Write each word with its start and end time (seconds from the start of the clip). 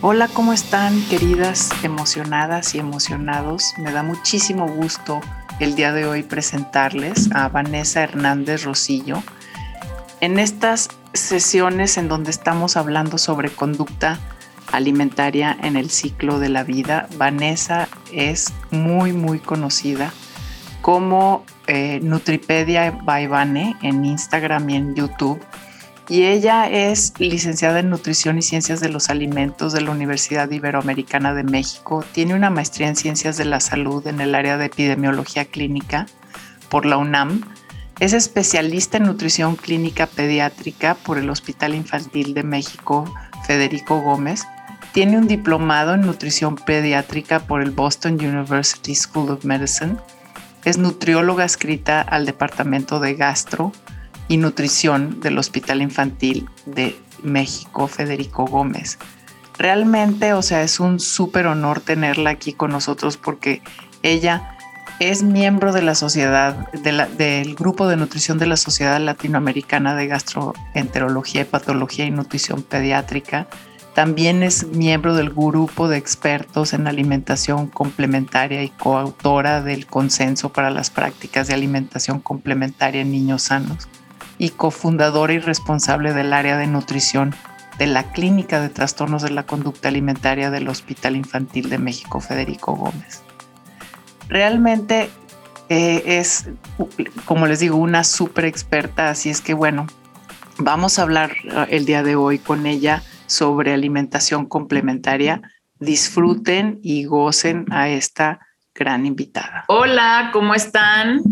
Hola, 0.00 0.28
¿cómo 0.28 0.52
están 0.52 1.02
queridas 1.08 1.70
emocionadas 1.82 2.76
y 2.76 2.78
emocionados? 2.78 3.74
Me 3.78 3.90
da 3.90 4.04
muchísimo 4.04 4.68
gusto 4.68 5.20
el 5.58 5.74
día 5.74 5.92
de 5.92 6.06
hoy 6.06 6.22
presentarles 6.22 7.32
a 7.34 7.48
Vanessa 7.48 8.04
Hernández 8.04 8.62
Rosillo. 8.62 9.24
En 10.20 10.38
estas 10.38 10.88
sesiones 11.14 11.98
en 11.98 12.06
donde 12.06 12.30
estamos 12.30 12.76
hablando 12.76 13.18
sobre 13.18 13.50
conducta 13.50 14.20
alimentaria 14.70 15.58
en 15.64 15.76
el 15.76 15.90
ciclo 15.90 16.38
de 16.38 16.50
la 16.50 16.62
vida, 16.62 17.08
Vanessa 17.16 17.88
es 18.12 18.52
muy, 18.70 19.12
muy 19.12 19.40
conocida 19.40 20.12
como 20.80 21.44
eh, 21.66 21.98
Nutripedia 22.04 22.92
by 23.02 23.26
Vane 23.26 23.76
en 23.82 24.04
Instagram 24.04 24.70
y 24.70 24.76
en 24.76 24.94
YouTube 24.94 25.40
y 26.08 26.24
ella 26.24 26.68
es 26.70 27.12
licenciada 27.18 27.80
en 27.80 27.90
Nutrición 27.90 28.38
y 28.38 28.42
Ciencias 28.42 28.80
de 28.80 28.88
los 28.88 29.10
Alimentos 29.10 29.74
de 29.74 29.82
la 29.82 29.90
Universidad 29.90 30.50
Iberoamericana 30.50 31.34
de 31.34 31.44
México. 31.44 32.02
Tiene 32.12 32.34
una 32.34 32.48
maestría 32.48 32.88
en 32.88 32.96
Ciencias 32.96 33.36
de 33.36 33.44
la 33.44 33.60
Salud 33.60 34.06
en 34.06 34.20
el 34.20 34.34
área 34.34 34.56
de 34.56 34.66
Epidemiología 34.66 35.44
Clínica 35.44 36.06
por 36.70 36.86
la 36.86 36.96
UNAM. 36.96 37.42
Es 38.00 38.14
especialista 38.14 38.96
en 38.96 39.02
nutrición 39.04 39.56
clínica 39.56 40.06
pediátrica 40.06 40.94
por 40.94 41.18
el 41.18 41.28
Hospital 41.28 41.74
Infantil 41.74 42.32
de 42.32 42.42
México 42.42 43.04
Federico 43.46 44.00
Gómez. 44.00 44.46
Tiene 44.92 45.18
un 45.18 45.28
diplomado 45.28 45.92
en 45.92 46.00
nutrición 46.00 46.56
pediátrica 46.56 47.40
por 47.40 47.60
el 47.60 47.70
Boston 47.70 48.14
University 48.14 48.94
School 48.94 49.30
of 49.30 49.44
Medicine. 49.44 49.96
Es 50.64 50.78
nutrióloga 50.78 51.44
escrita 51.44 52.00
al 52.00 52.24
Departamento 52.24 52.98
de 52.98 53.14
Gastro 53.14 53.72
y 54.28 54.36
Nutrición 54.36 55.20
del 55.20 55.38
Hospital 55.38 55.82
Infantil 55.82 56.48
de 56.66 56.96
México, 57.22 57.88
Federico 57.88 58.44
Gómez. 58.44 58.98
Realmente, 59.58 60.34
o 60.34 60.42
sea, 60.42 60.62
es 60.62 60.78
un 60.78 61.00
súper 61.00 61.46
honor 61.46 61.80
tenerla 61.80 62.30
aquí 62.30 62.52
con 62.52 62.70
nosotros 62.70 63.16
porque 63.16 63.60
ella 64.02 64.56
es 65.00 65.22
miembro 65.22 65.72
de 65.72 65.82
la 65.82 65.94
sociedad, 65.94 66.70
del 66.72 67.54
grupo 67.54 67.88
de 67.88 67.96
nutrición 67.96 68.38
de 68.38 68.46
la 68.46 68.56
Sociedad 68.56 69.00
Latinoamericana 69.00 69.94
de 69.94 70.06
Gastroenterología 70.06 71.42
y 71.42 71.44
Patología 71.44 72.04
y 72.04 72.10
Nutrición 72.10 72.62
Pediátrica. 72.62 73.48
También 73.94 74.44
es 74.44 74.66
miembro 74.68 75.14
del 75.14 75.30
grupo 75.30 75.88
de 75.88 75.98
expertos 75.98 76.72
en 76.72 76.86
alimentación 76.86 77.66
complementaria 77.66 78.62
y 78.62 78.68
coautora 78.68 79.60
del 79.62 79.86
Consenso 79.86 80.52
para 80.52 80.70
las 80.70 80.90
Prácticas 80.90 81.48
de 81.48 81.54
Alimentación 81.54 82.20
Complementaria 82.20 83.00
en 83.00 83.10
Niños 83.10 83.42
Sanos 83.42 83.88
y 84.38 84.50
cofundadora 84.50 85.32
y 85.32 85.38
responsable 85.38 86.12
del 86.12 86.32
área 86.32 86.56
de 86.56 86.66
nutrición 86.66 87.34
de 87.78 87.86
la 87.86 88.12
Clínica 88.12 88.60
de 88.60 88.68
Trastornos 88.68 89.22
de 89.22 89.30
la 89.30 89.44
Conducta 89.44 89.88
Alimentaria 89.88 90.50
del 90.50 90.68
Hospital 90.68 91.16
Infantil 91.16 91.68
de 91.70 91.78
México, 91.78 92.20
Federico 92.20 92.74
Gómez. 92.74 93.22
Realmente 94.28 95.10
eh, 95.68 96.02
es, 96.06 96.48
como 97.24 97.46
les 97.46 97.60
digo, 97.60 97.76
una 97.76 98.04
súper 98.04 98.46
experta, 98.46 99.10
así 99.10 99.30
es 99.30 99.40
que 99.40 99.54
bueno, 99.54 99.86
vamos 100.58 100.98
a 100.98 101.02
hablar 101.02 101.32
eh, 101.44 101.66
el 101.70 101.84
día 101.84 102.02
de 102.02 102.16
hoy 102.16 102.38
con 102.38 102.66
ella 102.66 103.02
sobre 103.26 103.72
alimentación 103.72 104.46
complementaria. 104.46 105.42
Disfruten 105.80 106.80
y 106.82 107.04
gocen 107.04 107.66
a 107.70 107.88
esta 107.88 108.40
gran 108.74 109.06
invitada. 109.06 109.64
Hola, 109.68 110.30
¿cómo 110.32 110.54
están? 110.54 111.22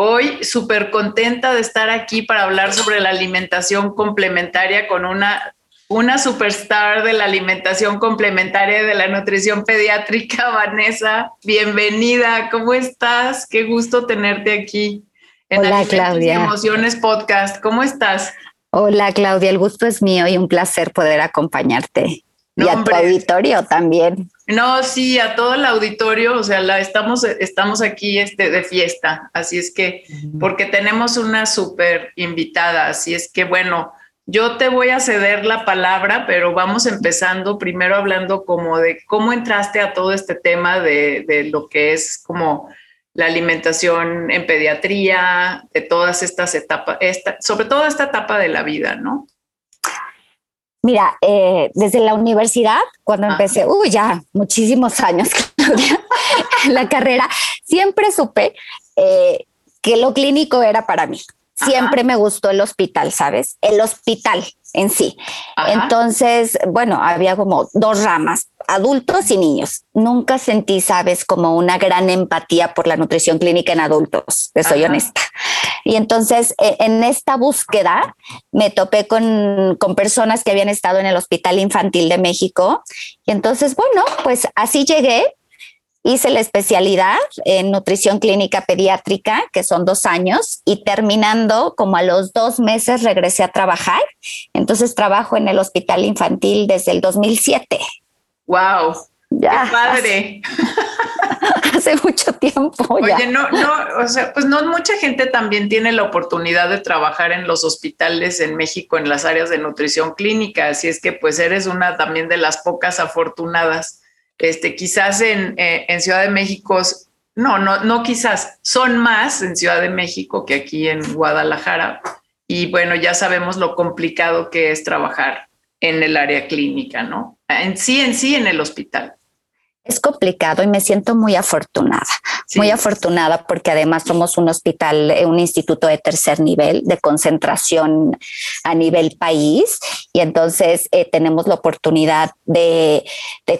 Hoy 0.00 0.44
súper 0.44 0.90
contenta 0.90 1.52
de 1.52 1.60
estar 1.60 1.90
aquí 1.90 2.22
para 2.22 2.44
hablar 2.44 2.72
sobre 2.72 3.00
la 3.00 3.08
alimentación 3.08 3.96
complementaria 3.96 4.86
con 4.86 5.04
una, 5.04 5.56
una 5.88 6.18
superstar 6.18 7.02
de 7.02 7.14
la 7.14 7.24
alimentación 7.24 7.98
complementaria 7.98 8.84
de 8.84 8.94
la 8.94 9.08
nutrición 9.08 9.64
pediátrica, 9.64 10.50
Vanessa. 10.54 11.32
Bienvenida, 11.42 12.48
¿cómo 12.48 12.74
estás? 12.74 13.44
Qué 13.48 13.64
gusto 13.64 14.06
tenerte 14.06 14.52
aquí. 14.52 15.02
En 15.48 15.62
Hola, 15.62 15.84
Claudia. 15.84 16.44
Emociones 16.44 16.94
Podcast, 16.94 17.60
¿cómo 17.60 17.82
estás? 17.82 18.32
Hola, 18.70 19.10
Claudia, 19.10 19.50
el 19.50 19.58
gusto 19.58 19.84
es 19.84 20.00
mío 20.00 20.28
y 20.28 20.36
un 20.36 20.46
placer 20.46 20.92
poder 20.92 21.20
acompañarte 21.20 22.22
y 22.54 22.68
a 22.68 22.84
tu 22.84 22.94
auditorio 22.94 23.64
también. 23.64 24.30
No, 24.48 24.82
sí, 24.82 25.18
a 25.18 25.36
todo 25.36 25.54
el 25.54 25.64
auditorio, 25.66 26.38
o 26.38 26.42
sea, 26.42 26.60
la, 26.60 26.80
estamos, 26.80 27.22
estamos 27.22 27.82
aquí 27.82 28.18
este, 28.18 28.50
de 28.50 28.64
fiesta, 28.64 29.30
así 29.34 29.58
es 29.58 29.72
que, 29.74 30.04
porque 30.40 30.64
tenemos 30.64 31.18
una 31.18 31.44
súper 31.44 32.12
invitada, 32.16 32.88
así 32.88 33.14
es 33.14 33.30
que, 33.30 33.44
bueno, 33.44 33.92
yo 34.24 34.56
te 34.56 34.70
voy 34.70 34.88
a 34.88 35.00
ceder 35.00 35.44
la 35.44 35.66
palabra, 35.66 36.26
pero 36.26 36.54
vamos 36.54 36.86
empezando 36.86 37.58
primero 37.58 37.94
hablando 37.94 38.46
como 38.46 38.78
de 38.78 39.04
cómo 39.06 39.34
entraste 39.34 39.80
a 39.80 39.92
todo 39.92 40.12
este 40.12 40.34
tema 40.34 40.80
de, 40.80 41.26
de 41.28 41.44
lo 41.44 41.68
que 41.68 41.92
es 41.92 42.16
como 42.16 42.70
la 43.12 43.26
alimentación 43.26 44.30
en 44.30 44.46
pediatría, 44.46 45.64
de 45.74 45.82
todas 45.82 46.22
estas 46.22 46.54
etapas, 46.54 46.96
esta, 47.00 47.36
sobre 47.40 47.66
todo 47.66 47.84
esta 47.84 48.04
etapa 48.04 48.38
de 48.38 48.48
la 48.48 48.62
vida, 48.62 48.96
¿no? 48.96 49.26
Mira, 50.82 51.18
eh, 51.20 51.70
desde 51.74 52.00
la 52.00 52.14
universidad, 52.14 52.78
cuando 53.02 53.26
empecé, 53.26 53.66
uy, 53.66 53.90
ya 53.90 54.22
muchísimos 54.32 55.00
años, 55.00 55.28
la 56.68 56.88
carrera, 56.88 57.28
siempre 57.64 58.12
supe 58.12 58.54
eh, 58.96 59.46
que 59.80 59.96
lo 59.96 60.14
clínico 60.14 60.62
era 60.62 60.86
para 60.86 61.06
mí. 61.06 61.20
Siempre 61.64 62.04
me 62.04 62.16
gustó 62.16 62.50
el 62.50 62.60
hospital, 62.60 63.12
¿sabes? 63.12 63.58
El 63.60 63.80
hospital 63.80 64.44
en 64.74 64.90
sí. 64.90 65.16
Entonces, 65.66 66.58
bueno, 66.68 67.02
había 67.02 67.36
como 67.36 67.68
dos 67.72 68.02
ramas, 68.02 68.48
adultos 68.66 69.30
y 69.30 69.38
niños. 69.38 69.84
Nunca 69.94 70.38
sentí, 70.38 70.80
sabes, 70.80 71.24
como 71.24 71.56
una 71.56 71.78
gran 71.78 72.10
empatía 72.10 72.74
por 72.74 72.86
la 72.86 72.96
nutrición 72.96 73.38
clínica 73.38 73.72
en 73.72 73.80
adultos, 73.80 74.50
te 74.52 74.62
soy 74.62 74.84
honesta. 74.84 75.20
Y 75.84 75.96
entonces, 75.96 76.54
e, 76.58 76.76
en 76.80 77.02
esta 77.02 77.36
búsqueda, 77.36 78.14
me 78.52 78.70
topé 78.70 79.06
con, 79.06 79.76
con 79.80 79.94
personas 79.94 80.44
que 80.44 80.50
habían 80.50 80.68
estado 80.68 80.98
en 80.98 81.06
el 81.06 81.16
Hospital 81.16 81.58
Infantil 81.58 82.08
de 82.08 82.18
México. 82.18 82.82
Y 83.24 83.30
entonces, 83.30 83.74
bueno, 83.74 84.04
pues 84.22 84.46
así 84.54 84.84
llegué 84.84 85.37
Hice 86.04 86.30
la 86.30 86.40
especialidad 86.40 87.18
en 87.44 87.70
nutrición 87.70 88.18
clínica 88.18 88.62
pediátrica, 88.62 89.42
que 89.52 89.62
son 89.62 89.84
dos 89.84 90.06
años, 90.06 90.62
y 90.64 90.84
terminando 90.84 91.74
como 91.76 91.96
a 91.96 92.02
los 92.02 92.32
dos 92.32 92.60
meses 92.60 93.02
regresé 93.02 93.42
a 93.42 93.48
trabajar. 93.48 94.02
Entonces 94.52 94.94
trabajo 94.94 95.36
en 95.36 95.48
el 95.48 95.58
hospital 95.58 96.04
infantil 96.04 96.66
desde 96.66 96.92
el 96.92 97.00
2007. 97.00 97.78
¡Wow! 98.46 98.94
Ya. 99.30 99.64
¡Qué 99.64 99.70
padre! 99.70 100.42
Hace 101.76 101.96
mucho 102.02 102.32
tiempo. 102.32 102.72
Oye, 102.88 103.26
no, 103.26 103.48
no, 103.50 104.02
o 104.02 104.08
sea, 104.08 104.32
pues 104.32 104.46
no 104.46 104.64
mucha 104.64 104.96
gente 104.96 105.26
también 105.26 105.68
tiene 105.68 105.92
la 105.92 106.04
oportunidad 106.04 106.68
de 106.68 106.78
trabajar 106.78 107.32
en 107.32 107.46
los 107.46 107.62
hospitales 107.62 108.40
en 108.40 108.56
México 108.56 108.98
en 108.98 109.08
las 109.08 109.24
áreas 109.24 109.50
de 109.50 109.58
nutrición 109.58 110.14
clínica, 110.14 110.68
así 110.68 110.88
es 110.88 111.00
que 111.00 111.12
pues 111.12 111.38
eres 111.38 111.66
una 111.66 111.96
también 111.96 112.28
de 112.28 112.36
las 112.36 112.58
pocas 112.58 112.98
afortunadas. 113.00 114.00
Este, 114.38 114.76
quizás 114.76 115.20
en, 115.20 115.54
eh, 115.58 115.86
en 115.88 116.00
Ciudad 116.00 116.22
de 116.22 116.30
México, 116.30 116.80
no, 117.34 117.58
no, 117.58 117.84
no 117.84 118.02
quizás, 118.02 118.58
son 118.62 118.96
más 118.98 119.42
en 119.42 119.56
Ciudad 119.56 119.80
de 119.80 119.90
México 119.90 120.46
que 120.46 120.54
aquí 120.54 120.88
en 120.88 121.14
Guadalajara. 121.14 122.00
Y 122.46 122.70
bueno, 122.70 122.94
ya 122.94 123.14
sabemos 123.14 123.56
lo 123.56 123.74
complicado 123.74 124.50
que 124.50 124.70
es 124.70 124.84
trabajar 124.84 125.48
en 125.80 126.02
el 126.02 126.16
área 126.16 126.48
clínica, 126.48 127.02
¿no? 127.02 127.38
En 127.48 127.76
sí, 127.76 128.00
en 128.00 128.14
sí, 128.14 128.34
en 128.34 128.46
el 128.46 128.60
hospital 128.60 129.18
es 129.88 130.00
complicado 130.00 130.62
y 130.62 130.66
me 130.66 130.82
siento 130.82 131.14
muy 131.14 131.34
afortunada, 131.34 132.06
muy 132.56 132.70
afortunada 132.70 133.46
porque 133.46 133.70
además 133.70 134.04
somos 134.06 134.36
un 134.36 134.50
hospital, 134.50 135.10
eh, 135.10 135.24
un 135.24 135.40
instituto 135.40 135.86
de 135.86 135.96
tercer 135.96 136.40
nivel 136.40 136.82
de 136.84 136.98
concentración 136.98 138.16
a 138.64 138.74
nivel 138.74 139.16
país 139.18 139.80
y 140.12 140.20
entonces 140.20 140.88
eh, 140.92 141.08
tenemos 141.10 141.48
la 141.48 141.54
oportunidad 141.54 142.32
de, 142.44 143.02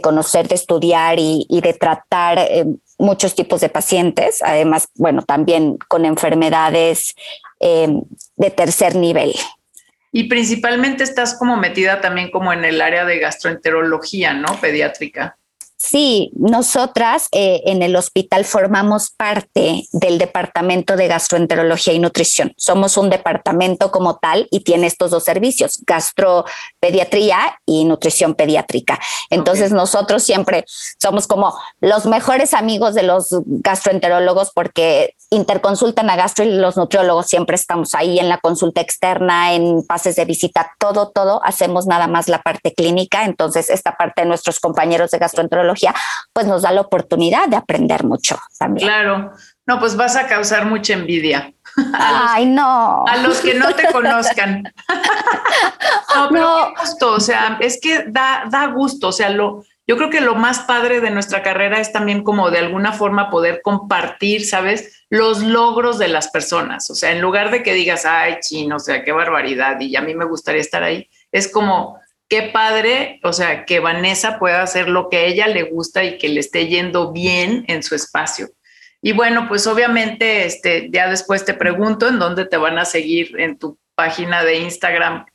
conocer, 0.03 0.49
de 0.49 0.55
estudiar 0.55 1.19
y, 1.19 1.47
de 1.49 1.73
tratar 1.73 2.39
eh, 2.39 2.67
muchos 2.99 3.35
tipos 3.35 3.63
de 3.63 3.71
pacientes, 3.71 4.43
además, 4.43 4.89
bueno, 4.97 5.23
también 5.23 5.79
con 5.89 6.05
enfermedades 6.05 7.15
de 7.61 8.51
tercer 8.51 8.95
nivel. 8.95 9.35
Y 10.13 10.25
principalmente 10.25 11.05
estás 11.05 11.37
como 11.37 11.57
metida 11.57 12.01
también 12.01 12.31
como 12.31 12.53
en 12.53 12.65
el 12.65 12.81
área 12.81 13.05
de 13.05 13.19
gastroenterología, 13.19 14.35
¿no? 14.35 14.61
Pediátrica. 14.61 15.39
Sí, 15.81 16.33
nosotras 16.35 17.29
eh, 17.31 17.63
en 17.67 17.83
el 17.83 17.95
hospital 17.95 18.45
formamos 18.45 19.11
parte 19.11 19.85
del 19.93 20.19
departamento 20.19 20.97
de 20.97 21.07
gastroenterología 21.07 21.93
y 21.93 22.01
nutrición. 22.01 22.53
Somos 22.57 22.97
un 22.97 23.11
departamento 23.11 23.93
como 23.93 24.17
tal 24.19 24.49
y 24.51 24.65
tiene 24.65 24.89
estos 24.89 25.13
dos 25.13 25.23
servicios, 25.23 25.79
gastropediatría 25.87 27.61
y 27.65 27.85
nutrición 27.85 28.35
pediátrica. 28.35 28.99
Entonces 29.31 29.71
nosotros 29.71 30.25
siempre 30.25 30.65
somos 30.99 31.29
como 31.29 31.57
los 31.81 32.07
mejores 32.07 32.55
amigos 32.55 32.97
de 32.97 33.05
los 33.05 33.29
gastroenterólogos 33.47 34.51
porque 34.53 35.15
interconsultan 35.31 36.11
a 36.11 36.17
gastro 36.17 36.45
y 36.45 36.51
los 36.51 36.77
nutriólogos 36.77 37.27
siempre 37.27 37.55
estamos 37.55 37.95
ahí 37.95 38.19
en 38.19 38.29
la 38.29 38.39
consulta 38.39 38.81
externa, 38.81 39.53
en 39.55 39.87
pases 39.87 40.17
de 40.17 40.25
visita, 40.25 40.73
todo, 40.81 41.11
todo. 41.11 41.41
Hacemos 41.45 41.87
nada 41.87 42.09
más 42.09 42.29
la 42.29 42.43
parte 42.43 42.75
clínica. 42.75 43.27
Entonces 43.27 43.71
esta 43.71 43.97
parte 43.97 44.23
de 44.23 44.27
nuestros 44.27 44.59
compañeros 44.59 45.13
de 45.13 45.19
gastroenterología 45.19 45.68
pues 46.33 46.47
nos 46.47 46.63
da 46.63 46.73
la 46.73 46.83
oportunidad 46.83 47.49
de 47.49 47.57
aprender 47.57 48.05
mucho 48.05 48.39
también. 48.59 48.87
Claro, 48.87 49.33
no, 49.67 49.79
pues 49.79 49.97
vas 49.97 50.17
a 50.17 50.27
causar 50.27 50.67
mucha 50.67 50.95
envidia. 50.95 51.53
Ay, 51.95 52.47
no. 52.47 53.05
A 53.07 53.17
los 53.19 53.41
que 53.41 53.55
no 53.55 53.75
te 53.75 53.91
conozcan. 53.93 54.63
no, 56.15 56.29
pero 56.31 56.73
qué 56.75 56.81
gusto, 56.81 57.13
o 57.13 57.21
sea, 57.21 57.59
es 57.61 57.79
que 57.81 58.05
da, 58.09 58.45
da 58.51 58.67
gusto, 58.67 59.09
o 59.09 59.13
sea, 59.13 59.31
lo, 59.31 59.65
yo 59.89 59.97
creo 59.97 60.11
que 60.11 60.21
lo 60.21 60.35
más 60.35 60.61
padre 60.61 61.01
de 61.01 61.11
nuestra 61.11 61.43
carrera 61.43 61.81
es 61.81 61.93
también 61.93 62.23
como 62.23 62.51
de 62.51 62.59
alguna 62.59 62.93
forma 62.93 63.31
poder 63.31 63.63
compartir, 63.63 64.47
¿sabes? 64.47 65.07
Los 65.09 65.43
logros 65.43 65.99
de 65.99 66.09
las 66.09 66.29
personas. 66.29 66.91
O 66.91 66.95
sea, 66.95 67.11
en 67.13 67.23
lugar 67.23 67.51
de 67.51 67.63
que 67.63 67.73
digas, 67.73 68.05
ay, 68.05 68.37
chino, 68.41 68.77
o 68.77 68.81
sea, 68.81 69.03
qué 69.03 69.13
barbaridad 69.13 69.81
y 69.81 69.97
a 69.97 70.03
mí 70.03 70.15
me 70.15 70.27
gustaría 70.27 70.61
estar 70.61 70.83
ahí, 70.83 71.09
es 71.33 71.51
como, 71.51 71.99
qué 72.29 72.43
padre, 72.43 73.21
o 73.23 73.33
sea, 73.33 73.65
que 73.65 73.81
Vanessa 73.81 74.39
pueda 74.39 74.63
hacer 74.63 74.89
lo 74.89 75.09
que 75.09 75.17
a 75.17 75.25
ella 75.25 75.49
le 75.49 75.65
gusta 75.65 76.05
y 76.05 76.19
que 76.19 76.29
le 76.29 76.41
esté 76.41 76.69
yendo 76.69 77.13
bien 77.13 77.65
en 77.69 77.83
su 77.83 77.95
espacio. 77.95 78.49
Y 79.01 79.13
bueno, 79.13 79.47
pues 79.49 79.67
obviamente, 79.67 80.45
este, 80.45 80.89
ya 80.91 81.09
después 81.09 81.45
te 81.45 81.55
pregunto 81.55 82.09
en 82.09 82.19
dónde 82.19 82.47
te 82.47 82.57
van 82.57 82.79
a 82.79 82.85
seguir 82.85 83.39
en 83.39 83.59
tu 83.59 83.79
página 83.95 84.45
de 84.45 84.59
Instagram. 84.59 85.27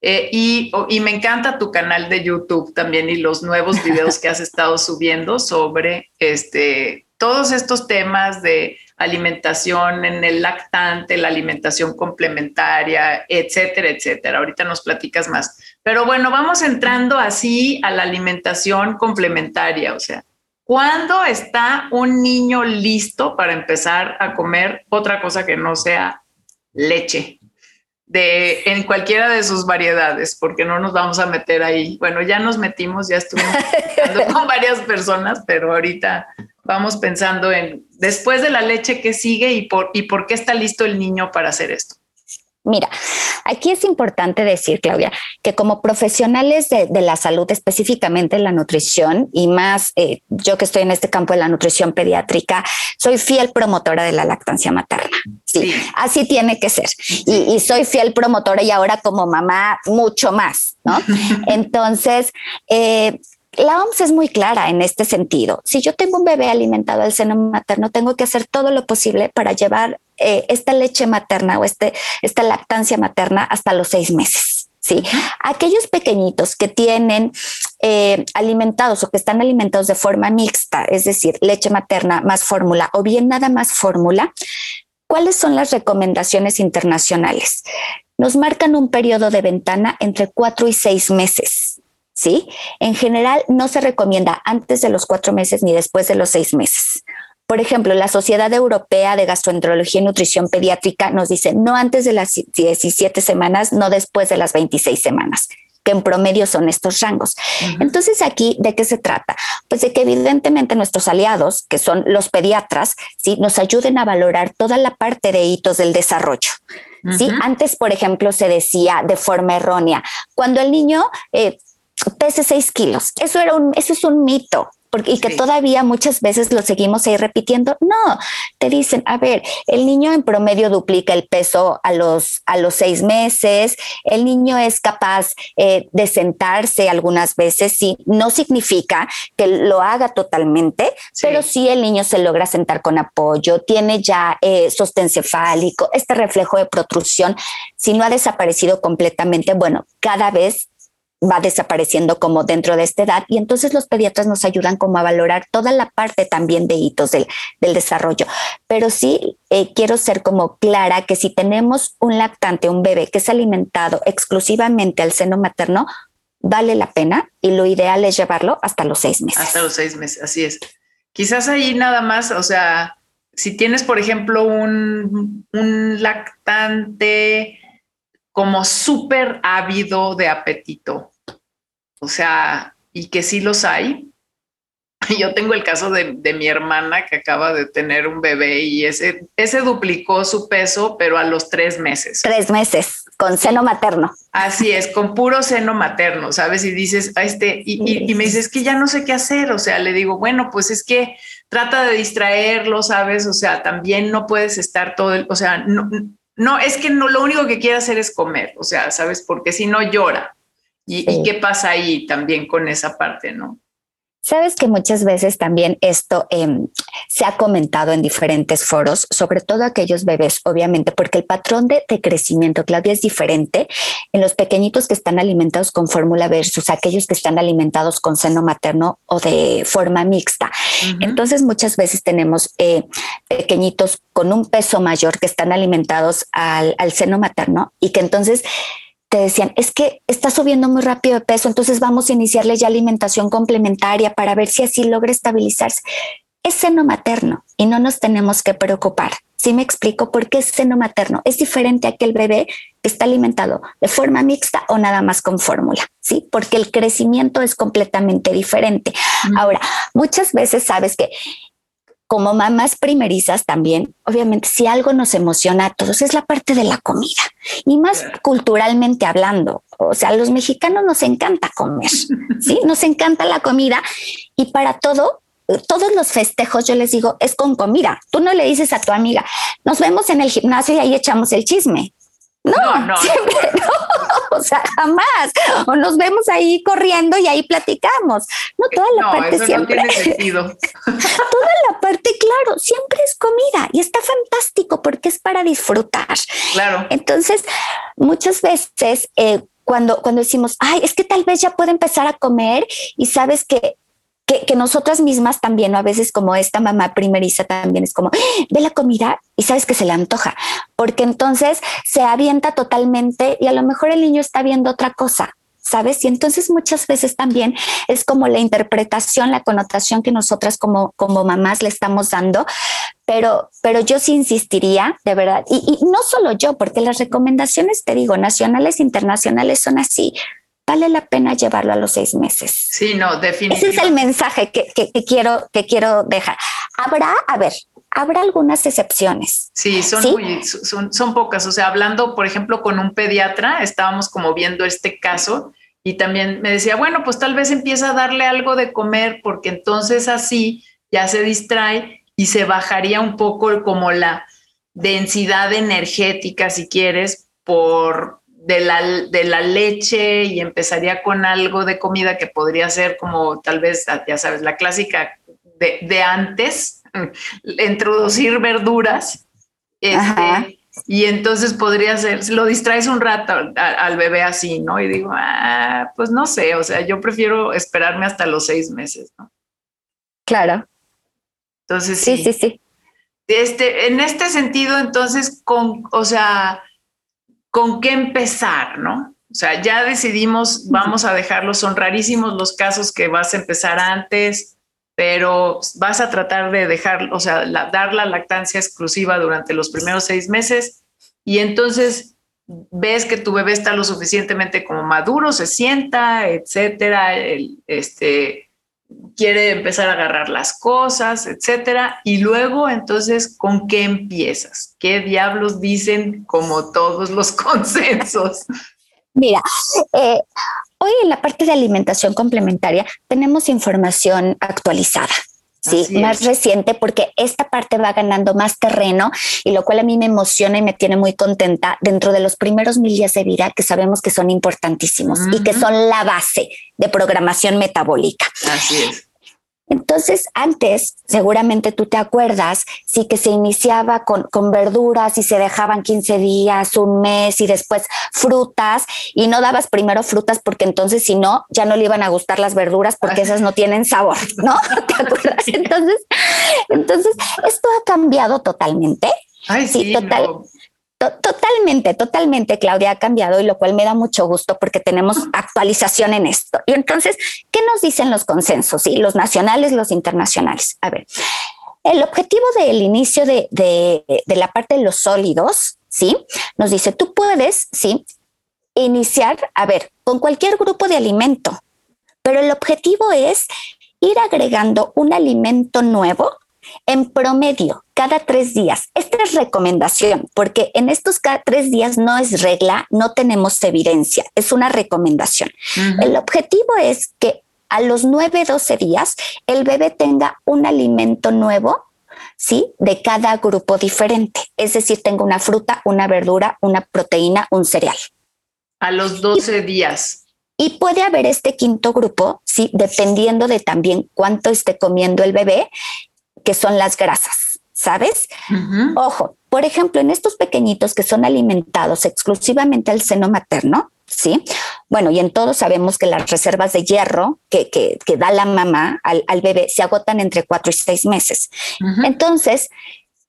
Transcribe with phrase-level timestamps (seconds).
[0.00, 4.28] Eh, y, y, me encanta tu canal de YouTube también y los nuevos videos que
[4.28, 11.96] has estado subiendo sobre este, todos estos temas de alimentación en el lactante, la alimentación
[11.96, 14.38] complementaria, etcétera, etcétera.
[14.38, 15.71] Ahorita nos platicas más.
[15.82, 20.24] Pero bueno, vamos entrando así a la alimentación complementaria, o sea,
[20.62, 26.22] ¿cuándo está un niño listo para empezar a comer otra cosa que no sea
[26.72, 27.40] leche?
[28.06, 31.96] De, en cualquiera de sus variedades, porque no nos vamos a meter ahí.
[31.98, 33.56] Bueno, ya nos metimos, ya estuvimos
[34.32, 36.28] con varias personas, pero ahorita
[36.62, 40.52] vamos pensando en después de la leche qué sigue y por, y por qué está
[40.52, 42.01] listo el niño para hacer esto.
[42.64, 42.88] Mira,
[43.44, 45.10] aquí es importante decir, Claudia,
[45.42, 50.82] que como profesionales de, la salud, específicamente la nutrición, y más eh, yo que estoy
[50.82, 52.64] en este campo de la nutrición pediátrica,
[52.98, 55.16] soy fiel promotora de la lactancia materna.
[55.44, 56.88] Sí, así tiene que ser.
[57.26, 60.98] Y, y, soy fiel promotora y ahora como mamá mucho más, ¿no?
[61.48, 62.32] Entonces,
[62.68, 63.18] eh,
[63.56, 65.60] la OMS es muy clara en este sentido.
[65.64, 69.30] Si yo tengo un bebé alimentado al seno materno, tengo que hacer todo lo posible
[69.34, 71.92] para llevar eh, esta leche materna o este,
[72.22, 74.68] esta lactancia materna hasta los seis meses.
[74.80, 75.00] Sí,
[75.38, 77.30] aquellos pequeñitos que tienen
[77.82, 82.90] eh, alimentados o que están alimentados de forma mixta, es decir, leche materna más fórmula
[82.92, 84.34] o bien nada más fórmula,
[85.06, 87.62] ¿cuáles son las recomendaciones internacionales?
[88.18, 91.80] Nos marcan un periodo de ventana entre cuatro y seis meses.
[92.14, 92.48] ¿sí?
[92.80, 96.54] En general no se recomienda antes de los cuatro meses ni después de los seis
[96.54, 97.04] meses.
[97.52, 102.14] Por ejemplo, la Sociedad Europea de Gastroenterología y Nutrición Pediátrica nos dice no antes de
[102.14, 105.50] las 17 semanas, no después de las 26 semanas
[105.84, 107.36] que en promedio son estos rangos.
[107.78, 109.36] Entonces, aquí, ¿de qué se trata?
[109.68, 113.36] Pues de que evidentemente nuestros aliados, que son los pediatras, ¿sí?
[113.38, 116.52] nos ayuden a valorar toda la parte de hitos del desarrollo.
[117.18, 117.28] ¿sí?
[117.42, 120.02] Antes, por ejemplo, se decía de forma errónea,
[120.34, 121.58] cuando el niño eh,
[122.18, 123.12] pese 6 kilos.
[123.20, 124.70] Eso, era un, eso es un mito.
[124.92, 127.78] Porque, y que todavía muchas veces lo seguimos ahí repitiendo.
[127.80, 128.18] No,
[128.58, 132.74] te dicen, a ver, el niño en promedio duplica el peso a los, a los
[132.74, 139.46] seis meses, el niño es capaz eh, de sentarse algunas veces, sí, no significa que
[139.46, 144.70] lo haga totalmente, pero sí el niño se logra sentar con apoyo, tiene ya eh,
[144.70, 147.34] sostén cefálico, este reflejo de protrusión,
[147.76, 150.68] si no ha desaparecido completamente, bueno, cada vez
[151.22, 155.02] va desapareciendo como dentro de esta edad y entonces los pediatras nos ayudan como a
[155.02, 157.26] valorar toda la parte también de hitos del,
[157.60, 158.26] desarrollo.
[158.66, 163.18] Pero sí eh, quiero ser como clara que si tenemos un lactante, un bebé que
[163.18, 165.86] es alimentado exclusivamente al seno materno,
[166.40, 169.42] vale la pena y lo ideal es llevarlo hasta los seis meses.
[169.42, 170.58] Hasta los seis meses, así es.
[171.12, 172.96] Quizás ahí nada más, o sea,
[173.32, 177.60] si tienes, por ejemplo, un, un lactante
[178.32, 181.11] como súper ávido de apetito,
[182.02, 184.10] o sea, y que sí los hay.
[185.20, 189.26] Yo tengo el caso de, mi hermana que acaba de tener un bebé y ese,
[189.36, 192.22] ese duplicó su peso, pero a los tres meses.
[192.22, 194.12] Tres meses, con seno materno.
[194.32, 196.64] Así es, con puro seno materno, ¿sabes?
[196.64, 199.52] Y dices, a este, y, y, me dices que ya no sé qué hacer.
[199.52, 201.16] O sea, le digo, bueno, pues es que
[201.48, 203.28] trata de distraerlo, ¿sabes?
[203.28, 205.88] O sea, también no puedes estar todo, el, o sea, no,
[206.34, 209.22] no, es que no, lo único que quiere hacer es comer, o sea, ¿sabes?
[209.22, 210.34] Porque si no llora.
[210.86, 213.58] ¿Y, qué pasa ahí también con esa parte, no?
[214.24, 216.68] Sabes que muchas veces también esto em,
[217.08, 221.82] se ha comentado en diferentes foros, sobre todo aquellos bebés, obviamente, porque el patrón de,
[222.00, 223.66] crecimiento, Claudia, es diferente
[224.12, 228.42] en los pequeñitos que están alimentados con fórmula versus aquellos que están alimentados con seno
[228.42, 230.52] materno o de forma mixta.
[231.00, 232.84] Entonces, muchas veces tenemos eh,
[233.26, 238.44] pequeñitos con un peso mayor que están alimentados al, al seno materno y que entonces
[239.12, 242.68] te decían, es que está subiendo muy rápido de peso, entonces vamos a iniciarle ya
[242.68, 245.82] alimentación complementaria para ver si así logra estabilizarse.
[246.42, 249.12] Es seno materno y no nos tenemos que preocupar.
[249.36, 253.04] Si me explico por qué es seno materno, es diferente a aquel bebé que está
[253.04, 256.26] alimentado de forma mixta o nada más con fórmula, ¿sí?
[256.32, 258.94] Porque el crecimiento es completamente diferente.
[259.36, 259.60] Ahora,
[259.92, 261.10] muchas veces sabes que
[262.12, 266.62] como mamás primerizas también, obviamente si algo nos emociona a todos es la parte de
[266.62, 267.22] la comida
[267.64, 269.64] y más culturalmente hablando.
[269.78, 272.60] O sea, a los mexicanos nos encanta comer, ¿sí?
[272.66, 273.82] Nos encanta la comida
[274.36, 275.22] y para todo,
[275.66, 277.98] todos los festejos yo les digo es con comida.
[278.10, 279.24] Tú no le dices a tu amiga,
[279.64, 281.94] nos vemos en el gimnasio y ahí echamos el chisme.
[282.44, 283.66] No, no, siempre no.
[284.30, 285.30] O sea, jamás.
[285.66, 288.26] O nos vemos ahí corriendo y ahí platicamos.
[288.56, 289.76] No, toda la parte siempre.
[289.76, 290.42] No tiene sentido.
[290.84, 296.16] toda la parte, claro, siempre es comida y está fantástico porque es para disfrutar.
[296.54, 296.86] Claro.
[296.88, 297.44] Entonces,
[297.96, 302.14] muchas veces eh, cuando, cuando decimos, ay, es que tal vez ya puede empezar a
[302.14, 303.76] comer y sabes que
[304.26, 308.10] que, nosotras mismas también, a veces como esta mamá primeriza también es como,
[308.50, 310.34] ve la comida y sabes que se le antoja,
[310.76, 315.30] porque entonces se avienta totalmente y a lo mejor el niño está viendo otra cosa.
[315.64, 316.04] ¿Sabes?
[316.04, 317.54] Y entonces muchas veces también
[317.86, 322.44] es como la interpretación, la connotación que nosotras como, como mamás le estamos dando,
[323.06, 327.84] pero, pero yo sí insistiría, de verdad, y, y no solo yo, porque las recomendaciones,
[327.84, 330.12] te digo, nacionales, internacionales son así,
[330.66, 332.68] vale la pena llevarlo a los seis meses.
[332.70, 333.68] Sí, no, definitivamente.
[333.68, 334.72] Ese es el mensaje que,
[335.06, 336.36] quiero, que quiero dejar.
[336.76, 337.52] Habrá, a ver,
[337.90, 339.50] habrá algunas excepciones.
[339.54, 341.46] Sí, son, Muy, son, son pocas.
[341.46, 345.52] O sea, hablando, por ejemplo, con un pediatra, estábamos como viendo este caso
[345.84, 349.48] y también me decía, bueno, pues tal vez empieza a darle algo de comer porque
[349.48, 354.26] entonces así ya se distrae y se bajaría un poco como la
[354.74, 361.78] densidad energética, si quieres, por, de la, de la leche y empezaría con algo de
[361.78, 365.18] comida que podría ser como tal vez, ya sabes, la clásica
[365.58, 366.82] de, antes,
[367.44, 369.26] introducir verduras.
[369.80, 374.80] Este, y entonces podría ser, lo distraes un rato al, bebé así, ¿no?
[374.80, 379.12] Y digo, ah, pues no sé, o sea, yo prefiero esperarme hasta los seis meses,
[379.18, 379.30] ¿no?
[380.24, 380.66] Claro.
[381.68, 382.60] Entonces, sí, sí, sí.
[383.28, 386.62] Este, en este sentido, entonces, con, o sea,
[387.52, 389.14] con qué empezar, ¿no?
[389.30, 393.78] O sea, ya decidimos, vamos a dejarlo, son rarísimos los casos que vas a empezar
[393.78, 394.56] antes,
[394.94, 400.04] pero vas a tratar de dejar, o sea, dar la lactancia exclusiva durante los primeros
[400.04, 400.82] seis meses
[401.24, 402.16] y entonces
[402.46, 407.16] ves que tu bebé está lo suficientemente como maduro, se sienta, etcétera,
[407.66, 408.41] este,
[409.16, 412.00] quiere empezar a agarrar las cosas, etcétera.
[412.04, 414.76] Y luego, entonces, ¿con qué empiezas?
[414.78, 418.46] ¿Qué diablos dicen como todos los consensos?
[419.14, 419.42] Mira,
[419.92, 420.20] eh,
[420.78, 425.14] hoy en la parte de alimentación complementaria tenemos información actualizada.
[425.62, 429.12] Sí, más reciente porque esta parte va ganando más terreno
[429.44, 432.36] y lo cual a mí me emociona y me tiene muy contenta dentro de los
[432.36, 436.48] primeros mil días de vida que sabemos que son importantísimos y que son la base
[436.76, 438.26] de programación metabólica.
[438.50, 439.11] Así es.
[439.68, 445.38] Entonces, antes, seguramente tú te acuerdas, sí que se iniciaba con, con, verduras y se
[445.38, 451.04] dejaban 15 días, un mes y después frutas y no dabas primero frutas porque entonces
[451.04, 454.18] si no, ya no le iban a gustar las verduras porque esas no tienen sabor,
[454.36, 454.54] ¿no?
[454.88, 455.46] ¿Te acuerdas?
[455.46, 456.06] Entonces,
[456.68, 457.16] entonces,
[457.46, 459.08] esto ha cambiado totalmente.
[459.48, 460.38] Ay, sí, total.
[461.10, 466.14] Totalmente, totalmente, Claudia, ha cambiado y lo cual me da mucho gusto porque tenemos actualización
[466.14, 466.60] en esto.
[466.66, 467.16] Y entonces,
[467.50, 468.86] ¿qué nos dicen los consensos?
[468.86, 470.76] y Los nacionales, los internacionales.
[470.80, 471.06] A ver,
[471.82, 476.16] el objetivo del inicio de, de, de la parte de los sólidos, ¿sí?
[476.56, 478.06] Nos dice, tú puedes, ¿sí?
[478.74, 481.58] Iniciar, a ver, con cualquier grupo de alimento,
[482.22, 483.46] pero el objetivo es
[484.00, 486.30] ir agregando un alimento nuevo
[486.86, 488.90] en promedio, cada tres días.
[488.94, 494.24] Esta es recomendación, porque en estos cada tres días no es regla, no tenemos evidencia,
[494.34, 495.50] es una recomendación.
[496.00, 499.16] El objetivo es que a los 9, 12 días
[499.46, 501.84] el bebé tenga un alimento nuevo,
[502.36, 502.74] ¿sí?
[502.78, 504.42] De cada grupo diferente.
[504.58, 507.96] Es decir, tenga una fruta, una verdura, una proteína, un cereal.
[508.78, 510.26] A los 12 días.
[510.58, 515.70] Y puede haber este quinto grupo, sí, dependiendo de también cuánto esté comiendo el bebé,
[516.44, 518.28] que son las grasas, ¿sabes?
[518.96, 524.44] Ojo, por ejemplo, en estos pequeñitos que son alimentados exclusivamente al seno materno, ¿sí?
[524.88, 529.00] Bueno, y en todos sabemos que las reservas de hierro que, que, da la mamá
[529.02, 531.50] al, bebé se agotan entre cuatro y seis meses.
[532.04, 532.68] Entonces,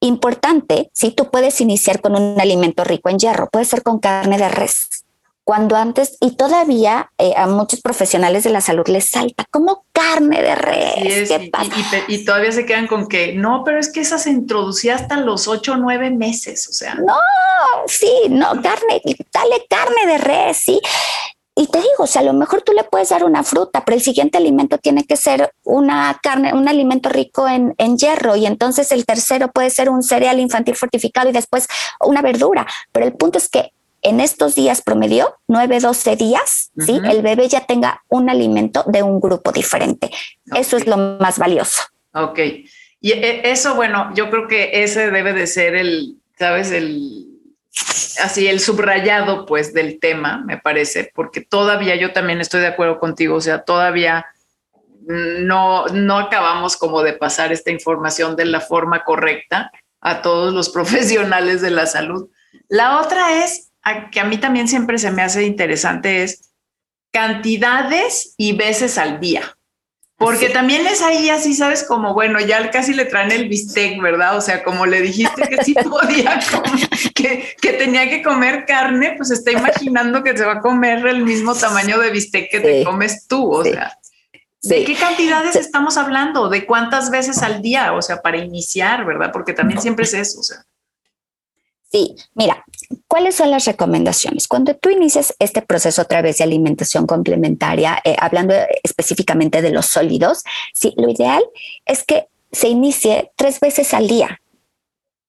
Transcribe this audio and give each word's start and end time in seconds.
importante, 0.01 0.89
si 0.93 1.11
tú 1.11 1.31
puedes 1.31 1.61
iniciar 1.61 2.01
con 2.01 2.15
un 2.15 2.39
alimento 2.39 2.83
rico 2.83 3.09
en 3.09 3.19
hierro, 3.19 3.49
puede 3.49 3.65
ser 3.65 3.81
con 3.81 3.99
carne 3.99 4.37
de 4.37 4.49
res, 4.49 5.02
cuando 5.43 5.75
antes, 5.75 6.17
y 6.21 6.35
todavía 6.35 7.11
eh, 7.17 7.33
a 7.35 7.47
muchos 7.47 7.81
profesionales 7.81 8.43
de 8.43 8.49
la 8.49 8.61
salud 8.61 8.87
les 8.87 9.09
salta 9.09 9.45
como 9.51 9.85
carne 9.91 10.41
de 10.41 10.55
res. 10.55 11.31
y, 12.07 12.25
todavía 12.25 12.51
se 12.51 12.65
quedan 12.65 12.87
con 12.87 13.07
que 13.07 13.33
no, 13.33 13.63
pero 13.65 13.79
es 13.79 13.91
que 13.91 14.01
esa 14.01 14.17
se 14.17 14.29
introducía 14.29 14.95
hasta 14.95 15.17
los 15.17 15.47
ocho 15.47 15.73
o 15.73 15.77
nueve 15.77 16.11
meses, 16.11 16.67
o 16.67 16.73
sea. 16.73 16.95
No, 16.95 17.17
sí, 17.87 18.11
no, 18.29 18.53
carne, 18.61 19.01
dale 19.33 19.65
carne 19.69 20.05
de 20.07 20.17
res, 20.17 20.57
sí. 20.57 20.79
Y 21.55 21.67
te 21.67 21.77
digo, 21.77 21.91
o 21.99 22.07
sea, 22.07 22.21
a 22.21 22.25
lo 22.25 22.33
mejor 22.33 22.63
tú 22.63 22.71
le 22.71 22.83
puedes 22.83 23.09
dar 23.09 23.23
una 23.23 23.43
fruta, 23.43 23.85
pero 23.85 23.95
el 23.95 24.01
siguiente 24.01 24.39
alimento 24.39 24.79
tiene 24.79 25.03
que 25.03 25.17
ser 25.17 25.53
una 25.63 26.19
carne, 26.23 26.51
un 26.53 26.67
alimento 26.67 27.09
rico 27.09 27.47
en, 27.47 27.75
en, 27.77 27.97
hierro, 27.97 28.35
y 28.35 28.47
entonces 28.47 28.91
el 28.91 29.05
tercero 29.05 29.51
puede 29.51 29.69
ser 29.69 29.89
un 29.89 30.01
cereal 30.01 30.39
infantil 30.39 30.75
fortificado 30.75 31.29
y 31.29 31.33
después 31.33 31.67
una 31.99 32.23
verdura. 32.23 32.65
Pero 32.91 33.05
el 33.05 33.13
punto 33.13 33.37
es 33.37 33.49
que 33.49 33.71
en 34.03 34.19
estos 34.19 34.55
días 34.55 34.81
promedio, 34.81 35.37
9, 35.47 35.79
12 35.79 36.15
días, 36.15 36.71
¿sí? 36.77 36.99
el 37.09 37.21
bebé 37.21 37.47
ya 37.47 37.65
tenga 37.65 38.03
un 38.09 38.29
alimento 38.29 38.83
de 38.87 39.01
un 39.01 39.19
grupo 39.19 39.51
diferente. 39.51 40.11
Eso 40.53 40.77
es 40.77 40.85
lo 40.85 40.97
más 40.97 41.39
valioso. 41.39 41.81
Ok. 42.13 42.39
Y 42.99 43.11
e, 43.11 43.49
eso, 43.49 43.75
bueno, 43.75 44.13
yo 44.13 44.29
creo 44.29 44.47
que 44.47 44.83
ese 44.83 45.09
debe 45.09 45.33
de 45.33 45.47
ser 45.47 45.75
el, 45.75 46.17
¿sabes? 46.37 46.71
El, 46.71 47.27
así, 48.21 48.47
el 48.47 48.59
subrayado, 48.59 49.45
pues, 49.45 49.73
del 49.73 49.99
tema, 49.99 50.43
me 50.45 50.57
parece, 50.57 51.11
porque 51.15 51.41
todavía 51.41 51.95
yo 51.95 52.13
también 52.13 52.41
estoy 52.41 52.61
de 52.61 52.67
acuerdo 52.67 52.99
contigo, 52.99 53.35
o 53.35 53.41
sea, 53.41 53.63
todavía 53.63 54.25
no, 55.05 55.87
no 55.87 56.17
acabamos 56.17 56.77
como 56.77 57.03
de 57.03 57.13
pasar 57.13 57.51
esta 57.51 57.71
información 57.71 58.35
de 58.35 58.45
la 58.45 58.61
forma 58.61 59.03
correcta 59.03 59.71
a 59.99 60.21
todos 60.21 60.53
los 60.53 60.69
profesionales 60.73 61.61
de 61.61 61.71
la 61.71 61.85
salud. 61.85 62.29
La 62.69 63.01
otra 63.01 63.43
es 63.43 63.72
que 64.11 64.19
a 64.19 64.23
mí 64.23 64.37
también 64.37 64.67
siempre 64.67 64.97
se 64.97 65.11
me 65.11 65.21
hace 65.21 65.43
interesante 65.43 66.23
es 66.23 66.53
cantidades 67.11 68.33
y 68.37 68.53
veces 68.53 68.97
al 68.97 69.19
día. 69.19 69.57
Porque 70.17 70.49
también 70.49 70.87
es 70.87 71.01
ahí 71.01 71.29
así, 71.29 71.53
¿sabes? 71.53 71.83
Como, 71.83 72.13
bueno, 72.13 72.39
ya 72.39 72.69
casi 72.71 72.93
le 72.93 73.05
traen 73.05 73.31
el 73.31 73.49
bistec, 73.49 74.01
¿verdad? 74.01 74.37
O 74.37 74.41
sea, 74.41 74.63
como 74.63 74.85
le 74.85 75.01
dijiste 75.01 75.41
que 75.49 75.63
sí 75.63 75.73
podía, 75.89 76.39
que, 77.13 77.55
que, 77.59 77.73
tenía 77.73 78.09
que 78.09 78.23
comer 78.23 78.65
carne, 78.65 79.15
pues 79.17 79.31
está 79.31 79.51
imaginando 79.51 80.23
que 80.23 80.37
se 80.37 80.45
va 80.45 80.53
a 80.53 80.59
comer 80.61 81.05
el 81.07 81.23
mismo 81.23 81.55
tamaño 81.55 81.99
de 81.99 82.11
bistec 82.11 82.49
que 82.49 82.59
te 82.61 82.83
comes 82.83 83.27
tú, 83.27 83.51
o 83.51 83.63
sea. 83.63 83.97
¿De 84.61 84.85
qué 84.85 84.95
cantidades 84.95 85.57
estamos 85.57 85.97
hablando? 85.97 86.47
¿De 86.47 86.65
cuántas 86.65 87.11
veces 87.11 87.43
al 87.43 87.61
día? 87.61 87.91
O 87.91 88.01
sea, 88.01 88.21
para 88.21 88.37
iniciar, 88.37 89.05
¿verdad? 89.05 89.29
Porque 89.33 89.51
también 89.51 89.81
siempre 89.81 90.05
es 90.05 90.13
eso, 90.13 90.39
o 90.39 90.43
sea. 90.43 90.63
Sí, 91.93 92.15
mira, 92.33 92.65
¿cuáles 93.07 93.35
son 93.35 93.51
las 93.51 93.65
recomendaciones? 93.65 94.47
Cuando 94.47 94.75
tú 94.75 94.89
inicias 94.89 95.35
este 95.37 95.61
proceso 95.61 96.01
a 96.01 96.05
través 96.05 96.39
de 96.39 96.43
alimentación 96.43 97.05
complementaria, 97.05 97.99
eh, 98.03 98.15
hablando 98.17 98.55
específicamente 98.81 99.61
de 99.61 99.69
los 99.69 99.85
sólidos, 99.85 100.41
sí, 100.73 100.95
lo 100.97 101.07
ideal 101.07 101.43
es 101.85 102.03
que 102.03 102.29
se 102.51 102.69
inicie 102.69 103.31
tres 103.35 103.59
veces 103.59 103.93
al 103.93 104.07
día, 104.07 104.41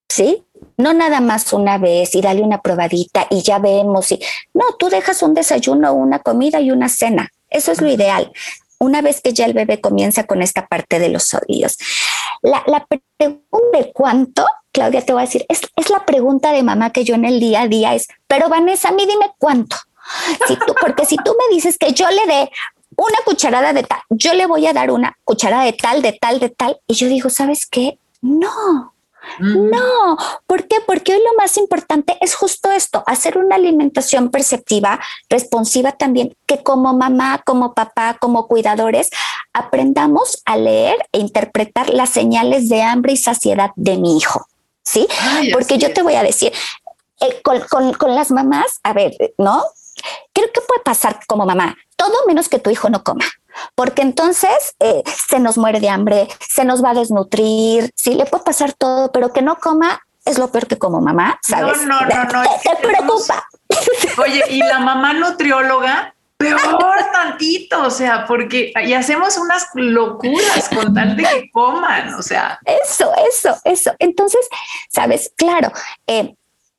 ¿sí? 0.08 0.42
No 0.78 0.94
nada 0.94 1.20
más 1.20 1.52
una 1.52 1.76
vez 1.76 2.14
y 2.14 2.22
dale 2.22 2.40
una 2.40 2.62
probadita 2.62 3.26
y 3.28 3.42
ya 3.42 3.58
vemos. 3.58 4.10
Y, 4.12 4.20
no, 4.54 4.64
tú 4.78 4.88
dejas 4.88 5.22
un 5.22 5.34
desayuno, 5.34 5.92
una 5.92 6.20
comida 6.20 6.62
y 6.62 6.70
una 6.70 6.88
cena. 6.88 7.28
Eso 7.50 7.72
es 7.72 7.82
lo 7.82 7.90
ideal. 7.90 8.32
Una 8.78 9.02
vez 9.02 9.20
que 9.20 9.34
ya 9.34 9.44
el 9.44 9.52
bebé 9.52 9.82
comienza 9.82 10.24
con 10.24 10.40
esta 10.40 10.66
parte 10.66 10.98
de 10.98 11.10
los 11.10 11.24
sólidos. 11.24 11.76
La, 12.40 12.62
la 12.66 12.86
pregunta 12.86 13.78
de 13.78 13.92
cuánto 13.92 14.46
Claudia, 14.74 15.02
te 15.02 15.12
voy 15.12 15.22
a 15.22 15.26
decir, 15.26 15.46
es, 15.48 15.62
la 15.88 16.04
pregunta 16.04 16.50
de 16.50 16.64
mamá 16.64 16.90
que 16.90 17.04
yo 17.04 17.14
en 17.14 17.24
el 17.24 17.38
día 17.38 17.62
a 17.62 17.68
día 17.68 17.94
es, 17.94 18.08
pero 18.26 18.48
Vanessa, 18.48 18.88
a 18.88 18.92
mí 18.92 19.06
dime 19.06 19.32
cuánto. 19.38 19.76
Si 20.48 20.56
tú, 20.56 20.74
porque 20.80 21.06
si 21.06 21.16
tú 21.16 21.34
me 21.38 21.54
dices 21.54 21.78
que 21.78 21.92
yo 21.92 22.10
le 22.10 22.26
dé 22.26 22.50
una 22.96 23.16
cucharada 23.24 23.72
de 23.72 23.84
tal, 23.84 24.00
yo 24.10 24.34
le 24.34 24.46
voy 24.46 24.66
a 24.66 24.72
dar 24.72 24.90
una 24.90 25.16
cucharada 25.22 25.64
de 25.64 25.74
tal, 25.74 26.02
de 26.02 26.12
tal, 26.12 26.40
de 26.40 26.50
tal, 26.50 26.80
y 26.88 26.94
yo 26.94 27.06
digo, 27.06 27.30
¿sabes 27.30 27.66
qué? 27.66 28.00
No, 28.20 28.92
mm. 29.38 29.70
no. 29.70 30.18
¿Por 30.48 30.66
qué? 30.66 30.78
Porque 30.84 31.14
hoy 31.14 31.20
lo 31.20 31.34
más 31.38 31.56
importante 31.56 32.18
es 32.20 32.34
justo 32.34 32.72
esto, 32.72 33.04
hacer 33.06 33.38
una 33.38 33.54
alimentación 33.54 34.30
perceptiva, 34.30 34.98
responsiva 35.30 35.92
también, 35.92 36.34
que 36.46 36.64
como 36.64 36.92
mamá, 36.94 37.40
como 37.46 37.74
papá, 37.74 38.16
como 38.20 38.48
cuidadores, 38.48 39.10
aprendamos 39.52 40.42
a 40.44 40.56
leer 40.56 40.96
e 41.12 41.20
interpretar 41.20 41.90
las 41.90 42.10
señales 42.10 42.68
de 42.68 42.82
hambre 42.82 43.12
y 43.12 43.16
saciedad 43.16 43.70
de 43.76 43.98
mi 43.98 44.18
hijo. 44.18 44.48
¿Sí? 44.84 45.08
Porque 45.52 45.78
yo 45.78 45.92
te 45.92 46.02
voy 46.02 46.14
a 46.14 46.22
decir, 46.22 46.52
eh, 47.20 47.42
con, 47.42 48.14
las 48.14 48.30
mamás, 48.30 48.80
a 48.82 48.92
ver, 48.92 49.12
¿no? 49.38 49.64
Creo 50.32 50.48
que 50.52 50.60
puede 50.60 50.82
pasar 50.82 51.20
como 51.26 51.46
mamá, 51.46 51.76
todo 51.96 52.26
menos 52.26 52.48
que 52.48 52.58
tu 52.58 52.70
hijo 52.70 52.90
no 52.90 53.04
coma, 53.04 53.24
porque 53.74 54.02
entonces 54.02 54.74
eh, 54.80 55.02
se 55.28 55.38
nos 55.38 55.56
muere 55.56 55.80
de 55.80 55.88
hambre, 55.88 56.28
se 56.40 56.64
nos 56.64 56.82
va 56.82 56.90
a 56.90 56.94
desnutrir, 56.94 57.92
sí, 57.94 58.14
le 58.14 58.26
puede 58.26 58.44
pasar 58.44 58.72
todo, 58.72 59.12
pero 59.12 59.32
que 59.32 59.42
no 59.42 59.56
coma 59.56 60.00
es 60.24 60.38
lo 60.38 60.50
peor 60.50 60.66
que 60.66 60.78
como 60.78 61.00
mamá, 61.00 61.38
¿sabes? 61.42 61.82
No, 61.82 62.00
no, 62.00 62.06
no, 62.06 62.24
no. 62.24 62.42
Te, 62.62 62.76
preocupa. 62.86 63.46
Oye, 64.18 64.42
y 64.48 64.58
la 64.58 64.78
mamá 64.78 65.12
nutrióloga, 65.12 66.13
peor 66.50 66.98
tantito, 67.12 67.82
o 67.82 67.90
sea, 67.90 68.24
porque 68.26 68.72
y 68.84 68.92
hacemos 68.92 69.36
unas 69.36 69.68
locuras 69.74 70.68
con 70.68 70.94
tal 70.94 71.16
de 71.16 71.22
que 71.22 71.50
coman, 71.50 72.14
o 72.14 72.22
sea. 72.22 72.58
Eso, 72.64 73.12
eso, 73.30 73.56
eso. 73.64 73.92
Entonces, 73.98 74.46
sabes, 74.88 75.32
claro, 75.36 75.70
eh, 76.06 76.34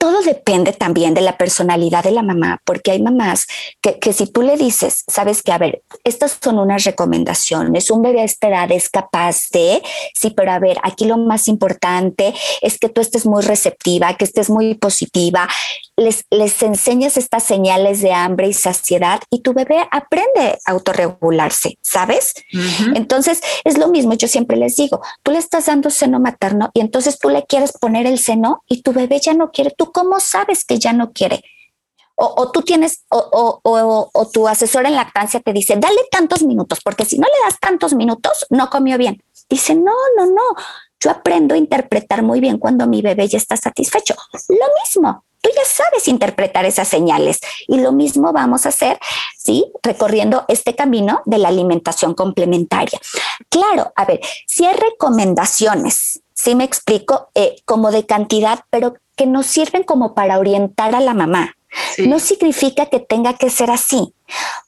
todo 0.06 0.22
depende 0.22 0.72
también 0.72 1.16
de 1.16 1.22
la 1.22 1.36
personalidad 1.36 2.04
de 2.04 2.12
la 2.12 2.22
mamá, 2.22 2.62
porque 2.64 2.92
hay 2.92 3.02
mamás 3.02 3.48
que, 3.82 3.98
que, 3.98 4.14
si 4.14 4.28
tú 4.28 4.44
le 4.44 4.56
dices, 4.56 5.04
sabes 5.08 5.42
que, 5.42 5.52
a 5.52 5.58
ver, 5.58 5.82
estas 6.04 6.38
son 6.40 6.60
unas 6.60 6.84
recomendaciones, 6.84 7.90
un 7.90 8.04
bebé 8.04 8.22
a 8.22 8.26
esta 8.26 8.50
edad 8.50 8.72
es 8.72 8.90
capaz 8.90 9.50
de, 9.52 9.82
sí, 10.14 10.30
pero 10.30 10.52
a 10.52 10.60
ver, 10.60 10.78
aquí 10.84 11.06
lo 11.06 11.18
más 11.18 11.48
importante 11.48 12.36
es 12.62 12.78
que 12.78 12.90
tú 12.90 13.02
estés 13.02 13.26
muy 13.26 13.42
receptiva, 13.42 14.16
que 14.16 14.26
estés 14.26 14.50
muy 14.50 14.76
positiva, 14.76 15.48
les, 15.98 16.26
les 16.30 16.62
enseñas 16.62 17.18
estas 17.18 17.44
señales 17.44 18.02
de 18.02 18.14
hambre 18.14 18.48
y 18.48 18.54
saciedad 18.54 19.22
y 19.30 19.42
tu 19.42 19.54
bebé 19.54 19.88
aprende 19.92 20.60
a 20.66 20.72
autorregularse, 20.72 21.78
¿sabes? 21.82 22.34
Entonces, 22.96 23.42
es 23.64 23.78
lo 23.78 23.88
mismo, 23.88 24.14
yo 24.14 24.28
siempre 24.28 24.58
les 24.58 24.76
digo, 24.76 25.02
tú 25.24 25.32
le 25.32 25.38
estás 25.38 25.68
dando 25.68 25.90
seno 25.90 26.20
materno 26.20 26.70
y 26.74 26.82
entonces 26.82 27.18
tú 27.20 27.30
le 27.30 27.46
quieres 27.46 27.72
poner 27.74 28.08
el 28.08 28.20
seno 28.20 28.64
y 28.68 28.82
tu 28.82 28.92
bebé 28.92 29.20
ya 29.20 29.34
no 29.34 29.52
quiere, 29.52 29.72
tú 29.72 29.92
cómo 29.92 30.20
sabes 30.20 30.66
que 30.66 30.80
ya 30.80 30.94
no 30.94 31.14
quiere? 31.14 31.44
O, 32.18 32.50
tú 32.50 32.62
tienes, 32.62 33.04
o, 33.10 33.60
o, 33.62 34.32
tu 34.32 34.48
asesor 34.48 34.86
en 34.86 34.96
lactancia 34.96 35.42
te 35.42 35.52
dice, 35.52 35.76
dale 35.78 36.00
tantos 36.10 36.44
minutos, 36.44 36.80
porque 36.82 37.04
si 37.04 37.20
no 37.20 37.28
le 37.28 37.44
das 37.44 37.60
tantos 37.60 37.94
minutos, 37.94 38.46
no 38.50 38.70
comió 38.70 38.98
bien. 38.98 39.22
Dice, 39.50 39.76
no, 39.76 39.92
no, 40.16 40.26
no, 40.26 40.42
yo 41.00 41.12
aprendo 41.12 41.56
a 41.56 41.58
interpretar 41.58 42.24
muy 42.24 42.40
bien 42.40 42.58
cuando 42.58 42.88
mi 42.88 43.02
bebé 43.02 43.28
ya 43.28 43.38
está 43.38 43.58
satisfecho. 43.58 44.16
Lo 44.50 44.66
mismo, 44.84 45.26
tú 45.42 45.50
ya 45.56 45.66
sabes 45.66 46.08
interpretar 46.08 46.66
esas 46.66 46.88
señales 46.88 47.40
y 47.68 47.80
lo 47.80 47.92
mismo 47.92 48.34
vamos 48.34 48.66
a 48.66 48.70
hacer, 48.70 48.98
¿sí? 49.38 49.72
Recorriendo 49.84 50.46
este 50.48 50.76
camino 50.76 51.22
de 51.26 51.38
la 51.38 51.50
alimentación 51.50 52.16
complementaria. 52.16 53.00
Claro, 53.50 53.94
a 53.96 54.06
ver, 54.06 54.22
si 54.48 54.66
hay 54.66 54.76
recomendaciones, 54.76 56.22
sí 56.34 56.56
me 56.56 56.64
explico, 56.64 57.30
eh, 57.36 57.58
como 57.66 57.92
de 57.92 58.06
cantidad, 58.06 58.62
pero 58.70 58.96
que 59.16 59.26
nos 59.26 59.46
sirven 59.46 59.84
como 59.84 60.16
para 60.16 60.40
orientar 60.40 60.96
a 60.96 61.00
la 61.00 61.14
mamá. 61.14 61.55
No 62.00 62.20
significa 62.20 62.88
que 62.88 63.00
tenga 63.00 63.34
que 63.34 63.50
ser 63.50 63.72
así, 63.72 64.14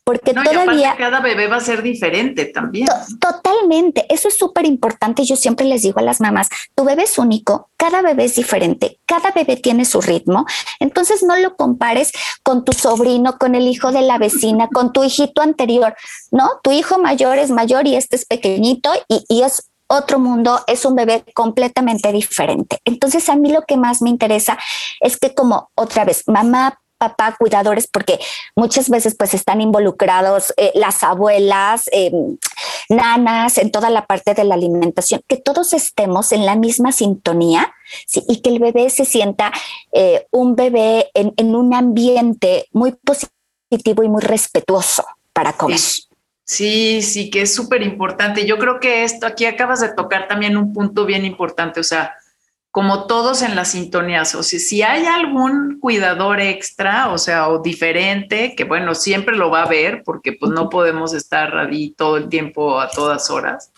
porque 0.04 0.34
todavía... 0.34 0.96
cada 0.98 1.20
bebé 1.20 1.48
va 1.48 1.58
a 1.58 1.62
ser 1.62 1.82
diferente 1.82 2.46
también. 2.46 2.88
totalmente, 3.20 4.06
eso 4.10 4.28
es 4.28 4.38
súper 4.38 4.66
importante. 4.66 5.26
Yo 5.26 5.36
siempre 5.36 5.66
les 5.66 5.82
digo 5.82 6.00
a 6.00 6.04
las 6.04 6.22
mamás, 6.22 6.50
tu 6.76 6.84
bebé 6.86 7.04
es 7.04 7.18
único, 7.18 7.70
cada 7.78 8.02
bebé 8.02 8.26
es 8.26 8.36
diferente, 8.36 9.00
cada 9.06 9.32
bebé 9.32 9.58
tiene 9.58 9.86
su 9.86 10.02
ritmo, 10.02 10.46
entonces 10.80 11.24
no 11.24 11.36
lo 11.38 11.56
compares 11.56 12.12
con 12.44 12.63
tu 12.63 12.74
sobrino, 12.74 13.38
con 13.38 13.56
el 13.56 13.68
hijo 13.68 13.92
de 13.92 14.02
la 14.02 14.18
vecina, 14.18 14.68
con 14.74 14.94
tu 14.94 15.04
hijito 15.04 15.42
anterior, 15.42 15.96
¿no? 16.32 16.50
Tu 16.63 16.72
hijo 16.72 17.00
mayor 17.00 17.38
es 17.38 17.50
mayor 17.50 17.88
y 17.88 17.96
este 17.96 18.16
es 18.16 18.26
pequeñito 18.26 18.92
y, 19.08 19.26
y 19.28 19.44
es 19.44 19.70
otro 19.88 20.20
mundo, 20.20 20.62
es 20.68 20.86
un 20.86 20.96
bebé 20.96 21.24
completamente 21.34 22.12
diferente. 22.12 22.80
Entonces 22.86 23.30
a 23.30 23.36
mí 23.36 23.52
lo 23.52 23.63
que 23.63 23.78
más 23.78 24.02
me 24.02 24.10
interesa 24.10 24.58
es 25.00 25.18
que 25.18 25.34
como 25.34 25.72
otra 25.76 26.06
vez, 26.06 26.24
mamá, 26.28 26.80
papá, 26.98 27.36
cuidadores, 27.38 27.88
porque 27.88 28.20
muchas 28.56 28.90
veces 28.90 29.16
pues 29.16 29.34
están 29.34 29.62
involucrados 29.62 30.54
eh, 30.58 30.72
las 30.76 31.04
abuelas, 31.04 31.90
em, 31.92 32.38
nanas, 32.90 33.58
en 33.58 33.72
toda 33.72 33.90
la 33.90 34.06
parte 34.06 34.34
de 34.34 34.44
la 34.44 34.56
alimentación, 34.56 35.22
que 35.28 35.38
todos 35.38 35.74
estemos 35.74 36.32
en 36.32 36.46
la 36.46 36.56
misma 36.56 36.92
sintonía 36.92 37.74
y 38.28 38.42
que 38.42 38.50
el 38.50 38.60
bebé 38.60 38.90
se 38.90 39.06
sienta 39.06 39.52
eh, 39.92 40.28
un 40.32 40.56
bebé 40.56 41.10
en, 41.14 41.56
un 41.56 41.74
ambiente 41.74 42.68
muy 42.72 42.94
positivo 42.94 44.04
y 44.04 44.10
muy 44.10 44.22
respetuoso 44.22 45.06
para 45.34 45.54
comer. 45.54 45.80
Sí, 46.44 47.02
sí, 47.02 47.30
que 47.30 47.42
es 47.42 47.54
súper 47.54 47.82
importante. 47.82 48.46
Yo 48.46 48.58
creo 48.58 48.80
que 48.80 49.04
esto 49.04 49.28
aquí 49.28 49.46
acabas 49.46 49.82
de 49.82 49.90
tocar 49.90 50.28
también 50.28 50.56
un 50.56 50.72
punto 50.74 51.06
bien 51.06 51.26
importante, 51.26 51.82
o 51.82 51.84
sea, 51.84 52.16
como 52.78 53.08
todos 53.08 53.42
en 53.42 53.56
las 53.56 53.72
sintonías, 53.72 54.36
o 54.36 54.44
sea, 54.44 54.60
si 54.60 54.84
hay 54.84 55.08
algún 55.08 55.80
cuidador 55.80 56.40
extra, 56.40 57.10
o 57.10 57.18
sea, 57.18 57.50
o 57.50 57.58
diferente, 57.60 58.54
que 58.56 58.66
bueno, 58.66 58.94
siempre 58.94 59.36
lo 59.36 59.50
va 59.50 59.63
a 59.63 59.68
ver, 59.68 60.04
porque 60.06 60.34
pues 60.34 60.52
no 60.52 60.70
podemos 60.70 61.16
estar 61.16 61.58
ahí 61.58 61.96
todo 61.98 62.18
el 62.18 62.30
tiempo 62.30 62.80
a 62.80 62.88
todas 62.92 63.32
horas, 63.32 63.72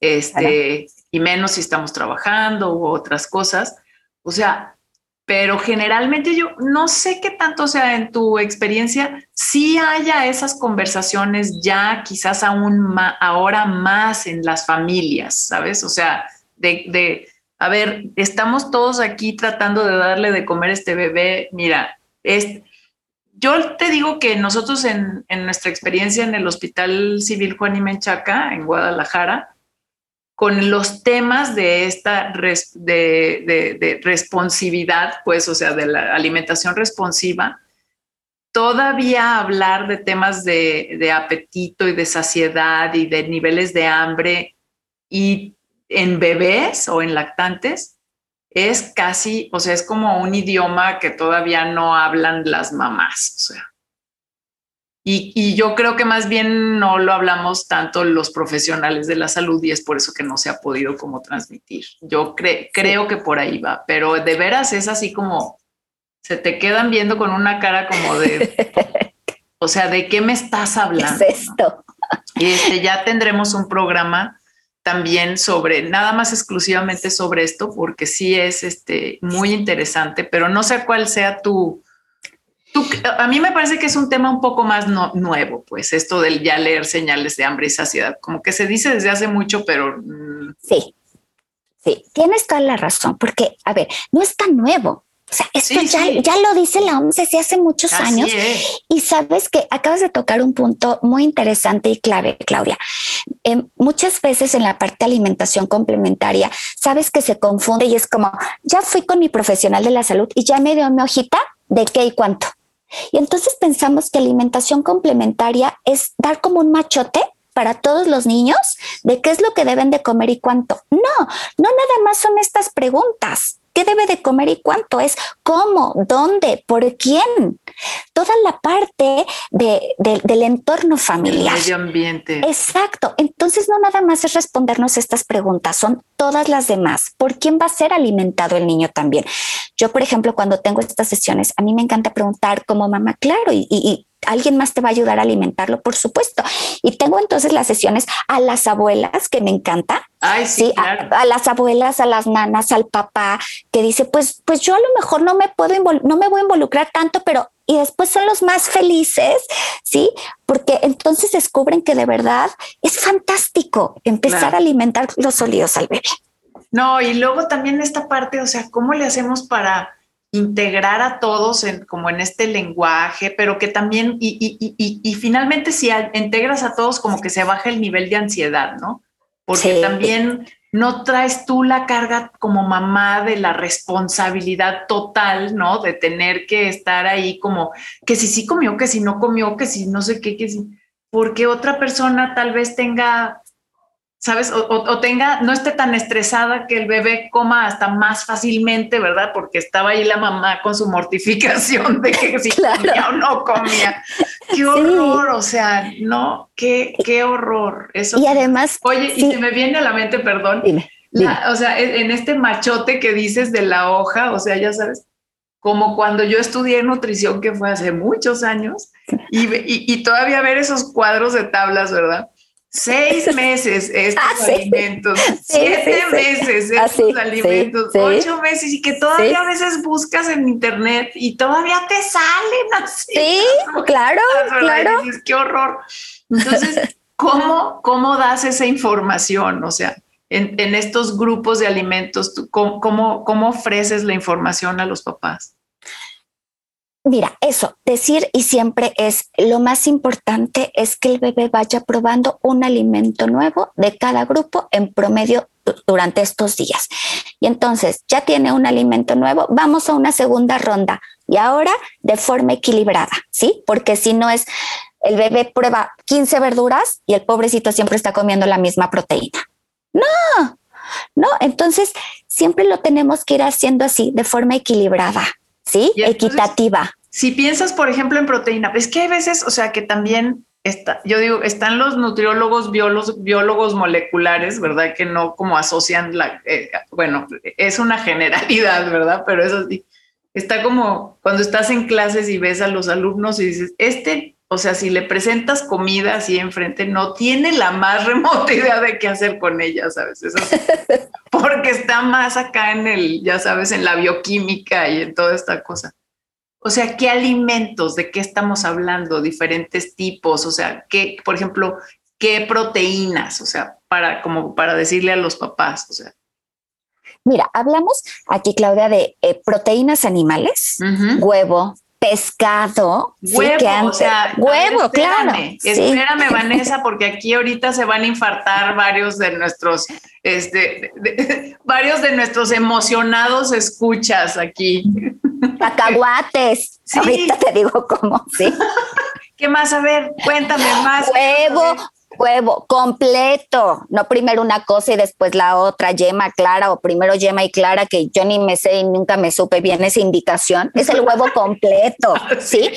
este, 0.00 0.86
y 1.10 1.18
menos 1.18 1.50
si 1.50 1.62
estamos 1.62 1.92
trabajando 1.92 2.72
u 2.72 2.86
otras 2.86 3.26
cosas, 3.26 3.74
o 4.22 4.30
sea, 4.30 4.76
pero 5.24 5.58
generalmente 5.58 6.36
yo 6.36 6.52
no 6.60 6.86
sé 6.86 7.20
qué 7.20 7.30
tanto 7.30 7.66
sea 7.66 7.96
en 7.96 8.12
tu 8.12 8.38
experiencia, 8.38 9.18
si 9.32 9.78
haya 9.78 10.26
esas 10.26 10.54
conversaciones 10.54 11.60
ya 11.60 12.04
quizás 12.06 12.44
aún 12.44 12.94
ahora 13.18 13.64
más 13.64 14.28
en 14.28 14.42
las 14.42 14.64
familias, 14.64 15.36
¿sabes? 15.48 15.82
O 15.82 15.88
sea, 15.88 16.24
de, 16.54 17.26
a 17.62 17.68
ver, 17.68 18.06
estamos 18.16 18.70
todos 18.70 18.98
aquí 18.98 19.36
tratando 19.36 19.84
de 19.84 19.96
darle 19.96 20.32
de 20.32 20.44
comer 20.44 20.70
a 20.70 20.72
este 20.72 20.94
bebé, 20.94 21.48
mira, 21.52 21.98
es, 22.22 22.62
yo 23.34 23.76
te 23.76 23.90
digo 23.90 24.18
que 24.18 24.36
nosotros 24.36 24.84
en, 24.84 25.24
en 25.28 25.44
nuestra 25.44 25.70
experiencia 25.70 26.24
en 26.24 26.34
el 26.34 26.46
Hospital 26.46 27.22
Civil 27.22 27.56
Juan 27.56 27.76
y 27.76 27.80
Menchaca, 27.80 28.52
en 28.52 28.66
Guadalajara, 28.66 29.52
con 30.34 30.70
los 30.70 31.04
temas 31.04 31.54
de 31.54 31.86
esta 31.86 32.32
de, 32.34 34.00
responsividad, 34.02 35.14
pues, 35.24 35.48
o 35.48 35.54
sea, 35.54 35.72
de 35.72 35.86
la 35.86 36.16
alimentación 36.16 36.74
responsiva, 36.74 37.60
todavía 38.50 39.38
hablar 39.38 39.86
de 39.86 39.98
temas 39.98 40.42
de, 40.42 41.12
apetito 41.14 41.86
y 41.86 41.92
de 41.92 42.06
saciedad 42.06 42.92
y 42.92 43.06
de 43.06 43.28
niveles 43.28 43.72
de 43.72 43.86
hambre 43.86 44.56
y 45.08 45.54
en 45.94 46.18
bebés 46.18 46.88
o 46.88 47.02
en 47.02 47.14
lactantes 47.14 47.98
es 48.50 48.92
casi, 48.94 49.48
o 49.52 49.60
sea, 49.60 49.72
es 49.72 49.82
como 49.82 50.20
un 50.20 50.34
idioma 50.34 50.98
que 50.98 51.10
todavía 51.10 51.64
no 51.64 51.96
hablan 51.96 52.42
las 52.50 52.72
mamás, 52.72 53.34
o 53.38 53.52
sea. 53.54 53.68
Y, 55.04 55.56
yo 55.56 55.74
creo 55.74 55.96
que 55.96 56.04
más 56.04 56.28
bien 56.28 56.78
no 56.78 56.98
lo 56.98 57.12
hablamos 57.12 57.66
tanto 57.66 58.04
los 58.04 58.30
profesionales 58.30 59.08
de 59.08 59.16
la 59.16 59.26
salud 59.26 59.60
y 59.64 59.72
es 59.72 59.82
por 59.82 59.96
eso 59.96 60.12
que 60.12 60.22
no 60.22 60.36
se 60.36 60.48
ha 60.48 60.60
podido 60.60 60.96
como 60.96 61.20
transmitir. 61.20 61.84
Yo 62.00 62.36
creo 62.36 63.08
que 63.08 63.16
por 63.16 63.40
ahí 63.40 63.58
va, 63.58 63.82
pero 63.84 64.14
de 64.14 64.36
veras 64.36 64.72
es 64.72 64.86
así 64.86 65.12
como 65.12 65.58
se 66.22 66.36
te 66.36 66.60
quedan 66.60 66.90
viendo 66.90 67.18
con 67.18 67.32
una 67.32 67.58
cara 67.58 67.88
como 67.88 68.16
de, 68.20 68.54
o 69.58 69.66
sea, 69.66 69.88
¿de 69.88 70.06
qué 70.06 70.20
me 70.20 70.34
estás 70.34 70.76
hablando? 70.76 71.18
¿Qué 71.18 71.32
es 71.32 71.48
esto? 71.48 71.84
Y 72.36 72.46
este, 72.46 72.80
ya 72.80 73.04
tendremos 73.04 73.54
un 73.54 73.68
programa 73.68 74.40
también 74.82 75.38
sobre, 75.38 75.82
nada 75.82 76.12
más 76.12 76.32
exclusivamente 76.32 77.10
sobre 77.10 77.44
esto, 77.44 77.70
porque 77.74 78.06
sí 78.06 78.34
es 78.34 78.64
este, 78.64 79.18
muy 79.22 79.52
interesante, 79.52 80.24
pero 80.24 80.48
no 80.48 80.62
sé 80.62 80.84
cuál 80.84 81.08
sea 81.08 81.40
tu, 81.40 81.82
a 83.18 83.28
mí 83.28 83.40
me 83.40 83.52
parece 83.52 83.78
que 83.78 83.86
es 83.86 83.96
un 83.96 84.08
tema 84.08 84.30
un 84.30 84.40
poco 84.40 84.64
más 84.64 84.86
nuevo, 85.14 85.64
pues 85.66 85.92
esto 85.92 86.20
del 86.20 86.42
ya 86.42 86.58
leer 86.58 86.84
señales 86.84 87.36
de 87.36 87.44
hambre 87.44 87.66
y 87.66 87.70
saciedad, 87.70 88.16
como 88.20 88.42
que 88.42 88.52
se 88.52 88.66
dice 88.66 88.94
desde 88.94 89.10
hace 89.10 89.28
mucho, 89.28 89.64
pero... 89.64 89.98
Mm, 89.98 90.54
sí, 90.60 90.94
sí, 91.84 92.04
tienes 92.12 92.46
toda 92.46 92.60
la 92.60 92.76
razón, 92.76 93.18
porque, 93.18 93.56
a 93.64 93.74
ver, 93.74 93.88
no 94.10 94.22
es 94.22 94.36
tan 94.36 94.56
nuevo. 94.56 95.04
O 95.32 95.34
sea, 95.34 95.48
esto 95.54 95.80
ya, 95.80 96.10
ya, 96.20 96.36
lo 96.36 96.54
dice 96.54 96.82
la 96.82 96.98
OMS 96.98 97.16
desde 97.16 97.38
hace 97.38 97.56
muchos 97.56 97.94
años. 97.94 98.30
Y 98.86 99.00
sabes 99.00 99.48
que 99.48 99.66
acabas 99.70 100.00
de 100.00 100.10
tocar 100.10 100.42
un 100.42 100.52
punto 100.52 100.98
muy 101.00 101.24
interesante 101.24 101.88
y 101.88 101.98
clave, 101.98 102.36
Claudia. 102.46 102.76
Em, 103.42 103.66
muchas 103.76 104.20
veces 104.20 104.54
en 104.54 104.62
la 104.62 104.78
parte 104.78 104.96
de 105.00 105.06
alimentación 105.06 105.66
complementaria, 105.66 106.50
sabes 106.76 107.10
que 107.10 107.22
se 107.22 107.38
confunde 107.38 107.86
y 107.86 107.94
es 107.94 108.06
como, 108.06 108.30
ya 108.62 108.82
fui 108.82 109.06
con 109.06 109.20
mi 109.20 109.30
profesional 109.30 109.82
de 109.82 109.90
la 109.90 110.02
salud 110.02 110.28
y 110.34 110.44
ya 110.44 110.58
me 110.58 110.74
dio 110.74 110.90
mi 110.90 111.00
hojita 111.00 111.38
de 111.68 111.86
qué 111.86 112.04
y 112.04 112.10
cuánto. 112.10 112.48
Y 113.10 113.16
entonces 113.16 113.56
pensamos 113.58 114.10
que 114.10 114.18
alimentación 114.18 114.82
complementaria 114.82 115.80
es 115.86 116.12
dar 116.18 116.42
como 116.42 116.60
un 116.60 116.72
machote 116.72 117.22
para 117.54 117.80
todos 117.80 118.06
los 118.06 118.26
niños 118.26 118.58
de 119.02 119.22
qué 119.22 119.30
es 119.30 119.40
lo 119.40 119.54
que 119.54 119.64
deben 119.64 119.88
de 119.88 120.02
comer 120.02 120.28
y 120.28 120.40
cuánto. 120.40 120.82
No, 120.90 120.98
no 120.98 121.70
nada 121.70 122.04
más 122.04 122.18
son 122.18 122.36
estas 122.38 122.68
preguntas 122.68 123.61
qué 123.72 123.84
debe 123.84 124.06
de 124.06 124.22
comer 124.22 124.48
y 124.48 124.60
cuánto, 124.62 125.00
es 125.00 125.16
cómo, 125.42 125.94
dónde, 126.08 126.64
por 126.66 126.96
quién. 126.96 127.58
Toda 128.12 128.32
la 128.44 128.60
parte 128.60 129.26
del 129.50 130.42
entorno 130.42 130.96
familiar. 130.96 131.54
medio 131.58 131.76
ambiente. 131.76 132.38
Exacto. 132.40 133.14
Entonces 133.16 133.68
no 133.68 133.78
nada 133.78 134.02
más 134.02 134.24
es 134.24 134.34
respondernos 134.34 134.96
estas 134.96 135.24
preguntas, 135.24 135.76
son 135.76 136.02
todas 136.16 136.48
las 136.48 136.68
demás. 136.68 137.12
¿Por 137.16 137.38
quién 137.38 137.58
va 137.60 137.66
a 137.66 137.70
ser 137.70 137.92
alimentado 137.92 138.56
el 138.56 138.66
niño 138.66 138.90
también? 138.92 139.24
Yo, 139.76 139.90
por 139.90 140.02
ejemplo, 140.02 140.34
cuando 140.34 140.60
tengo 140.60 140.80
estas 140.80 141.08
sesiones, 141.08 141.52
a 141.56 141.62
mí 141.62 141.74
me 141.74 141.82
encanta 141.82 142.12
preguntar 142.12 142.64
como 142.64 142.88
mamá, 142.88 143.14
claro, 143.18 143.52
y 143.52 144.06
alguien 144.26 144.56
más 144.56 144.72
te 144.72 144.80
va 144.80 144.88
a 144.88 144.92
ayudar 144.92 145.18
a 145.18 145.22
alimentarlo, 145.22 145.80
por 145.80 145.94
supuesto. 145.94 146.42
Y 146.82 146.96
tengo 146.96 147.18
entonces 147.18 147.52
las 147.52 147.66
sesiones 147.66 148.06
a 148.28 148.40
las 148.40 148.66
abuelas, 148.66 149.28
que 149.28 149.40
me 149.40 149.50
encanta. 149.50 150.06
Ay, 150.20 150.46
sí, 150.46 150.72
a, 150.76 151.24
las 151.24 151.48
abuelas, 151.48 152.00
a 152.00 152.06
las 152.06 152.26
nanas, 152.26 152.72
al 152.72 152.86
papá, 152.86 153.40
que 153.72 153.82
dice, 153.82 154.04
pues, 154.04 154.42
pues 154.44 154.60
yo 154.60 154.74
a 154.74 154.78
lo 154.78 154.86
mejor 154.96 155.22
no 155.22 155.34
me 155.34 155.48
puedo, 155.48 155.74
no 156.02 156.16
me 156.16 156.28
voy 156.28 156.40
a 156.40 156.44
involucrar 156.44 156.88
tanto, 156.92 157.22
pero 157.24 157.50
y 157.66 157.78
después 157.78 158.08
son 158.08 158.26
los 158.26 158.42
más 158.42 158.68
felices, 158.68 159.46
¿sí? 159.84 160.10
Porque 160.46 160.80
entonces 160.82 161.32
descubren 161.32 161.82
que 161.82 161.94
de 161.94 162.06
verdad 162.06 162.50
es 162.82 162.98
fantástico 162.98 164.00
empezar 164.04 164.54
a 164.54 164.58
alimentar 164.58 165.08
los 165.16 165.36
sólidos 165.36 165.76
al 165.76 165.86
bebé. 165.86 166.02
No, 166.70 167.00
y 167.00 167.14
luego 167.14 167.48
también 167.48 167.80
esta 167.80 168.08
parte, 168.08 168.40
o 168.40 168.46
sea, 168.46 168.68
¿cómo 168.70 168.94
le 168.94 169.04
hacemos 169.04 169.46
para 169.46 169.94
integrar 170.32 171.02
a 171.02 171.20
todos 171.20 171.62
en, 171.62 171.84
como 171.84 172.08
en 172.08 172.20
este 172.20 172.46
lenguaje, 172.46 173.32
pero 173.36 173.58
que 173.58 173.68
también, 173.68 174.16
y, 174.18 174.38
y, 174.40 174.74
y, 174.78 175.00
y, 175.02 175.14
finalmente 175.14 175.72
si 175.72 175.90
integras 176.14 176.62
a 176.62 176.74
todos 176.74 177.00
como 177.00 177.20
que 177.20 177.28
se 177.28 177.44
baja 177.44 177.68
el 177.68 177.80
nivel 177.80 178.08
de 178.08 178.16
ansiedad, 178.16 178.76
¿no? 178.80 179.02
Porque 179.44 179.80
también 179.82 180.46
no 180.72 181.04
traes 181.04 181.44
tú 181.44 181.62
la 181.62 181.84
carga 181.84 182.32
como 182.38 182.66
mamá 182.66 183.20
de 183.22 183.36
la 183.36 183.52
responsabilidad 183.52 184.86
total, 184.88 185.54
¿no? 185.54 185.80
De 185.82 185.92
tener 185.92 186.46
que 186.46 186.68
estar 186.68 187.06
ahí 187.06 187.38
como 187.38 187.72
que 188.06 188.16
si 188.16 188.26
sí 188.26 188.46
comió, 188.46 188.78
que 188.78 188.86
si 188.86 189.00
no 189.00 189.20
comió, 189.20 189.58
que 189.58 189.66
si 189.66 189.86
no 189.86 190.00
sé 190.00 190.22
qué, 190.22 190.38
que 190.38 190.48
si, 190.48 190.66
porque 191.10 191.46
otra 191.46 191.78
persona 191.78 192.34
tal 192.34 192.54
vez 192.54 192.74
tenga 192.74 193.41
¿sabes? 194.22 194.52
O, 194.52 195.00
tenga, 195.00 195.40
no 195.40 195.52
esté 195.52 195.72
tan 195.72 195.96
estresada 195.96 196.68
que 196.68 196.78
el 196.78 196.86
bebé 196.86 197.28
coma 197.32 197.66
hasta 197.66 197.88
más 197.88 198.24
fácilmente, 198.24 199.00
¿verdad? 199.00 199.32
Porque 199.34 199.58
estaba 199.58 199.90
ahí 199.90 200.04
la 200.04 200.16
mamá 200.16 200.62
con 200.62 200.76
su 200.76 200.88
mortificación 200.88 202.00
de 202.00 202.12
que 202.12 202.38
si 202.38 202.50
comía 202.50 203.08
o 203.08 203.12
no 203.12 203.42
comía. 203.42 204.04
Qué 204.54 204.64
horror, 204.64 205.30
o 205.30 205.42
sea, 205.42 205.92
no, 206.02 206.50
qué, 206.54 206.94
qué 207.04 207.24
horror. 207.24 207.90
Eso. 207.94 208.18
Y 208.20 208.26
además. 208.26 208.78
Oye, 208.82 209.12
y 209.16 209.32
se 209.32 209.38
me 209.38 209.50
viene 209.50 209.78
a 209.78 209.80
la 209.80 209.92
mente, 209.92 210.18
perdón. 210.18 210.62
Dime, 210.62 210.90
o 211.48 211.56
sea, 211.56 211.78
en 211.78 212.10
este 212.10 212.34
machote 212.34 213.00
que 213.00 213.14
dices 213.14 213.50
de 213.50 213.62
la 213.62 213.90
hoja, 213.90 214.32
o 214.32 214.38
sea, 214.38 214.56
ya 214.58 214.72
sabes, 214.72 215.06
como 215.58 215.96
cuando 215.96 216.22
yo 216.22 216.38
estudié 216.38 216.82
nutrición, 216.82 217.40
que 217.40 217.54
fue 217.54 217.70
hace 217.70 217.92
muchos 217.92 218.42
años, 218.42 218.92
y, 219.30 219.48
y 219.64 220.02
todavía 220.02 220.42
ver 220.42 220.58
esos 220.58 220.92
cuadros 220.92 221.32
de 221.32 221.44
tablas, 221.44 221.90
¿verdad? 221.92 222.28
Seis 222.72 223.32
meses 223.34 223.90
estos 223.92 224.24
ah, 224.24 224.44
alimentos, 224.46 225.18
siete 225.44 226.04
meses 226.10 226.70
estos 226.70 227.16
alimentos, 227.16 227.94
ocho 227.94 228.40
meses 228.40 228.72
y 228.72 228.80
que 228.80 228.94
todavía 228.94 229.40
a 229.40 229.44
veces 229.44 229.82
buscas 229.82 230.28
en 230.28 230.48
internet 230.48 231.12
y 231.14 231.36
todavía 231.36 231.80
te 231.88 232.02
salen 232.02 232.82
así. 232.82 233.12
Sí, 233.14 233.40
claro, 233.86 234.20
claro. 234.60 235.02
qué 235.24 235.34
horror. 235.34 235.80
Entonces, 236.30 236.96
¿cómo, 237.16 237.80
¿cómo 237.82 238.16
das 238.16 238.44
esa 238.44 238.64
información? 238.64 239.62
O 239.64 239.70
sea, 239.70 239.96
en, 240.30 240.58
en 240.58 240.74
estos 240.74 241.18
grupos 241.18 241.58
de 241.58 241.66
alimentos, 241.66 242.34
¿cómo, 242.50 243.24
¿cómo 243.24 243.48
ofreces 243.48 244.02
la 244.04 244.14
información 244.14 244.80
a 244.80 244.86
los 244.86 245.02
papás? 245.02 245.56
Mira, 247.04 247.36
eso, 247.40 247.76
decir 247.84 248.28
y 248.32 248.44
siempre 248.44 248.92
es 248.96 249.28
lo 249.36 249.58
más 249.58 249.88
importante 249.88 250.70
es 250.74 250.96
que 250.96 251.08
el 251.08 251.18
bebé 251.18 251.48
vaya 251.48 251.80
probando 251.80 252.38
un 252.42 252.62
alimento 252.62 253.26
nuevo 253.26 253.72
de 253.74 253.98
cada 253.98 254.24
grupo 254.24 254.68
en 254.70 254.94
promedio 254.94 255.48
durante 255.86 256.20
estos 256.20 256.56
días. 256.56 256.88
Y 257.40 257.48
entonces 257.48 258.04
ya 258.06 258.20
tiene 258.20 258.52
un 258.52 258.66
alimento 258.66 259.16
nuevo, 259.16 259.46
vamos 259.50 259.88
a 259.88 259.94
una 259.94 260.12
segunda 260.12 260.58
ronda. 260.58 261.00
y 261.26 261.38
ahora 261.38 261.72
de 262.02 262.16
forma 262.16 262.52
equilibrada, 262.52 263.12
¿sí? 263.30 263.62
Porque 263.66 263.96
si 263.96 264.12
no 264.12 264.28
es, 264.28 264.44
el 265.00 265.16
bebé 265.16 265.50
prueba 265.52 265.92
15 266.04 266.38
verduras 266.40 267.02
y 267.06 267.14
el 267.14 267.24
pobrecito 267.24 267.72
siempre 267.72 267.96
está 267.96 268.12
comiendo 268.12 268.46
la 268.46 268.58
misma 268.58 268.90
proteína. 268.90 269.40
No, 269.92 270.58
no, 271.14 271.28
entonces 271.40 271.92
siempre 272.26 272.64
lo 272.64 272.78
tenemos 272.80 273.24
que 273.24 273.34
ir 273.34 273.42
haciendo 273.42 273.84
así, 273.84 274.12
de 274.14 274.24
forma 274.24 274.56
equilibrada, 274.56 275.24
¿sí? 275.64 275.92
Equitativa. 275.96 276.90
Si 277.10 277.32
piensas, 277.32 277.72
por 277.72 277.88
ejemplo, 277.88 278.18
en 278.18 278.26
proteína, 278.26 278.72
es 278.74 278.88
que 278.88 279.02
hay 279.02 279.08
veces, 279.08 279.44
o 279.44 279.50
sea, 279.50 279.72
que 279.72 279.82
también 279.82 280.46
Está, 280.64 281.00
yo 281.04 281.18
digo, 281.18 281.42
están 281.42 281.80
los 281.80 281.96
nutriólogos, 281.96 282.70
biólogos, 282.70 283.20
biólogos 283.24 283.74
moleculares, 283.74 284.60
¿verdad? 284.60 284.94
Que 284.94 285.04
no 285.04 285.34
como 285.34 285.58
asocian 285.58 286.16
la, 286.16 286.40
eh, 286.44 286.70
bueno, 286.92 287.26
es 287.42 287.80
una 287.80 287.98
generalidad, 287.98 288.88
¿verdad? 288.92 289.24
Pero 289.26 289.42
eso 289.42 289.66
sí, 289.68 289.84
está 290.34 290.62
como 290.62 291.18
cuando 291.20 291.42
estás 291.42 291.70
en 291.70 291.88
clases 291.88 292.28
y 292.28 292.38
ves 292.38 292.60
a 292.60 292.68
los 292.68 292.88
alumnos 292.88 293.40
y 293.40 293.46
dices, 293.46 293.74
este, 293.78 294.36
o 294.52 294.58
sea, 294.58 294.74
si 294.74 294.90
le 294.90 295.00
presentas 295.00 295.62
comida 295.62 296.16
así 296.16 296.38
enfrente, 296.38 296.84
no 296.84 297.14
tiene 297.14 297.52
la 297.52 297.70
más 297.70 298.04
remota 298.06 298.52
idea 298.52 298.82
de 298.82 298.98
qué 298.98 299.08
hacer 299.08 299.38
con 299.38 299.62
ella, 299.62 299.88
¿sabes? 299.88 300.22
Eso 300.22 300.36
porque 301.30 301.70
está 301.70 302.02
más 302.02 302.36
acá 302.36 302.72
en 302.72 302.86
el, 302.86 303.22
ya 303.22 303.38
sabes, 303.38 303.72
en 303.72 303.82
la 303.82 303.94
bioquímica 303.94 304.90
y 304.90 305.00
en 305.00 305.14
toda 305.14 305.34
esta 305.34 305.62
cosa. 305.62 305.94
O 306.58 306.68
sea, 306.68 306.98
¿qué 306.98 307.08
alimentos? 307.08 307.96
¿De 307.96 308.10
qué 308.10 308.20
estamos 308.20 308.66
hablando? 308.66 309.22
Diferentes 309.22 309.96
tipos, 309.96 310.44
o 310.44 310.50
sea, 310.50 310.84
¿qué, 310.90 311.16
por 311.24 311.34
ejemplo, 311.34 311.78
qué 312.18 312.44
proteínas? 312.46 313.40
O 313.40 313.46
sea, 313.46 313.78
para, 313.88 314.20
como 314.20 314.54
para 314.54 314.74
decirle 314.74 315.12
a 315.12 315.16
los 315.16 315.36
papás, 315.36 315.86
o 315.88 315.94
sea. 315.94 316.12
Mira, 317.24 317.48
hablamos 317.54 318.02
aquí, 318.26 318.54
Claudia, 318.54 318.90
de 318.90 319.16
eh, 319.22 319.40
proteínas 319.42 320.04
animales, 320.04 320.76
huevo, 321.20 321.74
pescado. 322.02 323.16
Huevo, 323.22 323.86
o 323.88 323.92
sea, 323.92 324.34
huevo, 324.36 324.90
claro. 324.90 325.32
Espérame, 325.62 326.32
Vanessa, 326.32 326.82
porque 326.82 327.06
aquí 327.06 327.32
ahorita 327.32 327.72
se 327.72 327.84
van 327.84 328.02
a 328.02 328.06
infartar 328.06 328.74
varios 328.74 329.18
de 329.18 329.38
nuestros, 329.38 329.86
este, 330.24 330.92
varios 331.64 332.02
de 332.02 332.16
nuestros 332.16 332.50
emocionados 332.50 333.52
escuchas 333.52 334.36
aquí. 334.36 334.84
Cacahuates. 335.60 336.80
Ahorita 336.96 337.38
te 337.38 337.52
digo 337.52 337.86
cómo, 337.86 338.24
sí. 338.36 338.52
¿Qué 339.36 339.48
más? 339.48 339.72
A 339.72 339.80
ver, 339.80 340.12
cuéntame 340.24 340.64
más. 340.82 341.08
Huevo, 341.14 341.76
huevo 342.18 342.64
completo, 342.68 343.82
no 343.88 344.04
primero 344.04 344.42
una 344.42 344.64
cosa 344.64 344.92
y 344.92 344.96
después 344.96 345.34
la 345.34 345.56
otra, 345.56 345.92
yema 345.92 346.30
clara 346.30 346.72
o 346.72 346.80
primero 346.80 347.14
yema 347.14 347.44
y 347.44 347.50
clara, 347.50 347.86
que 347.86 348.08
yo 348.08 348.24
ni 348.24 348.38
me 348.38 348.56
sé 348.56 348.76
y 348.76 348.84
nunca 348.84 349.16
me 349.16 349.30
supe 349.30 349.60
bien 349.60 349.84
esa 349.84 350.00
indicación, 350.00 350.70
es 350.74 350.88
el 350.88 351.00
huevo 351.00 351.26
completo, 351.34 352.14
¿sí? 352.40 352.70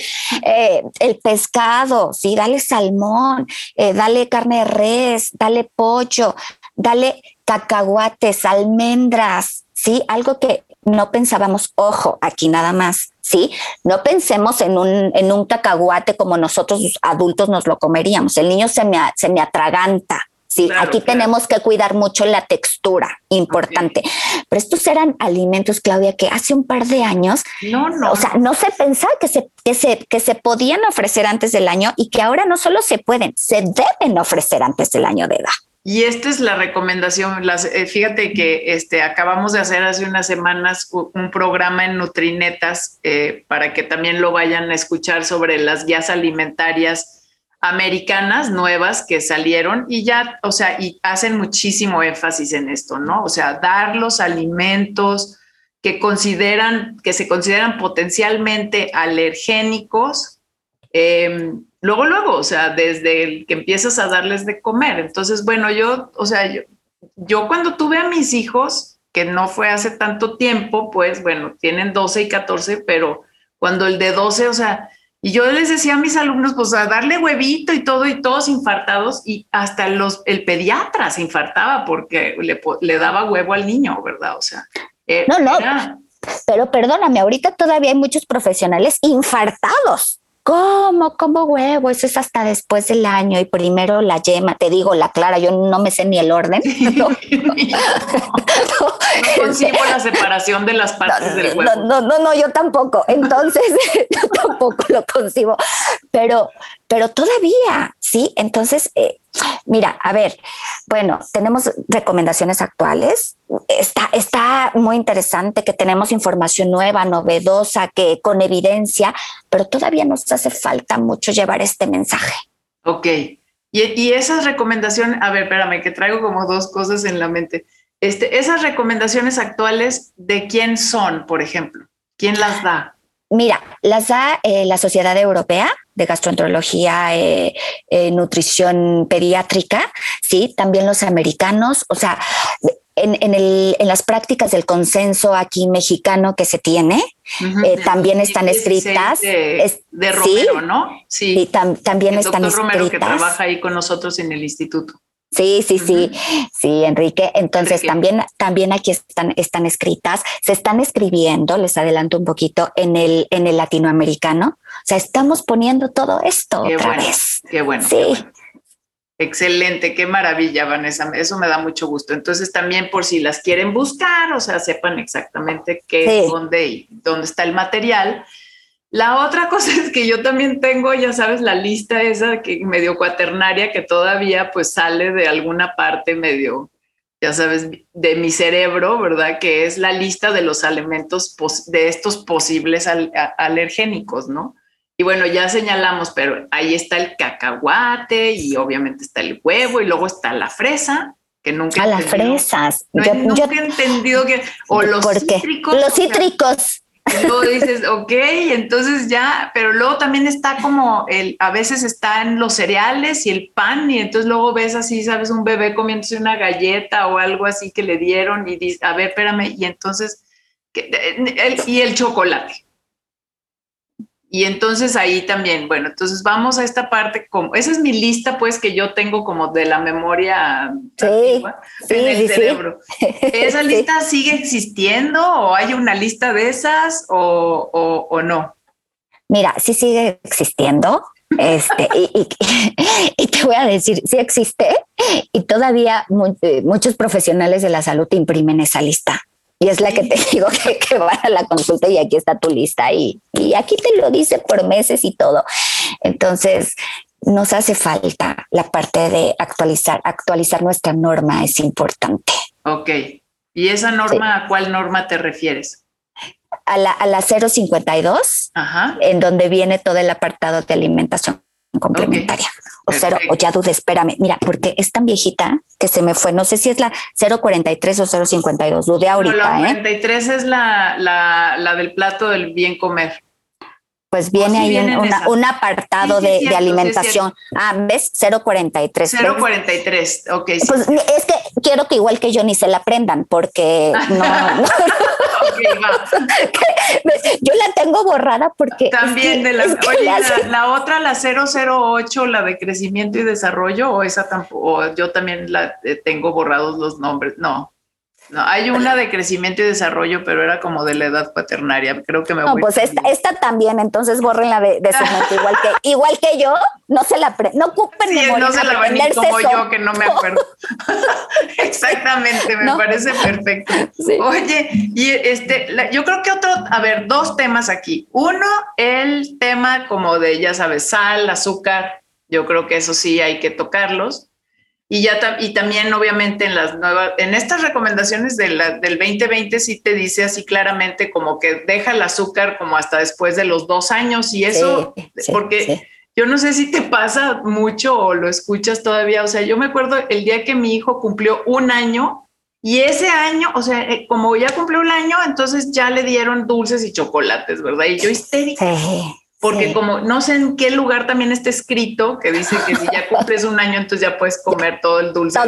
Eh, 0.44 0.84
el 1.00 1.18
pescado, 1.18 2.14
¿sí? 2.14 2.36
Dale 2.36 2.60
salmón, 2.60 3.48
eh, 3.76 3.94
dale 3.94 4.30
carne 4.30 4.60
de 4.60 4.66
res, 4.66 5.30
dale 5.34 5.70
pollo, 5.76 6.36
dale 6.76 7.22
cacahuates, 7.46 8.46
almendras, 8.46 9.66
¿sí? 9.74 10.04
Algo 10.08 10.40
que 10.40 10.64
no 10.84 11.12
pensábamos, 11.12 11.72
ojo, 11.76 12.18
aquí 12.22 12.48
nada 12.48 12.72
más, 12.72 13.10
¿sí? 13.26 13.52
No 13.84 14.04
pensemos 14.04 14.62
en 14.62 14.78
un, 14.78 15.12
en 15.16 15.32
un 15.32 15.46
cacahuate 15.46 16.16
como 16.16 16.38
nosotros 16.38 16.82
adultos 17.02 17.50
nos 17.50 17.66
lo 17.66 17.80
comeríamos. 17.80 18.38
El 18.38 18.50
niño 18.50 18.68
se 18.68 18.86
me, 18.86 19.00
se 19.16 19.30
me 19.30 19.42
atraganta. 19.42 20.22
Sí, 20.48 20.70
aquí 20.78 21.02
tenemos 21.02 21.48
que 21.48 21.60
cuidar 21.60 21.96
mucho 21.96 22.24
la 22.26 22.46
textura, 22.46 23.20
importante. 23.28 24.04
Pero 24.48 24.58
estos 24.58 24.88
eran 24.88 25.16
alimentos, 25.20 25.82
Claudia, 25.82 26.16
que 26.16 26.30
hace 26.30 26.54
un 26.54 26.66
par 26.66 26.86
de 26.86 27.04
años, 27.04 27.44
no, 27.64 27.90
no. 27.90 28.12
o 28.12 28.16
sea, 28.16 28.36
no 28.40 28.54
se 28.54 28.72
pensaba 28.72 29.12
que 29.20 29.28
se, 29.28 29.50
que 29.66 29.74
se, 29.74 29.98
que 30.08 30.22
se 30.22 30.36
podían 30.36 30.80
ofrecer 30.88 31.26
antes 31.26 31.52
del 31.52 31.68
año 31.68 31.94
y 31.98 32.10
que 32.10 32.22
ahora 32.22 32.46
no 32.46 32.56
solo 32.56 32.82
se 32.82 33.00
pueden, 33.00 33.34
se 33.36 33.64
deben 33.64 34.18
ofrecer 34.18 34.64
antes 34.64 34.92
del 34.92 35.04
año 35.04 35.28
de 35.28 35.36
edad. 35.36 35.50
Y 35.88 36.06
esta 36.06 36.30
es 36.30 36.40
la 36.40 36.56
recomendación. 36.56 37.48
Eh, 37.48 37.86
fíjate 37.86 38.34
que 38.34 38.74
este, 38.74 39.04
acabamos 39.04 39.54
de 39.54 39.60
hacer 39.60 39.84
hace 39.84 40.04
unas 40.04 40.26
semanas 40.26 40.90
un 40.92 41.30
programa 41.30 41.86
en 41.86 41.98
Nutrinetas 41.98 43.00
eh, 43.04 43.46
para 43.48 43.72
que 43.72 43.84
también 43.84 44.20
lo 44.20 44.32
vayan 44.32 44.72
a 44.72 44.74
escuchar 44.74 45.26
sobre 45.26 45.60
las 45.60 45.86
guías 45.86 46.10
alimentarias 46.10 47.28
americanas 47.62 48.50
nuevas 48.50 49.06
que 49.08 49.22
salieron 49.22 49.86
y 49.88 50.04
ya, 50.04 50.40
o 50.42 50.52
sea, 50.52 50.82
y 50.82 51.00
hacen 51.04 51.38
muchísimo 51.38 52.02
énfasis 52.02 52.54
en 52.54 52.70
esto, 52.70 52.98
¿no? 52.98 53.24
O 53.24 53.30
sea, 53.30 53.60
dar 53.60 53.96
los 53.96 54.20
alimentos 54.20 55.38
que 55.84 56.00
consideran, 56.00 56.98
que 57.04 57.14
se 57.14 57.28
consideran 57.28 57.78
potencialmente 57.78 58.90
alergénicos. 58.92 60.40
Eh, 60.92 61.52
luego, 61.86 62.06
luego, 62.06 62.34
o 62.34 62.44
sea, 62.44 62.70
desde 62.70 63.24
el 63.24 63.46
que 63.46 63.54
empiezas 63.54 64.00
a 64.00 64.08
darles 64.08 64.46
de 64.46 64.60
comer. 64.60 65.00
Entonces, 65.00 65.46
bueno, 65.46 65.70
yo, 65.70 66.12
o 66.16 66.26
sea, 66.26 66.52
yo, 66.52 66.62
yo 67.16 67.48
cuando 67.48 67.76
tuve 67.76 67.98
a 67.98 68.10
mis 68.10 68.34
hijos, 68.34 68.98
que 69.12 69.24
no 69.24 69.48
fue 69.48 69.70
hace 69.70 69.92
tanto 69.92 70.36
tiempo, 70.36 70.90
pues 70.90 71.22
bueno, 71.22 71.56
tienen 71.60 71.94
12 71.94 72.24
y 72.24 72.28
14, 72.28 72.78
pero 72.78 73.22
cuando 73.60 73.86
el 73.86 74.00
de 74.00 74.14
12, 74.14 74.48
o 74.48 74.54
sea, 74.54 74.90
y 75.22 75.32
yo 75.32 75.46
les 75.52 75.70
decía 75.70 75.94
a 75.94 76.00
mis 76.00 76.18
alumnos, 76.18 76.54
pues 76.56 76.74
a 76.74 76.88
darle 76.88 77.20
huevito 77.20 77.72
y 77.72 77.84
todo, 77.84 78.08
y 78.08 78.20
todos 78.20 78.48
infartados, 78.48 79.22
y 79.24 79.48
hasta 79.52 79.88
los, 79.88 80.24
el 80.26 80.44
pediatra 80.44 81.12
se 81.12 81.22
infartaba 81.22 81.86
porque 81.86 82.36
le, 82.40 82.60
le 82.82 82.98
daba 82.98 83.30
huevo 83.30 83.54
al 83.54 83.68
niño, 83.68 84.02
¿verdad? 84.04 84.38
O 84.38 84.42
sea, 84.42 84.66
eh, 85.06 85.26
no, 85.28 85.40
no. 85.40 86.02
Pero 86.48 86.72
perdóname, 86.72 87.20
ahorita 87.20 87.52
todavía 87.52 87.92
hay 87.92 87.96
muchos 87.96 88.26
profesionales 88.26 88.98
infartados 89.02 90.20
¿Cómo? 90.46 91.18
¿Cómo 91.18 91.46
huevo? 91.46 91.90
Eso 91.90 92.06
es 92.06 92.18
hasta 92.18 92.44
después 92.44 92.88
del 92.88 93.04
año 93.08 93.40
y 93.40 93.46
primero 93.46 94.04
la 94.04 94.22
yema, 94.22 94.56
te 94.56 94.70
digo 94.70 94.94
la 94.94 95.12
clara, 95.12 95.40
yo 95.40 95.50
no 95.50 95.80
me 95.80 95.90
sé 95.90 96.06
ni 96.06 96.20
el 96.20 96.32
orden. 96.32 96.62
No, 98.80 99.44
consigo 99.44 99.78
la 99.90 100.00
separación 100.00 100.66
de 100.66 100.74
las 100.74 100.94
partes 100.94 101.36
del 101.36 101.58
huevo. 101.58 101.64
No, 101.86 102.02
no, 102.02 102.20
no, 102.20 102.34
yo 102.34 102.50
tampoco. 102.52 103.04
Entonces, 103.08 103.64
yo 104.10 104.30
tampoco 104.30 104.86
lo 104.90 105.04
consigo. 105.06 105.58
Pero, 106.12 106.52
pero 106.88 107.10
todavía, 107.10 107.96
sí. 108.00 108.32
Entonces, 108.36 108.92
eh, 108.96 109.18
Mira, 109.66 109.98
a 110.02 110.14
ver, 110.14 110.38
bueno, 110.88 111.20
tenemos 111.34 111.72
recomendaciones 111.88 112.62
actuales. 112.62 113.38
Está, 113.68 114.10
está 114.12 114.72
muy 114.76 114.96
interesante 114.96 115.64
que 115.64 115.74
tenemos 115.74 116.12
información 116.12 116.70
nueva, 116.70 117.04
novedosa, 117.04 117.88
que 117.88 118.20
con 118.22 118.42
evidencia, 118.42 119.14
pero 119.50 119.66
todavía 119.66 120.06
nos 120.06 120.32
hace 120.32 120.52
falta 120.52 121.00
mucho 121.00 121.32
llevar 121.32 121.62
este 121.62 121.88
mensaje. 121.88 122.36
Ok. 122.84 123.08
Y, 123.72 124.14
esas 124.14 124.46
recomendaciones, 124.46 125.18
a 125.22 125.32
ver, 125.32 125.44
espérame, 125.44 125.82
que 125.82 125.92
traigo 125.92 126.22
como 126.22 126.46
dos 126.46 126.72
cosas 126.72 127.04
en 127.04 127.20
la 127.20 127.28
mente. 127.28 127.66
Este, 128.00 128.38
esas 128.38 128.62
recomendaciones 128.62 129.38
actuales, 129.38 130.14
¿de 130.16 130.48
quién 130.48 130.78
son, 130.78 131.26
por 131.26 131.42
ejemplo? 131.42 131.88
¿Quién 132.18 132.40
las 132.40 132.64
da? 132.64 132.96
Mira, 133.30 133.62
las 133.82 134.08
da 134.08 134.40
eh, 134.44 134.66
la 134.66 134.78
Sociedad 134.78 135.18
Europea 135.18 135.70
de 135.96 136.06
Gastroenterología, 136.06 137.16
eh, 137.16 137.54
eh, 137.90 138.12
Nutrición 138.12 139.08
Pediátrica, 139.10 139.92
sí, 140.22 140.54
también 140.56 140.86
los 140.86 141.04
americanos, 141.04 141.86
o 141.90 141.96
sea, 141.96 142.20
en, 142.98 143.34
el, 143.34 143.76
en, 143.78 143.88
las 143.88 144.04
prácticas 144.04 144.52
del 144.52 144.66
consenso 144.66 145.36
aquí 145.36 145.68
mexicano 145.68 146.36
que 146.36 146.46
se 146.46 146.60
tiene, 146.60 147.04
también 147.84 148.22
están 148.22 148.48
escritas. 148.48 149.20
De, 149.20 149.84
de 149.92 150.12
Romero, 150.14 150.62
¿no? 150.62 150.90
Sí, 151.10 151.50
también 151.52 152.14
el 152.14 152.20
están 152.22 152.46
escritas. 152.46 152.56
Romero 152.56 152.90
que 152.90 153.00
trabaja 153.00 153.44
ahí 153.44 153.60
con 153.60 153.74
nosotros 153.74 154.18
en 154.20 154.32
el 154.32 154.44
instituto. 154.44 154.94
Sí, 155.36 155.66
sí, 155.68 155.80
sí, 155.80 156.12
sí, 156.54 156.84
Enrique. 156.86 157.32
Entonces 157.36 157.82
también, 157.82 158.22
también 158.38 158.72
aquí 158.72 158.92
están, 158.92 159.34
están 159.36 159.66
escritas, 159.66 160.24
se 160.42 160.54
están 160.54 160.80
escribiendo, 160.80 161.58
les 161.58 161.78
adelanto 161.78 162.18
un 162.18 162.26
poquito, 162.26 162.72
en 162.76 162.96
el, 162.96 163.28
en 163.32 163.48
el 163.48 163.58
latinoamericano. 163.58 164.58
O 164.58 164.86
sea, 164.86 164.98
estamos 164.98 165.44
poniendo 165.44 165.92
todo 165.92 166.22
esto 166.22 166.62
otra 166.64 166.98
vez. 166.98 167.42
Qué 167.50 167.62
bueno. 167.62 167.84
Sí. 167.84 168.16
Excelente, 169.18 169.94
qué 169.94 170.08
maravilla, 170.08 170.66
Vanessa. 170.66 171.10
Eso 171.14 171.38
me 171.38 171.48
da 171.48 171.58
mucho 171.58 171.88
gusto. 171.88 172.14
Entonces, 172.14 172.52
también 172.52 172.90
por 172.90 173.06
si 173.06 173.20
las 173.20 173.42
quieren 173.42 173.74
buscar, 173.74 174.34
o 174.34 174.40
sea, 174.42 174.60
sepan 174.60 175.00
exactamente 175.00 175.84
qué, 175.88 176.26
dónde, 176.28 176.88
dónde 176.90 177.26
está 177.26 177.44
el 177.44 177.54
material 177.54 178.26
la 178.96 179.26
otra 179.26 179.50
cosa 179.50 179.72
es 179.72 179.92
que 179.92 180.08
yo 180.08 180.22
también 180.22 180.62
tengo, 180.62 180.94
ya 180.94 181.12
sabes, 181.12 181.42
la 181.42 181.54
lista 181.54 182.02
esa 182.02 182.42
que 182.42 182.66
medio 182.66 182.96
cuaternaria 182.96 183.74
que 183.74 183.82
todavía 183.82 184.52
pues 184.52 184.72
sale 184.72 185.12
de 185.12 185.28
alguna 185.28 185.76
parte 185.76 186.16
medio, 186.16 186.72
ya 187.22 187.34
sabes, 187.34 187.70
de 187.94 188.16
mi 188.16 188.32
cerebro, 188.32 188.98
¿verdad? 189.00 189.40
Que 189.40 189.66
es 189.66 189.78
la 189.78 189.92
lista 189.92 190.32
de 190.32 190.44
los 190.44 190.64
alimentos 190.64 191.36
de 191.68 191.90
estos 191.90 192.24
posibles 192.24 192.88
alergénicos, 193.38 194.30
¿no? 194.30 194.56
Y 194.98 195.04
bueno, 195.04 195.26
ya 195.26 195.50
señalamos, 195.50 196.12
pero 196.12 196.48
ahí 196.52 196.74
está 196.74 196.96
el 196.96 197.18
cacahuate 197.18 198.32
y 198.32 198.56
obviamente 198.56 199.04
está 199.04 199.20
el 199.20 199.42
huevo 199.44 199.82
y 199.82 199.86
luego 199.88 200.08
está 200.08 200.32
la 200.32 200.50
fresa, 200.50 201.16
que 201.44 201.52
nunca... 201.52 201.84
A 201.84 201.88
las 201.88 202.06
fresas. 202.06 202.86
yo, 202.94 203.14
nunca 203.14 203.44
he 203.44 203.66
entendido 203.66 204.26
que... 204.26 204.42
O 204.70 204.84
los 204.84 205.06
cítricos. 205.06 205.76
Los 205.76 205.94
cítricos. 205.94 206.85
Y 207.08 207.28
luego 207.28 207.42
dices, 207.42 207.88
ok, 207.88 208.12
entonces 208.12 209.08
ya, 209.08 209.52
pero 209.54 209.72
luego 209.74 209.98
también 209.98 210.26
está 210.26 210.58
como 210.58 211.06
el, 211.08 211.36
a 211.40 211.52
veces 211.52 211.84
están 211.84 212.40
los 212.40 212.54
cereales 212.54 213.26
y 213.28 213.30
el 213.30 213.52
pan, 213.54 213.90
y 213.92 214.00
entonces 214.00 214.28
luego 214.28 214.54
ves 214.54 214.74
así, 214.74 215.04
sabes, 215.04 215.30
un 215.30 215.44
bebé 215.44 215.76
comiéndose 215.76 216.18
una 216.18 216.36
galleta 216.36 217.08
o 217.08 217.18
algo 217.18 217.46
así 217.46 217.72
que 217.72 217.84
le 217.84 217.98
dieron 217.98 218.48
y 218.48 218.56
dices, 218.56 218.82
a 218.82 218.96
ver, 218.96 219.10
espérame, 219.10 219.54
y 219.56 219.66
entonces, 219.66 220.24
y 221.68 221.82
el 221.82 221.94
chocolate. 221.94 222.65
Y 224.36 224.44
entonces 224.44 224.98
ahí 224.98 225.22
también, 225.22 225.70
bueno, 225.70 225.88
entonces 225.88 226.22
vamos 226.22 226.58
a 226.58 226.66
esta 226.66 226.90
parte, 226.90 227.26
como, 227.30 227.56
esa 227.56 227.72
es 227.72 227.80
mi 227.80 227.94
lista 227.94 228.38
pues 228.38 228.60
que 228.60 228.76
yo 228.76 228.94
tengo 228.94 229.24
como 229.24 229.54
de 229.54 229.64
la 229.64 229.80
memoria 229.80 230.74
sí, 230.98 231.42
en 231.88 232.06
el 232.06 232.28
cerebro. 232.28 232.80
¿Esa 233.00 233.64
lista 233.64 234.02
sigue 234.02 234.34
existiendo 234.36 235.22
o 235.26 235.56
hay 235.56 235.74
una 235.74 235.96
lista 235.96 236.34
de 236.34 236.50
esas 236.50 237.06
o, 237.08 238.08
o, 238.12 238.22
no? 238.24 238.54
Mira, 239.30 239.56
sí 239.58 239.74
sigue 239.74 240.20
existiendo. 240.22 241.02
Este, 241.38 241.88
y, 241.96 242.28
y, 243.18 243.28
te 243.28 243.46
voy 243.46 243.56
a 243.56 243.66
decir, 243.66 244.02
sí 244.06 244.18
existe 244.18 244.68
y 245.32 245.44
todavía 245.44 246.06
eh, 246.42 246.62
muchos 246.62 246.98
profesionales 246.98 247.62
de 247.62 247.70
la 247.70 247.82
salud 247.82 248.08
imprimen 248.12 248.60
esa 248.60 248.82
lista. 248.82 249.22
Y 249.60 249.70
es 249.70 249.80
la 249.82 249.92
que 249.92 250.04
te 250.04 250.16
digo 250.32 250.48
que, 250.48 250.78
que 250.78 250.98
va 250.98 251.12
a 251.12 251.30
la 251.30 251.46
consulta 251.46 251.88
y 251.88 251.98
aquí 251.98 252.16
está 252.16 252.38
tu 252.38 252.50
lista 252.50 252.92
y, 252.92 253.22
y 253.34 253.54
aquí 253.54 253.76
te 253.78 254.02
lo 254.02 254.12
dice 254.12 254.40
por 254.40 254.68
meses 254.68 255.04
y 255.04 255.16
todo. 255.16 255.44
Entonces, 256.02 256.76
nos 257.22 257.54
hace 257.54 257.76
falta 257.76 258.46
la 258.52 258.70
parte 258.70 259.10
de 259.10 259.36
actualizar, 259.40 260.02
actualizar 260.04 260.62
nuestra 260.62 260.94
norma 260.94 261.44
es 261.44 261.60
importante. 261.60 262.34
Ok. 262.64 262.90
¿Y 263.54 263.70
esa 263.70 263.92
norma, 263.92 264.36
a 264.36 264.48
cuál 264.48 264.72
norma 264.72 265.08
te 265.08 265.18
refieres? 265.18 265.84
A 266.66 266.78
la, 266.78 266.92
a 266.92 267.06
la 267.06 267.22
052, 267.22 268.52
Ajá. 268.54 268.98
en 269.02 269.20
donde 269.20 269.50
viene 269.50 269.80
todo 269.80 269.98
el 269.98 270.10
apartado 270.10 270.62
de 270.62 270.74
alimentación 270.74 271.45
complementaria. 271.80 272.48
O 272.86 272.92
cero, 272.92 273.18
o 273.30 273.36
ya 273.36 273.52
dude, 273.52 273.72
espérame. 273.72 274.16
Mira, 274.20 274.38
porque 274.40 274.76
es 274.78 274.92
tan 274.92 275.06
viejita 275.06 275.60
que 275.80 275.88
se 275.88 276.02
me 276.02 276.14
fue. 276.14 276.32
No 276.34 276.46
sé 276.46 276.58
si 276.58 276.70
es 276.70 276.80
la 276.80 276.92
043 277.18 278.00
o 278.00 278.06
052. 278.06 278.86
Dude 278.86 279.10
ahorita. 279.10 279.36
No, 279.36 279.44
la 279.44 279.58
43 279.58 280.28
¿eh? 280.28 280.36
es 280.36 280.44
la, 280.44 280.98
la, 280.98 281.58
la 281.58 281.76
del 281.76 281.94
plato 281.94 282.30
del 282.30 282.54
bien 282.54 282.78
comer 282.78 283.22
pues 284.16 284.32
viene 284.32 284.60
ahí 284.60 284.96
un, 285.28 285.44
apartado 285.44 286.22
de, 286.22 286.40
alimentación. 286.56 287.34
ah, 287.54 287.74
¿ves? 287.80 288.14
043. 288.18 289.14
043, 289.38 290.24
ok. 290.32 290.52
Pues 290.66 290.88
es 290.88 291.26
que 291.26 291.34
quiero 291.62 291.90
que 291.90 291.96
igual 291.96 292.18
que 292.18 292.32
yo 292.32 292.46
ni 292.46 292.56
se 292.56 292.68
la 292.68 292.78
aprendan 292.78 293.26
porque 293.26 293.92
no. 294.12 294.24
yo 297.42 297.54
la 297.54 297.74
tengo 297.74 298.04
borrada 298.04 298.54
porque. 298.58 298.90
También 298.90 299.44
de 299.44 299.54
la, 299.54 299.66
oye, 299.66 300.12
la, 300.50 300.74
otra, 300.74 301.00
la 301.00 301.14
008, 301.14 302.26
la 302.26 302.42
de 302.44 302.58
crecimiento 302.58 303.20
y 303.20 303.24
desarrollo, 303.24 303.92
o 303.92 304.04
esa 304.04 304.30
tampoco, 304.30 304.94
yo 304.96 305.12
también 305.12 305.52
la 305.52 305.80
eh, 305.84 306.02
tengo 306.04 306.34
borrados 306.34 306.78
los 306.78 307.00
nombres. 307.00 307.36
No. 307.38 307.75
No, 308.30 308.42
hay 308.42 308.70
una 308.70 308.96
de 308.96 309.10
crecimiento 309.10 309.62
y 309.62 309.66
desarrollo, 309.66 310.24
pero 310.24 310.44
era 310.44 310.60
como 310.60 310.84
de 310.84 310.96
la 310.96 311.06
edad 311.06 311.34
paternaria. 311.34 312.02
Creo 312.06 312.24
que 312.24 312.34
me 312.34 312.42
no, 312.42 312.56
pues 312.56 312.78
esta, 312.78 313.36
también, 313.40 313.80
entonces 313.80 314.22
borren 314.22 314.50
la 314.50 314.60
de, 314.60 314.80
de 314.80 314.90
igual 315.32 315.56
que, 315.62 315.70
igual 315.90 316.20
que 316.20 316.40
yo, 316.40 316.54
no 316.88 317.04
se 317.04 317.18
la 317.18 317.36
no 317.54 317.66
ocupen 317.68 318.10
sí, 318.10 318.28
no 318.38 318.52
se 318.52 318.64
la 318.64 318.80
van 318.80 318.98
como 319.14 319.40
yo, 319.40 319.70
que 319.70 319.80
no 319.80 319.94
me 319.94 320.06
acuerdo. 320.06 320.42
Exactamente, 321.58 322.58
me 322.58 322.76
parece 322.76 323.12
perfecto. 323.14 323.74
Oye, 324.20 324.70
y 324.72 325.12
este, 325.12 325.68
yo 325.92 326.04
creo 326.04 326.22
que 326.24 326.32
otro, 326.32 326.52
a 326.70 326.82
ver, 326.82 327.08
dos 327.08 327.36
temas 327.36 327.70
aquí. 327.70 328.08
Uno, 328.12 328.48
el 328.78 329.38
tema 329.40 329.88
como 329.88 330.20
de, 330.20 330.40
ya 330.40 330.54
sabes, 330.54 330.90
sal, 330.90 331.30
azúcar. 331.30 332.02
Yo 332.28 332.46
creo 332.46 332.68
que 332.68 332.78
eso 332.78 332.94
sí 332.94 333.22
hay 333.22 333.40
que 333.40 333.52
tocarlos. 333.52 334.30
Y, 334.96 335.02
ya 335.02 335.36
y 335.42 335.54
también, 335.54 335.94
obviamente, 335.94 336.46
en 336.46 336.56
las 336.56 336.80
nuevas, 336.80 337.12
en 337.18 337.34
estas 337.34 337.62
recomendaciones 337.62 338.38
de 338.38 338.48
la, 338.48 338.80
del 338.80 338.98
2020 338.98 339.60
sí 339.60 339.82
te 339.82 339.94
dice 339.94 340.24
así 340.24 340.46
claramente 340.46 341.12
como 341.12 341.38
que 341.38 341.66
deja 341.68 341.92
el 341.92 342.02
azúcar 342.02 342.58
como 342.58 342.78
hasta 342.78 343.00
después 343.00 343.36
de 343.36 343.44
los 343.44 343.68
dos 343.68 343.92
años 343.92 344.34
y 344.34 344.46
eso, 344.46 344.94
porque 345.34 345.86
yo 346.16 346.26
no 346.26 346.38
sé 346.38 346.54
si 346.54 346.72
te 346.72 346.82
pasa 346.82 347.42
mucho 347.44 348.00
o 348.00 348.14
lo 348.14 348.30
escuchas 348.30 348.84
todavía. 348.84 349.24
O 349.24 349.28
sea, 349.28 349.42
yo 349.42 349.58
me 349.58 349.66
acuerdo 349.66 349.98
el 350.08 350.24
día 350.24 350.46
que 350.46 350.56
mi 350.56 350.74
hijo 350.74 351.02
cumplió 351.02 351.44
un 351.46 351.72
año 351.72 352.30
y 352.62 352.80
ese 352.80 353.10
año, 353.10 353.50
o 353.54 353.62
sea, 353.62 353.82
eh, 353.82 354.06
como 354.08 354.38
ya 354.38 354.56
cumplió 354.56 354.80
un 354.80 354.92
año, 354.92 355.18
entonces 355.26 355.72
ya 355.74 355.90
le 355.90 356.04
dieron 356.04 356.48
dulces 356.48 356.86
y 356.86 356.94
chocolates, 356.94 357.62
¿verdad? 357.62 357.88
Y 357.88 358.00
yo 358.00 358.10
histérica 358.10 358.66
porque 359.46 359.74
como 359.74 360.00
no 360.00 360.22
sé 360.22 360.34
en 360.34 360.56
qué 360.56 360.72
lugar 360.72 361.06
también 361.06 361.32
está 361.32 361.52
escrito 361.52 362.18
que 362.18 362.32
dice 362.32 362.56
que 362.66 362.76
si 362.76 362.88
ya 362.92 363.08
cumples 363.16 363.44
un 363.44 363.60
año, 363.60 363.78
entonces 363.78 364.02
ya 364.02 364.18
puedes 364.18 364.42
comer 364.42 364.80
todo 364.82 365.00
el 365.00 365.14
dulce. 365.14 365.40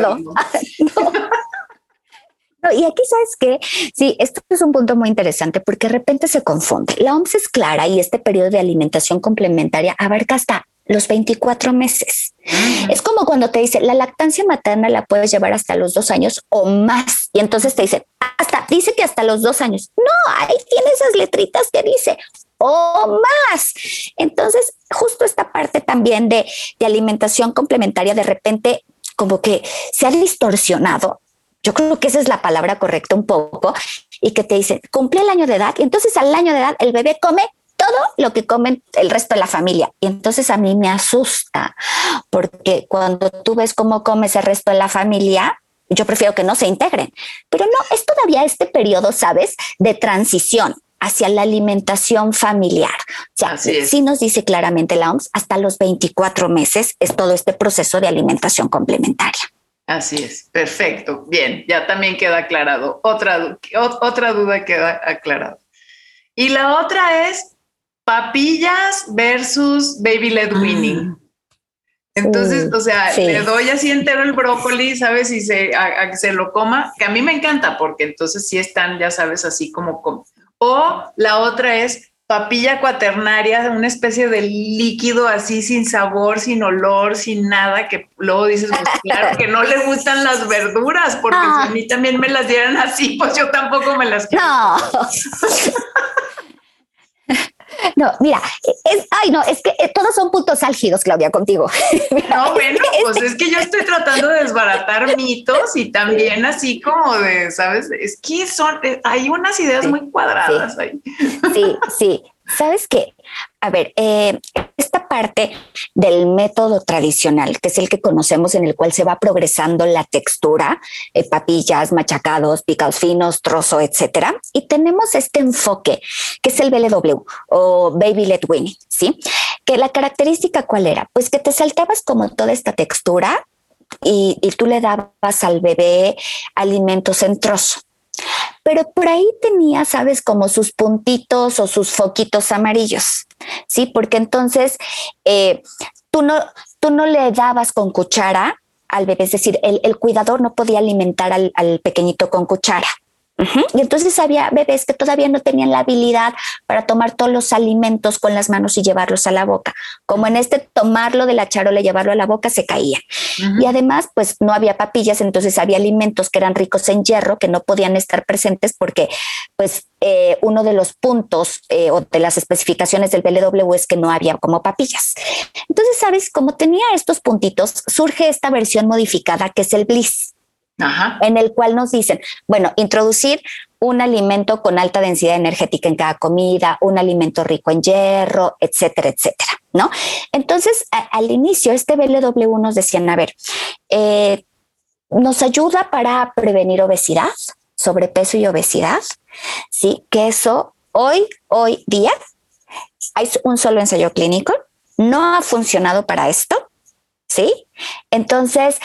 y 2.73 2.83
aquí 2.83 3.01
sabes 3.09 3.35
que 3.39 3.57
sí, 3.95 4.15
esto 4.19 4.41
es 4.49 4.61
un 4.61 4.71
punto 4.71 4.95
muy 4.95 5.09
interesante 5.09 5.61
porque 5.61 5.87
de 5.87 5.93
repente 5.93 6.27
se 6.27 6.43
confunde. 6.43 6.93
La 6.99 7.15
OMS 7.15 7.33
es 7.33 7.49
clara 7.49 7.87
y 7.87 7.99
este 7.99 8.19
periodo 8.19 8.51
de 8.51 8.59
alimentación 8.59 9.19
complementaria 9.19 9.95
abarca 9.97 10.35
hasta 10.35 10.67
los 10.87 11.07
24 11.07 11.73
meses. 11.73 12.33
Mm. 12.45 12.91
Es 12.91 13.01
como 13.01 13.25
cuando 13.25 13.49
te 13.49 13.59
dice 13.59 13.81
la 13.81 13.93
lactancia 13.93 14.43
materna 14.45 14.89
la 14.89 15.05
puedes 15.05 15.31
llevar 15.31 15.53
hasta 15.53 15.75
los 15.75 15.93
dos 15.93 16.11
años 16.11 16.43
o 16.49 16.65
más. 16.65 17.29
Y 17.33 17.39
entonces 17.39 17.75
te 17.75 17.83
dice 17.83 18.07
hasta, 18.37 18.65
dice 18.69 18.93
que 18.95 19.03
hasta 19.03 19.23
los 19.23 19.41
dos 19.41 19.61
años. 19.61 19.91
No, 19.97 20.33
ahí 20.37 20.55
tiene 20.69 20.91
esas 20.91 21.15
letritas 21.15 21.69
que 21.71 21.83
dice 21.83 22.17
o 22.59 23.19
más. 23.51 23.73
Entonces, 24.15 24.73
justo 24.89 25.25
esta 25.25 25.51
parte 25.51 25.81
también 25.81 26.29
de, 26.29 26.45
de 26.79 26.85
alimentación 26.85 27.51
complementaria 27.51 28.15
de 28.15 28.23
repente 28.23 28.83
como 29.15 29.41
que 29.41 29.63
se 29.91 30.05
ha 30.05 30.11
distorsionado 30.11 31.21
yo 31.67 31.73
creo 31.73 31.99
que 31.99 32.07
esa 32.07 32.21
es 32.21 32.29
la 32.29 32.41
palabra 32.41 32.79
correcta 32.79 33.13
un 33.13 33.25
poco, 33.25 33.73
y 34.21 34.31
que 34.31 34.45
te 34.45 34.55
dice, 34.55 34.79
cumple 34.89 35.19
el 35.19 35.29
año 35.29 35.45
de 35.47 35.55
edad, 35.55 35.75
y 35.77 35.83
entonces 35.83 36.15
al 36.15 36.33
año 36.33 36.53
de 36.53 36.59
edad 36.59 36.77
el 36.79 36.93
bebé 36.93 37.17
come 37.21 37.43
todo 37.87 38.13
lo 38.17 38.33
que 38.33 38.45
comen 38.45 38.83
el 38.93 39.09
resto 39.09 39.35
de 39.35 39.39
la 39.39 39.47
familia. 39.47 39.91
Y 39.99 40.07
entonces 40.07 40.49
a 40.49 40.57
mí 40.57 40.75
me 40.75 40.89
asusta, 40.89 41.75
porque 42.29 42.85
cuando 42.89 43.29
tú 43.29 43.55
ves 43.55 43.73
cómo 43.73 44.03
comes 44.03 44.35
el 44.35 44.43
resto 44.43 44.71
de 44.71 44.77
la 44.77 44.89
familia, 44.89 45.61
yo 45.89 46.05
prefiero 46.05 46.35
que 46.35 46.43
no 46.43 46.55
se 46.55 46.67
integren. 46.67 47.13
Pero 47.49 47.65
no, 47.65 47.95
es 47.95 48.05
todavía 48.05 48.43
este 48.43 48.65
periodo, 48.65 49.11
¿sabes?, 49.11 49.55
de 49.79 49.93
transición 49.93 50.75
hacia 50.99 51.29
la 51.29 51.43
alimentación 51.43 52.33
familiar. 52.33 52.95
O 52.99 53.35
sea, 53.35 53.57
sí 53.57 54.01
nos 54.01 54.19
dice 54.19 54.43
claramente 54.43 54.95
la 54.95 55.11
OMS, 55.11 55.29
hasta 55.31 55.57
los 55.57 55.77
24 55.77 56.49
meses 56.49 56.95
es 56.99 57.15
todo 57.15 57.33
este 57.33 57.53
proceso 57.53 58.01
de 58.01 58.07
alimentación 58.07 58.67
complementaria. 58.67 59.41
Así 59.85 60.21
es, 60.21 60.49
perfecto. 60.51 61.23
Bien, 61.27 61.63
ya 61.67 61.87
también 61.87 62.17
queda 62.17 62.39
aclarado. 62.39 62.99
Otra, 63.03 63.57
otra 64.01 64.33
duda 64.33 64.65
queda 64.65 64.99
aclarada. 65.03 65.59
Y 66.35 66.49
la 66.49 66.81
otra 66.81 67.29
es 67.29 67.56
papillas 68.07 69.03
versus 69.09 70.01
baby 70.01 70.29
led 70.29 70.53
ah. 70.55 70.59
winning. 70.61 71.17
Entonces, 72.15 72.73
o 72.73 72.79
sea, 72.79 73.15
le 73.15 73.41
doy 73.41 73.69
así 73.69 73.91
entero 73.91 74.23
el 74.23 74.33
brócoli, 74.33 74.95
¿sabes? 74.95 75.29
Y 75.29 75.41
se, 75.41 75.75
a, 75.75 76.09
que 76.09 76.17
se 76.17 76.33
lo 76.33 76.51
coma, 76.51 76.91
que 76.97 77.05
a 77.05 77.09
mí 77.09 77.21
me 77.21 77.33
encanta 77.33 77.77
porque 77.77 78.05
entonces 78.05 78.47
sí 78.47 78.57
están, 78.57 78.97
ya 78.97 79.11
sabes, 79.11 79.45
así 79.45 79.71
como, 79.71 80.01
como. 80.01 80.25
O 80.57 81.03
la 81.15 81.37
otra 81.37 81.75
es 81.75 82.11
papilla 82.25 82.79
cuaternaria, 82.81 83.69
una 83.69 83.85
especie 83.85 84.29
de 84.29 84.41
líquido 84.41 85.27
así 85.27 85.61
sin 85.61 85.85
sabor, 85.85 86.39
sin 86.39 86.63
olor, 86.63 87.15
sin 87.15 87.47
nada, 87.49 87.87
que 87.87 88.09
luego 88.17 88.47
dices, 88.47 88.69
pues 88.69 88.99
claro 89.03 89.37
que 89.37 89.47
no 89.47 89.61
le 89.63 89.85
gustan 89.85 90.23
las 90.23 90.47
verduras, 90.47 91.17
porque 91.17 91.37
si 91.37 91.67
a 91.67 91.71
mí 91.71 91.87
también 91.87 92.19
me 92.19 92.29
las 92.29 92.47
dieran 92.47 92.77
así, 92.77 93.17
pues 93.19 93.37
yo 93.37 93.51
tampoco 93.51 93.95
me 93.95 94.05
las 94.05 94.25
quiero. 94.25 94.43
No. 94.43 94.77
No, 97.95 98.11
mira, 98.19 98.41
es, 98.83 99.07
ay, 99.11 99.31
no, 99.31 99.41
es 99.43 99.61
que 99.61 99.71
eh, 99.79 99.91
todos 99.93 100.13
son 100.13 100.31
puntos 100.31 100.61
álgidos, 100.63 101.03
Claudia, 101.03 101.29
contigo. 101.29 101.69
No, 102.29 102.53
bueno, 102.53 102.79
pues 103.03 103.21
es 103.21 103.35
que 103.35 103.49
yo 103.49 103.59
estoy 103.59 103.85
tratando 103.85 104.27
de 104.27 104.43
desbaratar 104.43 105.15
mitos 105.15 105.75
y 105.75 105.91
también 105.91 106.45
así 106.45 106.81
como 106.81 107.17
de, 107.17 107.51
¿sabes? 107.51 107.89
Es 107.99 108.19
que 108.21 108.45
son, 108.47 108.79
eh, 108.83 109.01
hay 109.03 109.29
unas 109.29 109.59
ideas 109.59 109.87
muy 109.87 110.11
cuadradas 110.11 110.77
ahí. 110.77 110.99
Sí, 111.53 111.77
sí. 111.97 112.23
¿Sabes 112.47 112.87
qué? 112.87 113.13
A 113.59 113.69
ver, 113.69 113.91
eh, 113.95 114.39
esta 114.77 115.07
parte 115.07 115.51
del 115.95 116.27
método 116.27 116.81
tradicional, 116.81 117.59
que 117.59 117.69
es 117.69 117.77
el 117.77 117.89
que 117.89 117.99
conocemos 117.99 118.53
en 118.55 118.65
el 118.65 118.75
cual 118.75 118.93
se 118.93 119.03
va 119.03 119.17
progresando 119.17 119.85
la 119.85 120.03
textura, 120.03 120.79
eh, 121.13 121.27
papillas, 121.27 121.91
machacados, 121.91 122.61
picados 122.61 122.97
finos, 122.97 123.41
trozo, 123.41 123.81
etcétera, 123.81 124.39
y 124.53 124.67
tenemos 124.67 125.15
este 125.15 125.39
enfoque 125.39 126.01
que 126.41 126.49
es 126.49 126.59
el 126.59 126.69
BLW 126.69 127.23
o 127.49 127.91
Baby 127.91 128.25
Led 128.25 128.41
Winning, 128.47 128.75
¿sí? 128.87 129.19
Que 129.65 129.77
la 129.77 129.89
característica 129.89 130.63
cuál 130.63 130.87
era? 130.87 131.09
Pues 131.13 131.29
que 131.29 131.39
te 131.39 131.51
saltabas 131.51 132.03
como 132.03 132.29
toda 132.29 132.51
esta 132.51 132.73
textura 132.73 133.47
y, 134.03 134.37
y 134.41 134.51
tú 134.51 134.65
le 134.65 134.81
dabas 134.81 135.43
al 135.43 135.61
bebé 135.61 136.15
alimentos 136.55 137.23
en 137.23 137.39
trozo. 137.39 137.81
Pero 138.63 138.91
por 138.91 139.07
ahí 139.07 139.25
tenía, 139.41 139.85
sabes, 139.85 140.21
como 140.21 140.49
sus 140.49 140.71
puntitos 140.71 141.59
o 141.59 141.67
sus 141.67 141.91
foquitos 141.91 142.51
amarillos, 142.51 143.25
¿sí? 143.67 143.85
Porque 143.85 144.17
entonces 144.17 144.77
eh, 145.25 145.63
tú, 146.11 146.21
no, 146.21 146.35
tú 146.79 146.89
no 146.91 147.05
le 147.05 147.31
dabas 147.31 147.71
con 147.71 147.91
cuchara 147.91 148.61
al 148.89 149.05
bebé, 149.05 149.25
es 149.25 149.31
decir, 149.31 149.59
el, 149.63 149.97
cuidador 149.97 150.41
no 150.41 150.55
podía 150.55 150.79
alimentar 150.79 151.33
al, 151.33 151.51
al 151.55 151.79
pequeñito 151.79 152.29
con 152.29 152.45
cuchara. 152.45 152.87
Y 153.73 153.81
entonces 153.81 154.17
había 154.17 154.49
bebés 154.49 154.85
que 154.85 154.93
todavía 154.93 155.27
no 155.27 155.39
tenían 155.39 155.69
la 155.69 155.79
habilidad 155.79 156.33
para 156.65 156.87
tomar 156.87 157.11
todos 157.11 157.31
los 157.31 157.53
alimentos 157.53 158.17
con 158.17 158.33
las 158.33 158.49
manos 158.49 158.77
y 158.77 158.81
llevarlos 158.81 159.27
a 159.27 159.31
la 159.31 159.45
boca. 159.45 159.73
Como 160.05 160.25
en 160.25 160.35
este 160.35 160.59
tomarlo 160.73 161.25
de 161.25 161.33
la 161.33 161.47
charola 161.47 161.79
y 161.79 161.83
llevarlo 161.83 162.11
a 162.11 162.15
la 162.15 162.25
boca 162.25 162.49
se 162.49 162.65
caía. 162.65 162.99
Y 163.59 163.65
además, 163.65 164.09
pues 164.15 164.37
no 164.39 164.53
había 164.53 164.77
papillas, 164.77 165.21
entonces 165.21 165.57
había 165.57 165.77
alimentos 165.77 166.29
que 166.29 166.39
eran 166.39 166.55
ricos 166.55 166.89
en 166.89 167.03
hierro 167.03 167.37
que 167.37 167.47
no 167.47 167.61
podían 167.61 167.95
estar 167.95 168.25
presentes 168.25 168.73
porque, 168.77 169.07
pues, 169.55 169.87
eh, 170.01 170.37
uno 170.41 170.63
de 170.63 170.73
los 170.73 170.93
puntos 170.93 171.61
eh, 171.69 171.91
o 171.91 172.01
de 172.01 172.19
las 172.19 172.37
especificaciones 172.37 173.11
del 173.11 173.21
BLW 173.21 173.73
es 173.73 173.87
que 173.87 173.97
no 173.97 174.11
había 174.11 174.35
como 174.37 174.63
papillas. 174.63 175.13
Entonces, 175.69 175.97
sabes, 175.99 176.29
como 176.31 176.55
tenía 176.55 176.85
estos 176.93 177.19
puntitos, 177.19 177.83
surge 177.87 178.29
esta 178.29 178.49
versión 178.49 178.87
modificada 178.87 179.49
que 179.49 179.61
es 179.61 179.73
el 179.73 179.85
Bliss 179.85 180.33
en 181.21 181.37
el 181.37 181.53
cual 181.53 181.75
nos 181.75 181.91
dicen, 181.91 182.19
bueno, 182.47 182.71
introducir 182.75 183.41
un 183.79 184.01
alimento 184.01 184.61
con 184.61 184.79
alta 184.79 185.01
densidad 185.01 185.35
energética 185.35 185.89
en 185.89 185.95
cada 185.95 186.15
comida, 186.15 186.77
un 186.81 186.97
alimento 186.97 187.43
rico 187.43 187.71
en 187.71 187.81
hierro, 187.81 188.57
etcétera, 188.59 189.09
etcétera, 189.09 189.51
¿no? 189.73 189.89
Entonces, 190.31 190.85
al 190.91 191.31
inicio, 191.31 191.71
este 191.71 191.95
BLW 191.95 192.57
nos 192.59 192.75
decían, 192.75 193.09
a 193.09 193.15
ver, 193.15 193.33
eh, 193.89 194.43
nos 195.09 195.41
ayuda 195.41 195.89
para 195.89 196.33
prevenir 196.35 196.81
obesidad, 196.81 197.29
sobrepeso 197.75 198.37
y 198.37 198.47
obesidad, 198.47 199.01
¿sí? 199.69 200.03
Que 200.09 200.27
eso 200.27 200.73
hoy, 200.91 201.27
hoy 201.47 201.83
día, 201.87 202.11
hay 203.13 203.29
un 203.43 203.57
solo 203.57 203.79
ensayo 203.79 204.11
clínico, 204.11 204.53
no 204.97 205.35
ha 205.35 205.41
funcionado 205.41 206.05
para 206.07 206.29
esto, 206.29 206.69
¿sí? 207.27 207.67
Entonces, 208.09 208.79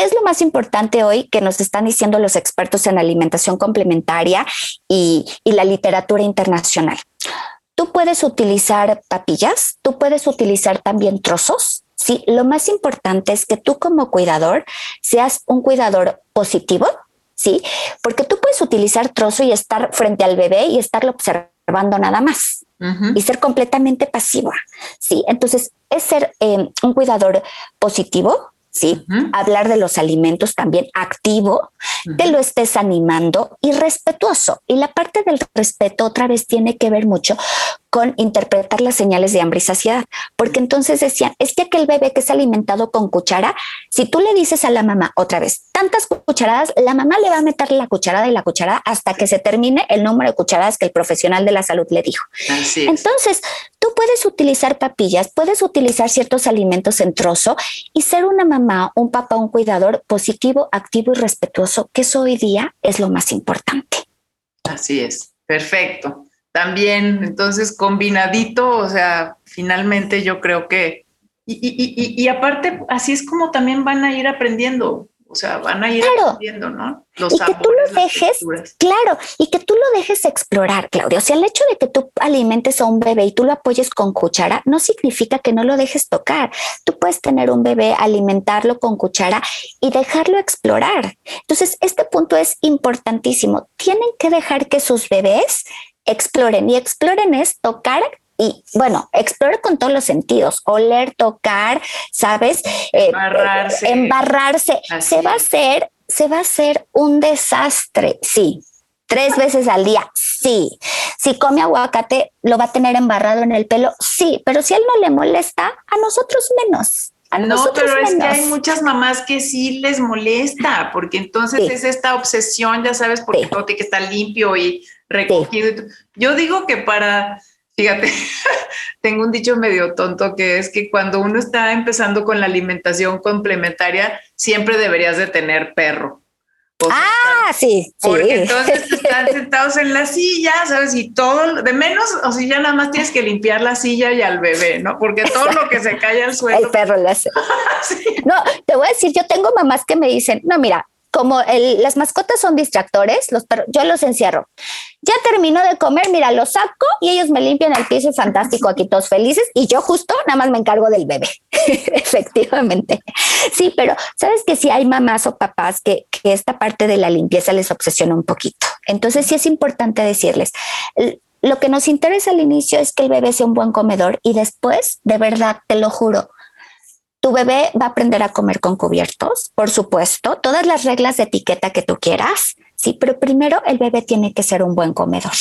¿Qué 0.00 0.06
es 0.06 0.14
lo 0.14 0.22
más 0.22 0.40
importante 0.40 1.04
hoy 1.04 1.24
que 1.24 1.42
nos 1.42 1.60
están 1.60 1.84
diciendo 1.84 2.18
los 2.18 2.34
expertos 2.34 2.86
en 2.86 2.98
alimentación 2.98 3.58
complementaria 3.58 4.46
y, 4.88 5.26
la 5.44 5.62
literatura 5.64 6.22
internacional? 6.22 6.96
Tú 7.74 7.92
puedes 7.92 8.24
utilizar 8.24 9.02
papillas, 9.08 9.76
tú 9.82 9.98
puedes 9.98 10.26
utilizar 10.26 10.78
también 10.78 11.20
trozos, 11.20 11.84
Sí, 11.96 12.24
lo 12.26 12.46
más 12.46 12.68
importante 12.68 13.34
es 13.34 13.44
que 13.44 13.58
tú 13.58 13.78
como 13.78 14.10
cuidador 14.10 14.64
seas 15.02 15.42
un 15.44 15.60
cuidador 15.60 16.22
positivo, 16.32 16.86
sí, 17.34 17.62
porque 18.02 18.24
tú 18.24 18.38
puedes 18.40 18.62
utilizar 18.62 19.10
trozo 19.10 19.42
y 19.42 19.52
estar 19.52 19.92
frente 19.92 20.24
al 20.24 20.34
bebé 20.34 20.64
y 20.64 20.78
estarlo 20.78 21.10
observando 21.10 21.98
nada 21.98 22.22
más 22.22 22.64
y 23.14 23.20
ser 23.20 23.38
completamente 23.38 24.06
pasiva, 24.06 24.54
sí. 24.98 25.22
Entonces 25.28 25.72
es 25.90 26.02
ser 26.02 26.32
eh, 26.40 26.70
un 26.82 26.94
cuidador 26.94 27.42
positivo, 27.78 28.50
¿sí? 28.70 29.04
Hablar 29.32 29.68
de 29.68 29.76
los 29.76 29.98
alimentos 29.98 30.54
también 30.54 30.88
activo, 30.94 31.72
que 32.18 32.26
lo 32.28 32.38
estés 32.38 32.76
animando 32.76 33.58
y 33.60 33.72
respetuoso. 33.72 34.62
Y 34.66 34.76
la 34.76 34.92
parte 34.92 35.22
del 35.24 35.38
respeto 35.54 36.04
otra 36.04 36.26
vez 36.26 36.46
tiene 36.46 36.76
que 36.76 36.90
ver 36.90 37.06
mucho 37.06 37.36
con 37.90 38.14
interpretar 38.16 38.80
las 38.80 38.94
señales 38.94 39.32
de 39.32 39.40
hambre 39.40 39.58
y 39.58 39.62
saciedad, 39.62 40.04
porque 40.36 40.60
entonces 40.60 41.00
decían, 41.00 41.34
es 41.38 41.54
que 41.54 41.62
aquel 41.62 41.86
bebé 41.86 42.12
que 42.12 42.20
es 42.20 42.30
alimentado 42.30 42.92
con 42.92 43.10
cuchara, 43.10 43.54
si 43.90 44.06
tú 44.06 44.20
le 44.20 44.32
dices 44.32 44.64
a 44.64 44.70
la 44.70 44.84
mamá 44.84 45.12
otra 45.16 45.40
vez, 45.40 45.64
tantas 45.72 46.06
cucharadas, 46.06 46.72
la 46.76 46.94
mamá 46.94 47.16
le 47.20 47.28
va 47.28 47.38
a 47.38 47.42
meter 47.42 47.72
la 47.72 47.88
cucharada 47.88 48.28
y 48.28 48.30
la 48.30 48.42
cucharada 48.42 48.80
hasta 48.84 49.14
que 49.14 49.26
se 49.26 49.40
termine 49.40 49.84
el 49.88 50.04
número 50.04 50.30
de 50.30 50.36
cucharadas 50.36 50.78
que 50.78 50.86
el 50.86 50.92
profesional 50.92 51.44
de 51.44 51.52
la 51.52 51.64
salud 51.64 51.86
le 51.90 52.02
dijo. 52.02 52.24
Entonces, 52.76 53.42
tú 53.80 53.88
puedes 53.96 54.24
utilizar 54.24 54.78
papillas, 54.78 55.32
puedes 55.34 55.60
utilizar 55.60 56.08
ciertos 56.08 56.46
alimentos 56.46 57.00
en 57.00 57.12
trozo 57.12 57.56
y 57.92 58.02
ser 58.02 58.24
una 58.24 58.44
mamá, 58.44 58.92
un 58.94 59.10
papá, 59.10 59.36
un 59.36 59.48
cuidador 59.48 60.04
positivo, 60.06 60.68
activo 60.70 61.12
y 61.12 61.16
respetuoso, 61.16 61.90
que 61.92 62.02
eso 62.02 62.22
hoy 62.22 62.36
día 62.36 62.74
es 62.82 63.00
lo 63.00 63.10
más 63.10 63.32
importante. 63.32 63.98
Así 64.64 65.00
es, 65.00 65.32
perfecto 65.46 66.29
también, 66.52 67.22
entonces 67.22 67.76
combinadito, 67.76 68.76
o 68.78 68.88
sea, 68.88 69.36
finalmente 69.44 70.22
yo 70.22 70.40
creo 70.40 70.68
que, 70.68 71.06
y, 71.46 71.54
y, 71.54 72.22
y, 72.22 72.28
aparte, 72.28 72.80
así 72.88 73.12
es 73.12 73.26
como 73.26 73.50
también 73.50 73.84
van 73.84 74.04
a 74.04 74.16
ir 74.16 74.28
aprendiendo, 74.28 75.08
o 75.28 75.34
sea, 75.34 75.58
van 75.58 75.82
a 75.82 75.90
ir 75.90 76.04
aprendiendo, 76.04 76.70
¿no? 76.70 77.06
Los 77.16 77.32
y 77.32 77.38
que 77.38 77.54
tú 77.54 77.70
lo 77.70 78.00
dejes, 78.00 78.38
claro, 78.78 79.18
y 79.38 79.48
que 79.48 79.60
tú 79.60 79.74
lo 79.74 79.98
dejes 79.98 80.24
explorar, 80.24 80.88
Claudia. 80.90 81.18
O 81.18 81.20
sea, 81.20 81.36
el 81.36 81.44
hecho 81.44 81.62
de 81.70 81.76
que 81.76 81.86
tú 81.86 82.10
alimentes 82.20 82.80
a 82.80 82.86
un 82.86 82.98
bebé 82.98 83.24
y 83.24 83.32
tú 83.32 83.44
lo 83.44 83.52
apoyes 83.52 83.90
con 83.90 84.12
cuchara 84.12 84.62
no 84.64 84.78
significa 84.78 85.38
que 85.38 85.52
no 85.52 85.62
lo 85.62 85.76
dejes 85.76 86.08
tocar. 86.08 86.50
Tú 86.84 86.98
puedes 86.98 87.20
tener 87.20 87.50
un 87.50 87.62
bebé, 87.62 87.94
alimentarlo 87.96 88.80
con 88.80 88.96
cuchara 88.96 89.42
y 89.80 89.90
dejarlo 89.90 90.38
explorar. 90.38 91.16
Entonces, 91.42 91.76
este 91.80 92.04
punto 92.04 92.36
es 92.36 92.56
importantísimo. 92.60 93.68
Tienen 93.76 94.10
que 94.18 94.30
dejar 94.30 94.68
que 94.68 94.80
sus 94.80 95.08
bebés 95.08 95.64
exploren. 96.04 96.68
Y 96.70 96.76
exploren 96.76 97.34
es 97.34 97.60
tocar 97.60 98.02
y 98.40 98.64
bueno, 98.72 99.10
explore 99.12 99.60
con 99.60 99.76
todos 99.76 99.92
los 99.92 100.04
sentidos, 100.04 100.62
oler, 100.64 101.14
tocar, 101.14 101.82
¿sabes? 102.10 102.62
Eh, 102.94 103.08
embarrarse. 103.08 103.90
embarrarse. 103.90 104.80
Se 105.00 105.20
va 105.20 105.32
a 105.32 105.34
hacer, 105.34 105.92
se 106.08 106.26
va 106.26 106.38
a 106.38 106.40
hacer 106.40 106.88
un 106.92 107.20
desastre, 107.20 108.18
sí. 108.22 108.64
Tres 109.06 109.36
veces 109.36 109.68
al 109.68 109.84
día, 109.84 110.10
sí. 110.14 110.78
Si 111.18 111.38
come 111.38 111.60
aguacate, 111.60 112.32
lo 112.40 112.56
va 112.56 112.64
a 112.64 112.72
tener 112.72 112.96
embarrado 112.96 113.42
en 113.42 113.52
el 113.52 113.66
pelo, 113.66 113.92
sí. 114.00 114.42
Pero 114.46 114.62
si 114.62 114.72
a 114.72 114.78
él 114.78 114.84
no 114.86 115.00
le 115.02 115.10
molesta, 115.10 115.66
a 115.66 115.96
nosotros 116.00 116.50
menos. 116.64 117.09
No, 117.38 117.72
pero 117.74 117.96
es 117.98 118.14
que 118.14 118.22
hay 118.22 118.46
muchas 118.46 118.82
mamás 118.82 119.22
que 119.22 119.40
sí 119.40 119.78
les 119.78 120.00
molesta, 120.00 120.90
porque 120.92 121.18
entonces 121.18 121.70
es 121.70 121.84
esta 121.84 122.16
obsesión, 122.16 122.82
ya 122.82 122.92
sabes, 122.92 123.20
porque 123.20 123.46
todo 123.46 123.64
tiene 123.64 123.78
que 123.78 123.84
estar 123.84 124.02
limpio 124.12 124.56
y 124.56 124.84
recogido. 125.08 125.84
Yo 126.16 126.34
digo 126.34 126.66
que 126.66 126.78
para, 126.78 127.40
fíjate, 127.76 128.12
tengo 129.00 129.22
un 129.22 129.30
dicho 129.30 129.56
medio 129.56 129.94
tonto 129.94 130.34
que 130.34 130.58
es 130.58 130.70
que 130.70 130.90
cuando 130.90 131.20
uno 131.20 131.38
está 131.38 131.72
empezando 131.72 132.24
con 132.24 132.40
la 132.40 132.46
alimentación 132.46 133.18
complementaria, 133.18 134.20
siempre 134.34 134.76
deberías 134.76 135.16
de 135.16 135.28
tener 135.28 135.74
perro. 135.74 136.19
Ah, 136.90 137.52
sí. 137.52 137.92
Porque 138.00 138.42
entonces 138.42 138.90
están 138.92 139.26
sentados 139.28 139.76
en 139.76 139.92
la 139.92 140.06
silla, 140.06 140.52
¿sabes? 140.66 140.94
Y 140.94 141.10
todo, 141.10 141.62
de 141.62 141.72
menos, 141.72 142.04
o 142.24 142.32
si 142.32 142.48
ya 142.48 142.60
nada 142.60 142.74
más 142.74 142.90
tienes 142.90 143.10
que 143.10 143.22
limpiar 143.22 143.60
la 143.60 143.74
silla 143.74 144.12
y 144.12 144.22
al 144.22 144.38
bebé, 144.38 144.78
¿no? 144.78 144.98
Porque 144.98 145.24
todo 145.24 145.50
lo 145.52 145.68
que 145.68 145.80
se 145.80 145.98
cae 145.98 146.22
al 146.22 146.34
suelo. 146.34 146.58
El 146.58 146.70
perro 146.70 146.96
le 146.96 147.10
hace. 147.10 147.30
No, 148.24 148.34
te 148.66 148.76
voy 148.76 148.86
a 148.86 148.90
decir, 148.90 149.12
yo 149.14 149.26
tengo 149.26 149.50
mamás 149.56 149.84
que 149.84 149.96
me 149.96 150.06
dicen, 150.06 150.40
no, 150.44 150.58
mira, 150.58 150.86
como 151.10 151.40
las 151.80 151.96
mascotas 151.96 152.40
son 152.40 152.56
distractores, 152.56 153.32
los 153.32 153.44
yo 153.68 153.84
los 153.84 154.02
encierro. 154.02 154.48
Ya 155.02 155.14
termino 155.28 155.60
de 155.62 155.76
comer, 155.78 156.10
mira, 156.10 156.30
los 156.30 156.52
saco 156.52 156.86
y 157.00 157.10
ellos 157.10 157.30
me 157.30 157.40
limpian 157.40 157.74
el 157.76 157.86
piso, 157.86 158.12
fantástico, 158.12 158.68
aquí 158.68 158.88
todos 158.88 159.08
felices, 159.08 159.44
y 159.54 159.66
yo 159.66 159.80
justo 159.80 160.14
nada 160.26 160.36
más 160.36 160.50
me 160.50 160.58
encargo 160.58 160.88
del 160.90 161.06
bebé, 161.06 161.28
efectivamente. 161.50 163.00
Sí, 163.52 163.72
pero 163.76 163.96
sabes 164.16 164.42
que 164.46 164.56
si 164.56 164.70
hay 164.70 164.84
mamás 164.84 165.26
o 165.26 165.36
papás 165.36 165.80
que, 165.80 166.06
que 166.10 166.32
esta 166.32 166.58
parte 166.58 166.86
de 166.86 166.98
la 166.98 167.10
limpieza 167.10 167.52
les 167.52 167.70
obsesiona 167.70 168.14
un 168.14 168.24
poquito. 168.24 168.66
Entonces 168.86 169.26
sí 169.26 169.34
es 169.34 169.46
importante 169.46 170.02
decirles, 170.02 170.52
lo 171.42 171.58
que 171.58 171.68
nos 171.68 171.88
interesa 171.88 172.30
al 172.30 172.40
inicio 172.40 172.78
es 172.78 172.92
que 172.92 173.04
el 173.04 173.08
bebé 173.08 173.32
sea 173.32 173.46
un 173.46 173.54
buen 173.54 173.72
comedor 173.72 174.18
y 174.22 174.34
después, 174.34 175.00
de 175.04 175.18
verdad, 175.18 175.58
te 175.66 175.76
lo 175.76 175.88
juro, 175.88 176.30
tu 177.20 177.32
bebé 177.32 177.70
va 177.80 177.86
a 177.86 177.88
aprender 177.90 178.22
a 178.22 178.30
comer 178.30 178.60
con 178.60 178.76
cubiertos, 178.76 179.52
por 179.54 179.70
supuesto, 179.70 180.36
todas 180.36 180.66
las 180.66 180.84
reglas 180.84 181.18
de 181.18 181.24
etiqueta 181.24 181.70
que 181.70 181.82
tú 181.82 181.96
quieras, 181.96 182.56
sí, 182.76 182.96
pero 182.98 183.18
primero 183.18 183.62
el 183.66 183.78
bebé 183.78 184.02
tiene 184.02 184.32
que 184.32 184.42
ser 184.42 184.62
un 184.62 184.74
buen 184.74 184.94
comedor. 184.94 185.32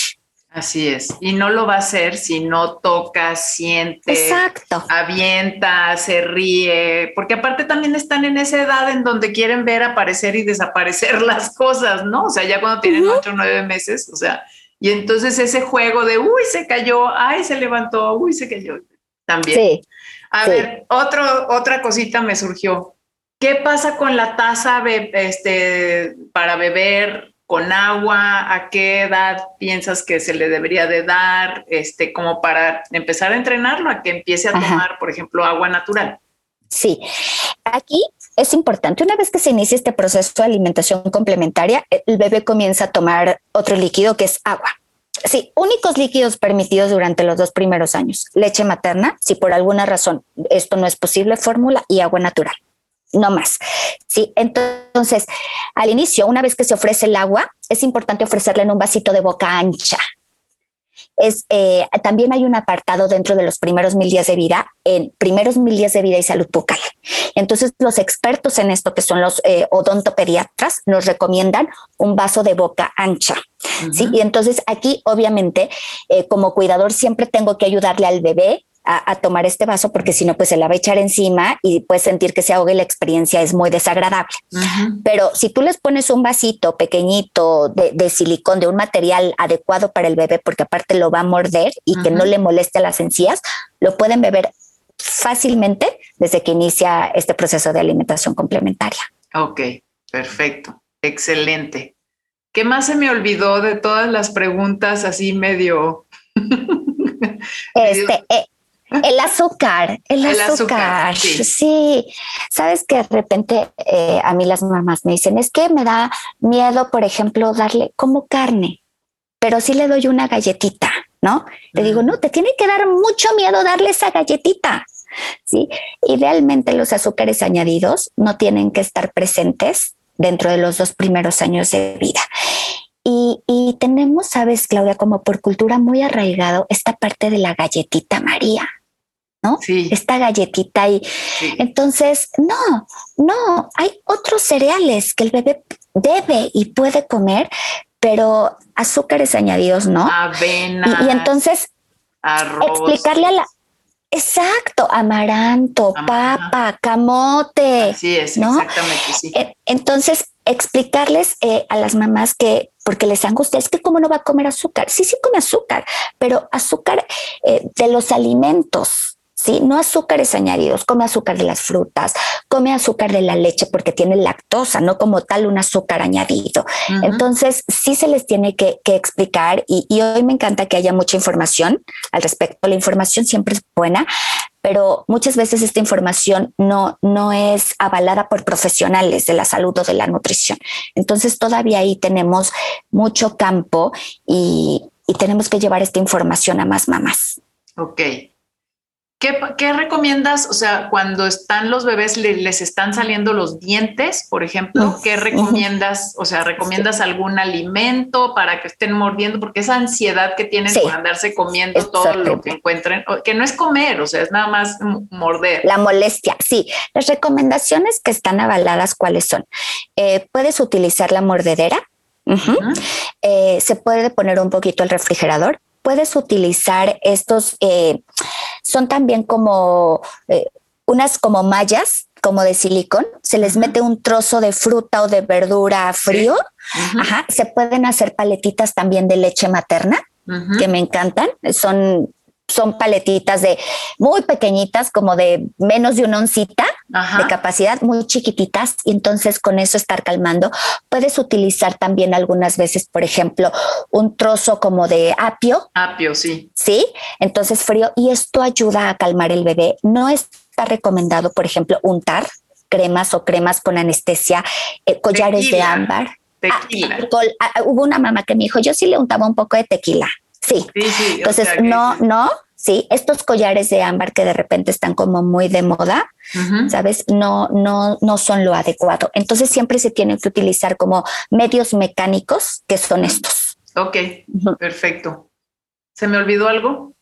Así 0.52 0.88
es, 0.88 1.16
y 1.22 1.34
no 1.34 1.52
lo 1.52 1.68
va 1.68 1.76
a 1.76 1.78
hacer 1.78 2.18
si 2.18 2.44
no 2.44 2.78
toca, 2.78 3.36
siente, 3.36 4.12
Exacto. 4.12 4.84
avienta, 4.90 5.96
se 5.96 6.22
ríe, 6.22 7.14
porque 7.16 7.36
aparte 7.36 7.66
también 7.66 7.96
están 7.96 8.26
en 8.26 8.36
esa 8.38 8.64
edad 8.64 8.90
en 8.90 9.04
donde 9.04 9.32
quieren 9.32 9.64
ver 9.64 9.84
aparecer 9.84 10.36
y 10.36 10.44
desaparecer 10.44 11.22
las 11.22 11.56
cosas, 11.56 12.04
¿no? 12.04 12.26
O 12.26 12.30
sea, 12.32 12.44
ya 12.46 12.60
cuando 12.60 12.82
tienen 12.82 13.08
ocho 13.08 13.30
o 13.30 13.34
nueve 13.34 13.62
meses, 13.64 14.10
o 14.12 14.16
sea, 14.16 14.44
y 14.80 14.90
entonces 14.90 15.38
ese 15.38 15.62
juego 15.62 16.04
de, 16.04 16.18
uy, 16.18 16.42
se 16.52 16.66
cayó, 16.66 17.08
ay, 17.08 17.44
se 17.44 17.60
levantó, 17.60 18.18
uy, 18.18 18.34
se 18.34 18.50
cayó, 18.50 18.80
también. 19.26 19.56
Sí. 19.56 19.82
A 20.32 20.48
ver, 20.48 20.86
otro, 20.90 21.48
otra 21.50 21.82
cosita 21.82 22.22
me 22.22 22.36
surgió. 22.36 22.96
¿Qué 23.40 23.56
pasa 23.56 23.96
con 23.98 24.18
la 24.18 24.36
taza 24.36 24.84
este, 24.86 26.16
para 26.34 26.56
beber 26.56 27.34
con 27.46 27.72
agua? 27.72 28.54
¿A 28.54 28.70
qué 28.70 29.02
edad 29.02 29.48
piensas 29.58 30.04
que 30.04 30.20
se 30.20 30.34
le 30.34 30.50
debería 30.50 30.88
de 30.88 31.04
dar? 31.04 31.66
Este, 31.68 32.12
como 32.14 32.42
para 32.42 32.84
empezar 32.92 33.32
a 33.32 33.38
entrenarlo, 33.38 33.90
a 33.90 34.02
que 34.04 34.10
empiece 34.12 34.50
a 34.50 34.54
tomar, 34.54 35.00
por 35.00 35.10
ejemplo, 35.10 35.46
agua 35.46 35.70
natural. 35.70 36.20
Sí, 36.68 37.00
aquí 37.64 38.04
es 38.36 38.54
importante. 38.54 39.04
Una 39.04 39.16
vez 39.16 39.32
que 39.32 39.40
se 39.40 39.50
inicia 39.50 39.76
este 39.76 39.94
proceso 39.94 40.32
de 40.36 40.44
alimentación 40.44 41.02
complementaria, 41.10 41.86
el 41.90 42.18
bebé 42.18 42.44
comienza 42.44 42.86
a 42.86 42.92
tomar 42.92 43.42
otro 43.52 43.76
líquido 43.76 44.16
que 44.16 44.26
es 44.26 44.40
agua. 44.44 44.79
Sí, 45.24 45.52
únicos 45.56 45.98
líquidos 45.98 46.38
permitidos 46.38 46.92
durante 46.92 47.24
los 47.24 47.38
dos 47.38 47.52
primeros 47.52 47.96
años. 47.96 48.26
Leche 48.34 48.64
materna, 48.64 49.18
si 49.22 49.36
por 49.36 49.54
alguna 49.54 49.86
razón 49.86 50.24
esto 50.50 50.78
no 50.78 50.88
es 50.88 50.96
posible, 50.96 51.38
fórmula 51.38 51.84
y 51.88 52.00
agua 52.00 52.20
natural. 52.20 52.56
No 53.12 53.32
más. 53.32 53.58
Sí, 54.08 54.34
entonces 54.36 55.26
al 55.76 55.90
inicio, 55.90 56.28
una 56.28 56.42
vez 56.42 56.56
que 56.56 56.64
se 56.64 56.74
ofrece 56.74 57.08
el 57.08 57.16
agua, 57.16 57.52
es 57.70 57.84
importante 57.84 58.24
ofrecerle 58.24 58.64
en 58.64 58.72
un 58.72 58.78
vasito 58.78 59.12
de 59.12 59.22
boca 59.22 59.58
ancha, 59.58 59.98
es 61.18 61.46
eh, 61.50 61.88
también 62.04 62.34
hay 62.34 62.46
un 62.46 62.56
apartado 62.56 63.08
dentro 63.08 63.36
de 63.36 63.44
los 63.44 63.60
primeros 63.60 63.96
mil 63.96 64.10
días 64.10 64.28
de 64.28 64.36
vida, 64.36 64.68
en 64.84 65.14
primeros 65.18 65.58
mil 65.58 65.78
días 65.78 65.94
de 65.94 66.02
vida 66.02 66.18
y 66.18 66.24
salud 66.24 66.48
bucal. 66.52 66.80
Entonces, 67.36 67.74
los 67.80 67.98
expertos 67.98 68.60
en 68.60 68.72
esto, 68.72 68.94
que 68.94 69.02
son 69.02 69.22
los 69.22 69.42
eh, 69.44 69.68
odontopediatras, 69.72 70.82
nos 70.86 71.06
recomiendan 71.06 71.70
un 71.98 72.16
vaso 72.16 72.44
de 72.44 72.54
boca 72.54 72.92
ancha. 72.96 73.36
¿sí? 73.92 74.08
Y 74.12 74.22
entonces 74.22 74.62
aquí, 74.68 75.02
obviamente, 75.06 75.70
eh, 76.10 76.28
como 76.28 76.54
cuidador, 76.54 76.94
siempre 76.94 77.26
tengo 77.26 77.58
que 77.58 77.66
ayudarle 77.66 78.08
al 78.08 78.22
bebé 78.22 78.66
a, 78.84 79.16
tomar 79.16 79.46
este 79.46 79.66
vaso 79.66 79.92
porque 79.92 80.14
si 80.14 80.26
no, 80.26 80.36
pues 80.36 80.50
se 80.50 80.58
la 80.58 80.68
va 80.68 80.74
a 80.74 80.78
echar 80.78 80.98
encima 80.98 81.60
y 81.62 81.82
puedes 81.82 82.04
sentir 82.04 82.34
que 82.34 82.42
se 82.42 82.54
ahoga 82.54 82.72
y 82.72 82.76
la 82.76 82.84
experiencia 82.84 83.42
es 83.42 83.54
muy 83.54 83.70
desagradable. 83.70 84.34
Pero 85.04 85.30
si 85.36 85.50
tú 85.50 85.62
les 85.62 85.78
pones 85.78 86.10
un 86.10 86.24
vasito 86.24 86.76
pequeñito 86.78 87.70
de, 87.70 88.10
silicón, 88.10 88.60
de 88.60 88.68
un 88.68 88.76
material 88.76 89.36
adecuado 89.38 89.92
para 89.92 90.08
el 90.08 90.16
bebé, 90.16 90.40
porque 90.44 90.64
aparte 90.64 90.96
lo 90.96 91.12
va 91.12 91.20
a 91.20 91.24
morder 91.24 91.72
y 91.86 92.02
que 92.02 92.10
no 92.10 92.26
le 92.26 92.40
moleste 92.40 92.80
las 92.80 93.00
encías, 93.00 93.42
lo 93.80 93.96
pueden 93.98 94.22
beber 94.22 94.52
fácilmente 94.98 96.00
desde 96.18 96.42
que 96.42 96.52
inicia 96.52 97.12
este 97.14 97.34
proceso 97.34 97.72
de 97.74 97.80
alimentación 97.80 98.34
complementaria. 98.34 99.02
Ok, 99.36 99.62
perfecto, 100.12 100.82
excelente. 101.02 101.96
¿Qué 102.52 102.64
más 102.64 102.88
se 102.88 102.96
me 102.96 103.12
olvidó 103.12 103.62
de 103.62 103.76
todas 103.76 104.10
las 104.10 104.32
preguntas 104.32 105.06
así 105.06 105.34
medio... 105.34 106.06
Este, 107.76 108.24
eh, 108.30 108.46
el 108.92 109.20
azúcar, 109.20 110.00
el, 110.10 110.26
azúcar, 110.26 111.16
sí. 111.16 112.06
Sabes 112.50 112.84
que 112.88 112.98
de 112.98 113.04
repente 113.04 113.70
eh, 113.86 114.20
a 114.24 114.34
mí 114.34 114.46
las 114.46 114.64
mamás 114.64 115.06
me 115.06 115.12
dicen, 115.14 115.38
es 115.38 115.52
que 115.52 115.70
me 115.70 115.84
da 115.84 116.12
miedo, 116.40 116.90
por 116.90 117.04
ejemplo, 117.04 117.54
darle 117.54 117.94
como 117.96 118.28
carne, 118.28 118.82
pero 119.40 119.62
sí 119.62 119.74
le 119.74 119.88
doy 119.88 120.08
una 120.08 120.28
galletita, 120.28 120.92
¿no? 121.22 121.46
Le 121.74 121.84
digo, 121.84 122.02
no, 122.02 122.20
te 122.20 122.30
tiene 122.30 122.50
que 122.58 122.68
dar 122.68 122.88
mucho 122.88 123.30
miedo 123.36 123.64
darle 123.64 123.92
esa 123.92 124.12
galletita. 124.12 124.86
Sí, 125.44 125.68
idealmente 126.08 126.74
los 126.74 126.94
azúcares 126.94 127.42
añadidos 127.42 128.12
no 128.16 128.38
tienen 128.38 128.72
que 128.72 128.82
estar 128.82 129.12
presentes 129.14 129.96
dentro 130.18 130.52
de 130.52 130.58
los 130.58 130.78
dos 130.78 130.94
primeros 130.94 131.42
años 131.42 131.72
de 131.72 131.98
vida. 132.00 132.22
Y, 133.04 133.42
y, 133.48 133.78
tenemos, 133.80 134.28
sabes, 134.28 134.68
Claudia, 134.68 134.96
como 134.96 135.24
por 135.24 135.42
cultura 135.42 135.80
muy 135.80 136.02
arraigado 136.02 136.68
esta 136.70 136.94
parte 136.94 137.30
de 137.30 137.40
la 137.40 137.56
galletita 137.56 138.20
María. 138.20 138.70
¿No? 139.42 139.58
Sí. 139.62 139.90
Esta 139.92 140.18
galletita 140.18 140.88
y 140.90 141.02
entonces, 141.58 142.30
no, 142.38 142.88
no, 143.18 143.70
hay 143.76 144.02
otros 144.06 144.42
cereales 144.42 145.14
que 145.14 145.24
el 145.24 145.32
bebé 145.32 145.64
debe 145.94 146.50
y 146.54 146.74
puede 146.74 147.08
comer, 147.08 147.50
pero 148.00 148.58
azúcares 148.76 149.36
añadidos, 149.36 149.88
¿no? 149.88 150.08
Avena. 150.12 151.06
Y, 151.06 151.12
entonces, 151.12 151.70
explicarle 152.22 153.28
a 153.28 153.32
la, 153.32 153.46
Exacto, 154.12 154.88
amaranto, 154.90 155.94
papa, 155.94 156.80
camote. 156.82 157.92
Así 157.92 158.18
es, 158.18 158.38
exactamente, 158.38 159.14
sí. 159.14 159.32
Entonces, 159.66 160.32
explicarles 160.46 161.38
eh, 161.42 161.68
a 161.70 161.78
las 161.78 161.94
mamás 161.94 162.34
que, 162.34 162.72
porque 162.84 163.06
les 163.06 163.24
angustia, 163.24 163.60
es 163.60 163.70
que 163.70 163.82
cómo 163.82 164.00
no 164.00 164.10
va 164.10 164.18
a 164.18 164.24
comer 164.24 164.48
azúcar. 164.48 164.90
Sí, 164.90 165.04
sí 165.04 165.16
come 165.22 165.38
azúcar, 165.38 165.86
pero 166.18 166.50
azúcar 166.52 167.06
eh, 167.44 167.70
de 167.76 167.88
los 167.90 168.12
alimentos, 168.12 169.19
¿sí? 169.40 169.62
No 169.62 169.80
azúcares 169.80 170.36
añadidos, 170.36 170.84
come 170.86 171.06
azúcar 171.06 171.38
de 171.38 171.46
las 171.46 171.62
frutas, 171.62 172.14
come 172.48 172.74
azúcar 172.74 173.12
de 173.12 173.22
la 173.22 173.36
leche 173.36 173.68
porque 173.68 173.92
tiene 173.92 174.16
lactosa, 174.16 174.82
no 174.82 174.98
como 174.98 175.22
tal 175.22 175.46
un 175.48 175.58
azúcar 175.58 176.02
añadido. 176.02 176.66
Entonces, 177.04 177.64
sí 177.68 177.96
se 177.96 178.08
les 178.08 178.26
tiene 178.26 178.56
que, 178.56 178.80
explicar 178.90 179.64
y, 179.68 180.02
hoy 180.02 180.24
me 180.24 180.34
encanta 180.34 180.66
que 180.66 180.76
haya 180.76 180.92
mucha 180.94 181.16
información 181.16 181.84
al 182.12 182.22
respecto. 182.22 182.68
La 182.68 182.76
información 182.76 183.26
siempre 183.26 183.54
es 183.54 183.62
buena, 183.76 184.06
pero 184.62 185.06
muchas 185.08 185.38
veces 185.38 185.62
esta 185.62 185.80
información 185.80 186.54
no, 186.58 186.98
no 187.02 187.32
es 187.32 187.76
avalada 187.78 188.28
por 188.28 188.44
profesionales 188.44 189.26
de 189.28 189.36
la 189.36 189.46
salud 189.46 189.78
o 189.78 189.84
de 189.84 189.94
la 189.94 190.08
nutrición. 190.08 190.58
Entonces, 190.96 191.38
todavía 191.38 191.80
ahí 191.80 191.96
tenemos 191.96 192.52
mucho 192.92 193.38
campo 193.38 193.94
y, 194.26 194.90
y 195.08 195.14
tenemos 195.14 195.50
que 195.50 195.60
llevar 195.60 195.82
esta 195.82 196.00
información 196.00 196.60
a 196.60 196.66
más 196.66 196.90
mamás. 196.90 197.42
Ok. 197.78 198.02
¿Qué, 199.20 199.74
recomiendas? 199.74 200.48
O 200.50 200.54
sea, 200.54 200.88
cuando 200.90 201.28
están 201.28 201.70
los 201.70 201.84
bebés, 201.84 202.16
les 202.16 202.62
están 202.62 202.94
saliendo 202.94 203.34
los 203.34 203.60
dientes, 203.60 204.26
por 204.30 204.46
ejemplo, 204.46 204.98
¿qué 205.04 205.16
recomiendas? 205.18 206.14
O 206.18 206.24
sea, 206.24 206.46
¿recomiendas 206.46 207.02
algún 207.02 207.38
alimento 207.38 208.34
para 208.34 208.62
que 208.62 208.70
estén 208.70 208.94
mordiendo? 208.94 209.42
Porque 209.42 209.60
esa 209.60 209.76
ansiedad 209.76 210.36
que 210.38 210.46
tienen 210.46 210.74
por 210.74 210.94
andarse 210.94 211.34
comiendo 211.34 211.92
todo 211.92 212.14
lo 212.14 212.40
que 212.40 212.52
encuentren, 212.52 213.04
que 213.26 213.34
no 213.34 213.44
es 213.44 213.52
comer, 213.52 214.00
o 214.00 214.08
sea, 214.08 214.22
es 214.22 214.32
nada 214.32 214.48
más 214.48 214.78
morder. 215.10 215.66
La 215.66 215.78
molestia, 215.78 216.38
sí. 216.40 216.72
Las 216.94 217.08
recomendaciones 217.08 218.00
que 218.02 218.12
están 218.12 218.40
avaladas, 218.40 218.96
¿cuáles 218.96 219.26
son? 219.26 219.44
Eh, 219.98 220.28
puedes 220.32 220.62
utilizar 220.62 221.12
la 221.12 221.22
mordedera. 221.22 221.84
Eh, 223.22 223.60
se 223.60 223.76
puede 223.76 224.12
poner 224.12 224.40
un 224.40 224.50
poquito 224.50 224.84
el 224.84 224.90
refrigerador 224.90 225.60
puedes 225.82 226.16
utilizar 226.16 227.00
estos, 227.02 227.58
eh, 227.62 228.02
son 228.70 228.88
también 228.88 229.24
como 229.24 230.02
eh, 230.28 230.46
unas 230.86 231.18
como 231.18 231.44
mallas, 231.44 232.08
como 232.22 232.42
de 232.44 232.54
silicón, 232.54 233.06
se 233.24 233.38
les 233.38 233.58
mete 233.58 233.82
un 233.82 234.02
trozo 234.02 234.42
de 234.42 234.52
fruta 234.52 235.04
o 235.04 235.08
de 235.08 235.22
verdura 235.22 235.92
frío. 235.94 236.36
Ajá. 237.00 237.26
Se 237.30 237.46
pueden 237.46 237.86
hacer 237.86 238.16
paletitas 238.16 238.74
también 238.74 239.08
de 239.08 239.18
leche 239.18 239.48
materna, 239.48 240.00
que 240.60 240.68
me 240.68 240.78
encantan. 240.78 241.30
Son 241.52 242.14
son 242.50 242.78
paletitas 242.78 243.42
de 243.42 243.58
muy 243.98 244.22
pequeñitas, 244.22 244.92
como 244.92 245.16
de 245.16 245.48
menos 245.58 245.96
de 245.96 246.04
una 246.04 246.20
oncita 246.20 246.66
de 246.88 247.28
capacidad, 247.28 247.82
muy 247.82 248.06
chiquititas, 248.08 248.78
y 248.84 248.92
entonces 248.92 249.40
con 249.40 249.60
eso 249.60 249.78
estar 249.78 250.04
calmando. 250.04 250.52
Puedes 250.90 251.20
utilizar 251.20 251.78
también 251.78 252.14
algunas 252.14 252.58
veces, 252.58 252.88
por 252.92 253.04
ejemplo, 253.04 253.52
un 253.92 254.18
trozo 254.18 254.60
como 254.60 254.88
de 254.88 255.16
apio. 255.18 255.70
Apio, 255.74 256.16
sí. 256.16 256.52
Sí, 256.56 256.86
entonces 257.20 257.64
frío, 257.64 257.92
y 257.96 258.10
esto 258.10 258.42
ayuda 258.42 258.90
a 258.90 258.98
calmar 258.98 259.32
el 259.32 259.44
bebé. 259.44 259.78
No 259.84 260.10
está 260.10 260.66
recomendado, 260.66 261.32
por 261.32 261.46
ejemplo, 261.46 261.80
untar 261.84 262.26
cremas 262.70 263.14
o 263.14 263.26
cremas 263.26 263.62
con 263.62 263.78
anestesia, 263.78 264.44
eh, 264.86 265.02
collares 265.02 265.50
de 265.52 265.62
ámbar. 265.62 266.18
Tequila. 266.40 266.98
Ah, 267.40 267.52
ah, 267.56 267.62
hubo 267.66 267.84
una 267.84 268.00
mamá 268.00 268.24
que 268.24 268.36
me 268.36 268.46
dijo, 268.46 268.60
yo 268.60 268.74
sí 268.74 268.88
le 268.88 268.98
untaba 268.98 269.28
un 269.28 269.36
poco 269.36 269.58
de 269.58 269.66
tequila. 269.66 270.08
Sí. 270.50 270.68
Entonces, 271.18 271.48
no, 271.62 271.96
no, 271.98 272.30
sí, 272.56 272.88
estos 272.90 273.24
collares 273.24 273.70
de 273.70 273.84
ámbar 273.84 274.14
que 274.14 274.26
de 274.26 274.34
repente 274.34 274.72
están 274.72 274.96
como 274.96 275.24
muy 275.24 275.48
de 275.48 275.62
moda, 275.62 276.10
¿sabes? 276.70 277.06
No, 277.08 277.48
no, 277.50 277.98
no 278.02 278.18
son 278.18 278.44
lo 278.44 278.54
adecuado. 278.54 279.12
Entonces, 279.14 279.50
siempre 279.50 279.80
se 279.80 279.92
tienen 279.92 280.18
que 280.18 280.30
utilizar 280.30 280.78
como 280.78 281.04
medios 281.30 281.74
mecánicos 281.74 282.64
que 282.68 282.78
son 282.78 283.06
estos. 283.06 283.58
Ok, 283.76 283.98
perfecto. 284.58 285.30
¿Se 285.94 286.08
me 286.08 286.18
olvidó 286.18 286.48
algo? 286.48 286.94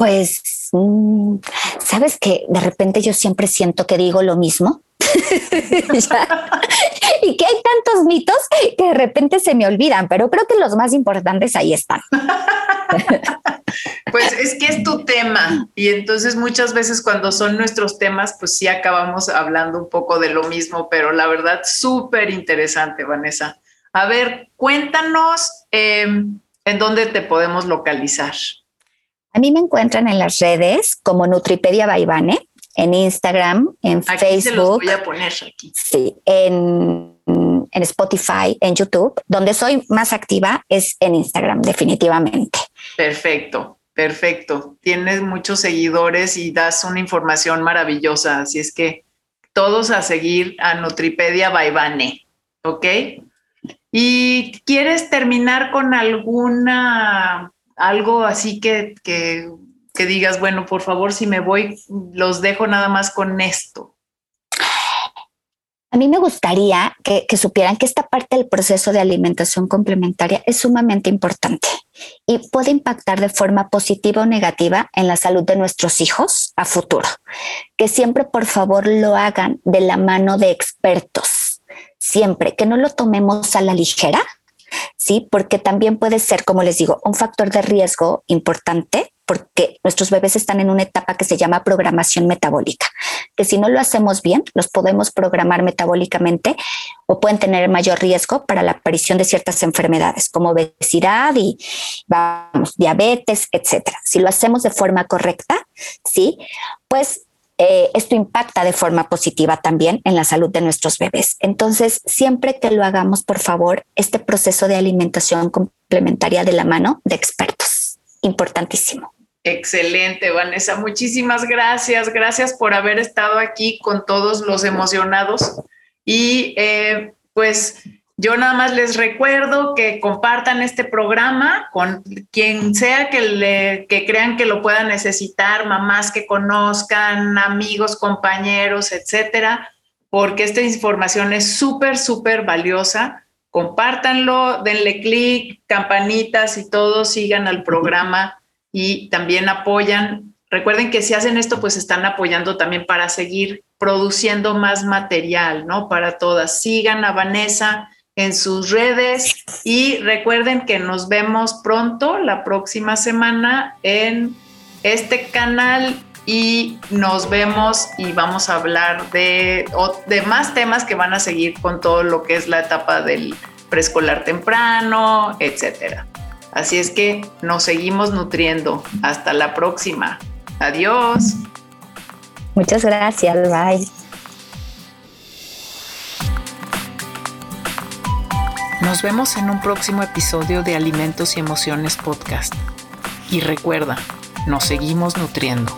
Pues, 0.00 0.42
mm, 0.72 1.36
sabes 1.78 2.16
que 2.18 2.46
de 2.48 2.60
repente 2.60 3.02
yo 3.02 3.12
siempre 3.12 3.46
siento 3.46 3.86
que 3.86 3.98
digo 3.98 4.22
lo 4.22 4.34
mismo. 4.34 4.80
y 7.22 7.36
que 7.36 7.44
hay 7.44 7.62
tantos 7.62 8.04
mitos 8.06 8.38
que 8.48 8.82
de 8.82 8.94
repente 8.94 9.40
se 9.40 9.54
me 9.54 9.66
olvidan, 9.66 10.08
pero 10.08 10.30
creo 10.30 10.46
que 10.46 10.58
los 10.58 10.74
más 10.74 10.94
importantes 10.94 11.54
ahí 11.54 11.74
están. 11.74 12.00
Pues 14.10 14.32
es 14.32 14.56
que 14.56 14.66
es 14.66 14.82
tu 14.82 15.04
tema 15.04 15.68
y 15.76 15.90
entonces 15.90 16.34
muchas 16.34 16.74
veces 16.74 17.00
cuando 17.02 17.30
son 17.30 17.56
nuestros 17.56 18.00
temas, 18.00 18.34
pues 18.40 18.56
sí 18.56 18.66
acabamos 18.66 19.28
hablando 19.28 19.78
un 19.78 19.88
poco 19.88 20.18
de 20.18 20.30
lo 20.30 20.42
mismo, 20.44 20.88
pero 20.90 21.12
la 21.12 21.28
verdad 21.28 21.60
súper 21.62 22.30
interesante, 22.30 23.04
Vanessa. 23.04 23.60
A 23.92 24.06
ver, 24.06 24.48
cuéntanos 24.56 25.66
em, 25.70 26.40
en 26.64 26.78
dónde 26.80 27.06
te 27.06 27.22
podemos 27.22 27.66
localizar. 27.66 28.34
A 29.32 29.38
mí 29.38 29.50
me 29.52 29.60
encuentran 29.60 30.08
en 30.08 30.18
las 30.18 30.38
redes 30.38 30.96
como 31.02 31.26
Nutripedia 31.26 31.86
Baibane 31.86 32.48
en 32.76 32.94
Instagram, 32.94 33.74
en 33.82 34.02
Facebook. 34.02 34.42
Se 34.42 34.52
los 34.52 34.68
voy 34.70 34.88
a 34.88 35.02
poner 35.02 35.32
aquí. 35.32 35.72
Sí, 35.74 36.16
en, 36.24 37.18
en 37.26 37.82
Spotify, 37.82 38.56
en 38.60 38.74
YouTube. 38.74 39.20
Donde 39.26 39.54
soy 39.54 39.84
más 39.88 40.12
activa 40.12 40.64
es 40.68 40.96
en 41.00 41.14
Instagram, 41.14 41.62
definitivamente. 41.62 42.58
Perfecto, 42.96 43.78
perfecto. 43.92 44.76
Tienes 44.80 45.20
muchos 45.20 45.60
seguidores 45.60 46.36
y 46.36 46.52
das 46.52 46.84
una 46.84 47.00
información 47.00 47.62
maravillosa, 47.62 48.40
así 48.40 48.58
es 48.58 48.72
que 48.72 49.04
todos 49.52 49.90
a 49.90 50.02
seguir 50.02 50.56
a 50.60 50.74
Nutripedia 50.74 51.50
Baibane, 51.50 52.26
¿ok? 52.62 52.86
¿Y 53.92 54.52
quieres 54.64 55.10
terminar 55.10 55.72
con 55.72 55.92
alguna, 55.92 57.52
algo 57.80 58.24
así 58.24 58.60
que, 58.60 58.94
que, 59.02 59.50
que 59.94 60.06
digas, 60.06 60.38
bueno, 60.38 60.66
por 60.66 60.82
favor, 60.82 61.12
si 61.12 61.26
me 61.26 61.40
voy, 61.40 61.82
los 62.12 62.40
dejo 62.40 62.66
nada 62.66 62.88
más 62.88 63.10
con 63.10 63.40
esto? 63.40 63.96
A 65.92 65.96
mí 65.96 66.06
me 66.06 66.18
gustaría 66.18 66.96
que, 67.02 67.26
supieran 67.36 67.76
que 67.76 67.84
esta 67.84 68.06
parte 68.06 68.36
del 68.36 68.48
proceso 68.48 68.92
de 68.92 69.00
alimentación 69.00 69.66
complementaria 69.66 70.40
es 70.46 70.58
sumamente 70.58 71.10
importante 71.10 71.66
y 72.26 72.38
puede 72.50 72.70
impactar 72.70 73.20
de 73.20 73.28
forma 73.28 73.70
positiva 73.70 74.22
o 74.22 74.26
negativa 74.26 74.88
en 74.94 75.08
la 75.08 75.16
salud 75.16 75.42
de 75.42 75.56
nuestros 75.56 76.00
hijos 76.00 76.52
a 76.54 76.64
futuro. 76.64 77.08
Que 77.76 77.88
siempre, 77.88 78.24
por 78.24 78.46
favor, 78.46 78.86
lo 78.86 79.16
hagan 79.16 79.60
de 79.64 79.80
la 79.80 79.96
mano 79.96 80.38
de 80.38 80.52
expertos. 80.52 81.62
Siempre, 81.98 82.54
que 82.54 82.66
no 82.66 82.76
lo 82.76 82.90
tomemos 82.90 83.56
a 83.56 83.60
la 83.60 83.74
ligera, 83.74 84.22
¿sí? 84.96 85.28
Porque 85.30 85.58
también 85.58 85.98
puede 85.98 86.18
ser, 86.18 86.44
como 86.44 86.62
les 86.62 86.78
digo, 86.78 87.00
un 87.04 87.14
factor 87.14 87.50
de 87.50 87.62
riesgo 87.62 88.24
importante 88.26 89.12
porque 89.30 89.78
nuestros 89.84 90.10
bebés 90.10 90.34
están 90.34 90.58
en 90.58 90.70
una 90.70 90.82
etapa 90.82 91.14
que 91.14 91.24
se 91.24 91.36
llama 91.36 91.62
programación 91.62 92.26
metabólica, 92.26 92.88
que 93.36 93.44
si 93.44 93.58
no 93.58 93.68
lo 93.68 93.78
hacemos 93.78 94.22
bien, 94.22 94.42
los 94.54 94.66
podemos 94.66 95.12
programar 95.12 95.62
metabólicamente 95.62 96.56
o 97.06 97.20
pueden 97.20 97.38
tener 97.38 97.68
mayor 97.68 98.00
riesgo 98.00 98.44
para 98.44 98.64
la 98.64 98.72
aparición 98.72 99.18
de 99.18 99.24
ciertas 99.24 99.62
enfermedades 99.62 100.30
como 100.30 100.50
obesidad 100.50 101.32
y 101.36 101.56
vamos, 102.08 102.74
diabetes, 102.76 103.46
etcétera. 103.52 103.98
Si 104.04 104.18
lo 104.18 104.28
hacemos 104.28 104.64
de 104.64 104.70
forma 104.70 105.04
correcta, 105.04 105.64
sí, 106.04 106.36
pues 106.88 107.22
eh, 107.62 107.90
esto 107.92 108.14
impacta 108.14 108.64
de 108.64 108.72
forma 108.72 109.10
positiva 109.10 109.58
también 109.58 110.00
en 110.04 110.16
la 110.16 110.24
salud 110.24 110.48
de 110.48 110.62
nuestros 110.62 110.96
bebés. 110.96 111.36
Entonces, 111.40 112.00
siempre 112.06 112.58
que 112.58 112.70
lo 112.70 112.82
hagamos, 112.82 113.22
por 113.22 113.38
favor, 113.38 113.84
este 113.96 114.18
proceso 114.18 114.66
de 114.66 114.76
alimentación 114.76 115.50
complementaria 115.50 116.42
de 116.42 116.52
la 116.52 116.64
mano 116.64 117.02
de 117.04 117.16
expertos, 117.16 117.98
importantísimo. 118.22 119.12
Excelente, 119.44 120.30
Vanessa. 120.30 120.76
Muchísimas 120.76 121.44
gracias. 121.44 122.08
Gracias 122.08 122.54
por 122.54 122.72
haber 122.72 122.98
estado 122.98 123.38
aquí 123.38 123.78
con 123.82 124.06
todos 124.06 124.40
los 124.40 124.64
emocionados. 124.64 125.60
Y 126.06 126.54
eh, 126.56 127.12
pues 127.34 127.82
yo 128.20 128.36
nada 128.36 128.52
más 128.52 128.74
les 128.74 128.96
recuerdo 128.96 129.74
que 129.74 129.98
compartan 129.98 130.60
este 130.60 130.84
programa 130.84 131.70
con 131.72 132.02
quien 132.30 132.74
sea 132.74 133.08
que, 133.08 133.22
le, 133.22 133.86
que 133.88 134.04
crean 134.04 134.36
que 134.36 134.44
lo 134.44 134.60
pueda 134.60 134.84
necesitar, 134.84 135.66
mamás 135.66 136.12
que 136.12 136.26
conozcan, 136.26 137.38
amigos, 137.38 137.96
compañeros, 137.96 138.92
etcétera, 138.92 139.70
porque 140.10 140.44
esta 140.44 140.60
información 140.60 141.32
es 141.32 141.56
súper, 141.56 141.96
súper 141.96 142.44
valiosa. 142.44 143.24
Compártanlo, 143.48 144.62
denle 144.62 145.00
clic, 145.00 145.62
campanitas 145.66 146.58
y 146.58 146.68
todo, 146.68 147.06
sigan 147.06 147.48
al 147.48 147.62
programa 147.62 148.38
y 148.70 149.08
también 149.08 149.48
apoyan. 149.48 150.34
Recuerden 150.50 150.90
que 150.90 151.00
si 151.00 151.14
hacen 151.14 151.38
esto, 151.38 151.58
pues 151.58 151.78
están 151.78 152.04
apoyando 152.04 152.58
también 152.58 152.84
para 152.84 153.08
seguir 153.08 153.64
produciendo 153.78 154.54
más 154.54 154.84
material, 154.84 155.66
¿no? 155.66 155.88
Para 155.88 156.18
todas. 156.18 156.60
Sigan 156.60 157.02
a 157.06 157.12
Vanessa 157.12 157.88
en 158.20 158.34
sus 158.34 158.70
redes 158.70 159.34
y 159.64 159.96
recuerden 159.98 160.66
que 160.66 160.78
nos 160.78 161.08
vemos 161.08 161.54
pronto, 161.64 162.18
la 162.18 162.44
próxima 162.44 162.96
semana, 162.96 163.76
en 163.82 164.36
este 164.82 165.28
canal 165.28 165.98
y 166.26 166.78
nos 166.90 167.30
vemos 167.30 167.88
y 167.96 168.12
vamos 168.12 168.50
a 168.50 168.56
hablar 168.56 169.10
de, 169.10 169.64
de 170.06 170.22
más 170.22 170.52
temas 170.52 170.84
que 170.84 170.94
van 170.94 171.14
a 171.14 171.20
seguir 171.20 171.54
con 171.62 171.80
todo 171.80 172.02
lo 172.02 172.22
que 172.22 172.36
es 172.36 172.46
la 172.46 172.60
etapa 172.60 173.00
del 173.00 173.34
preescolar 173.70 174.24
temprano, 174.24 175.34
etcétera. 175.40 176.06
Así 176.52 176.76
es 176.76 176.90
que 176.90 177.22
nos 177.40 177.62
seguimos 177.62 178.12
nutriendo. 178.12 178.82
Hasta 179.02 179.32
la 179.32 179.54
próxima. 179.54 180.18
Adiós. 180.58 181.36
Muchas 182.54 182.84
gracias. 182.84 183.48
Bye. 183.48 184.09
Nos 188.90 189.02
vemos 189.02 189.36
en 189.36 189.48
un 189.48 189.60
próximo 189.60 190.02
episodio 190.02 190.64
de 190.64 190.74
Alimentos 190.74 191.36
y 191.36 191.40
Emociones 191.40 191.96
Podcast. 191.96 192.52
Y 193.30 193.38
recuerda, 193.38 193.96
nos 194.48 194.64
seguimos 194.64 195.16
nutriendo. 195.16 195.72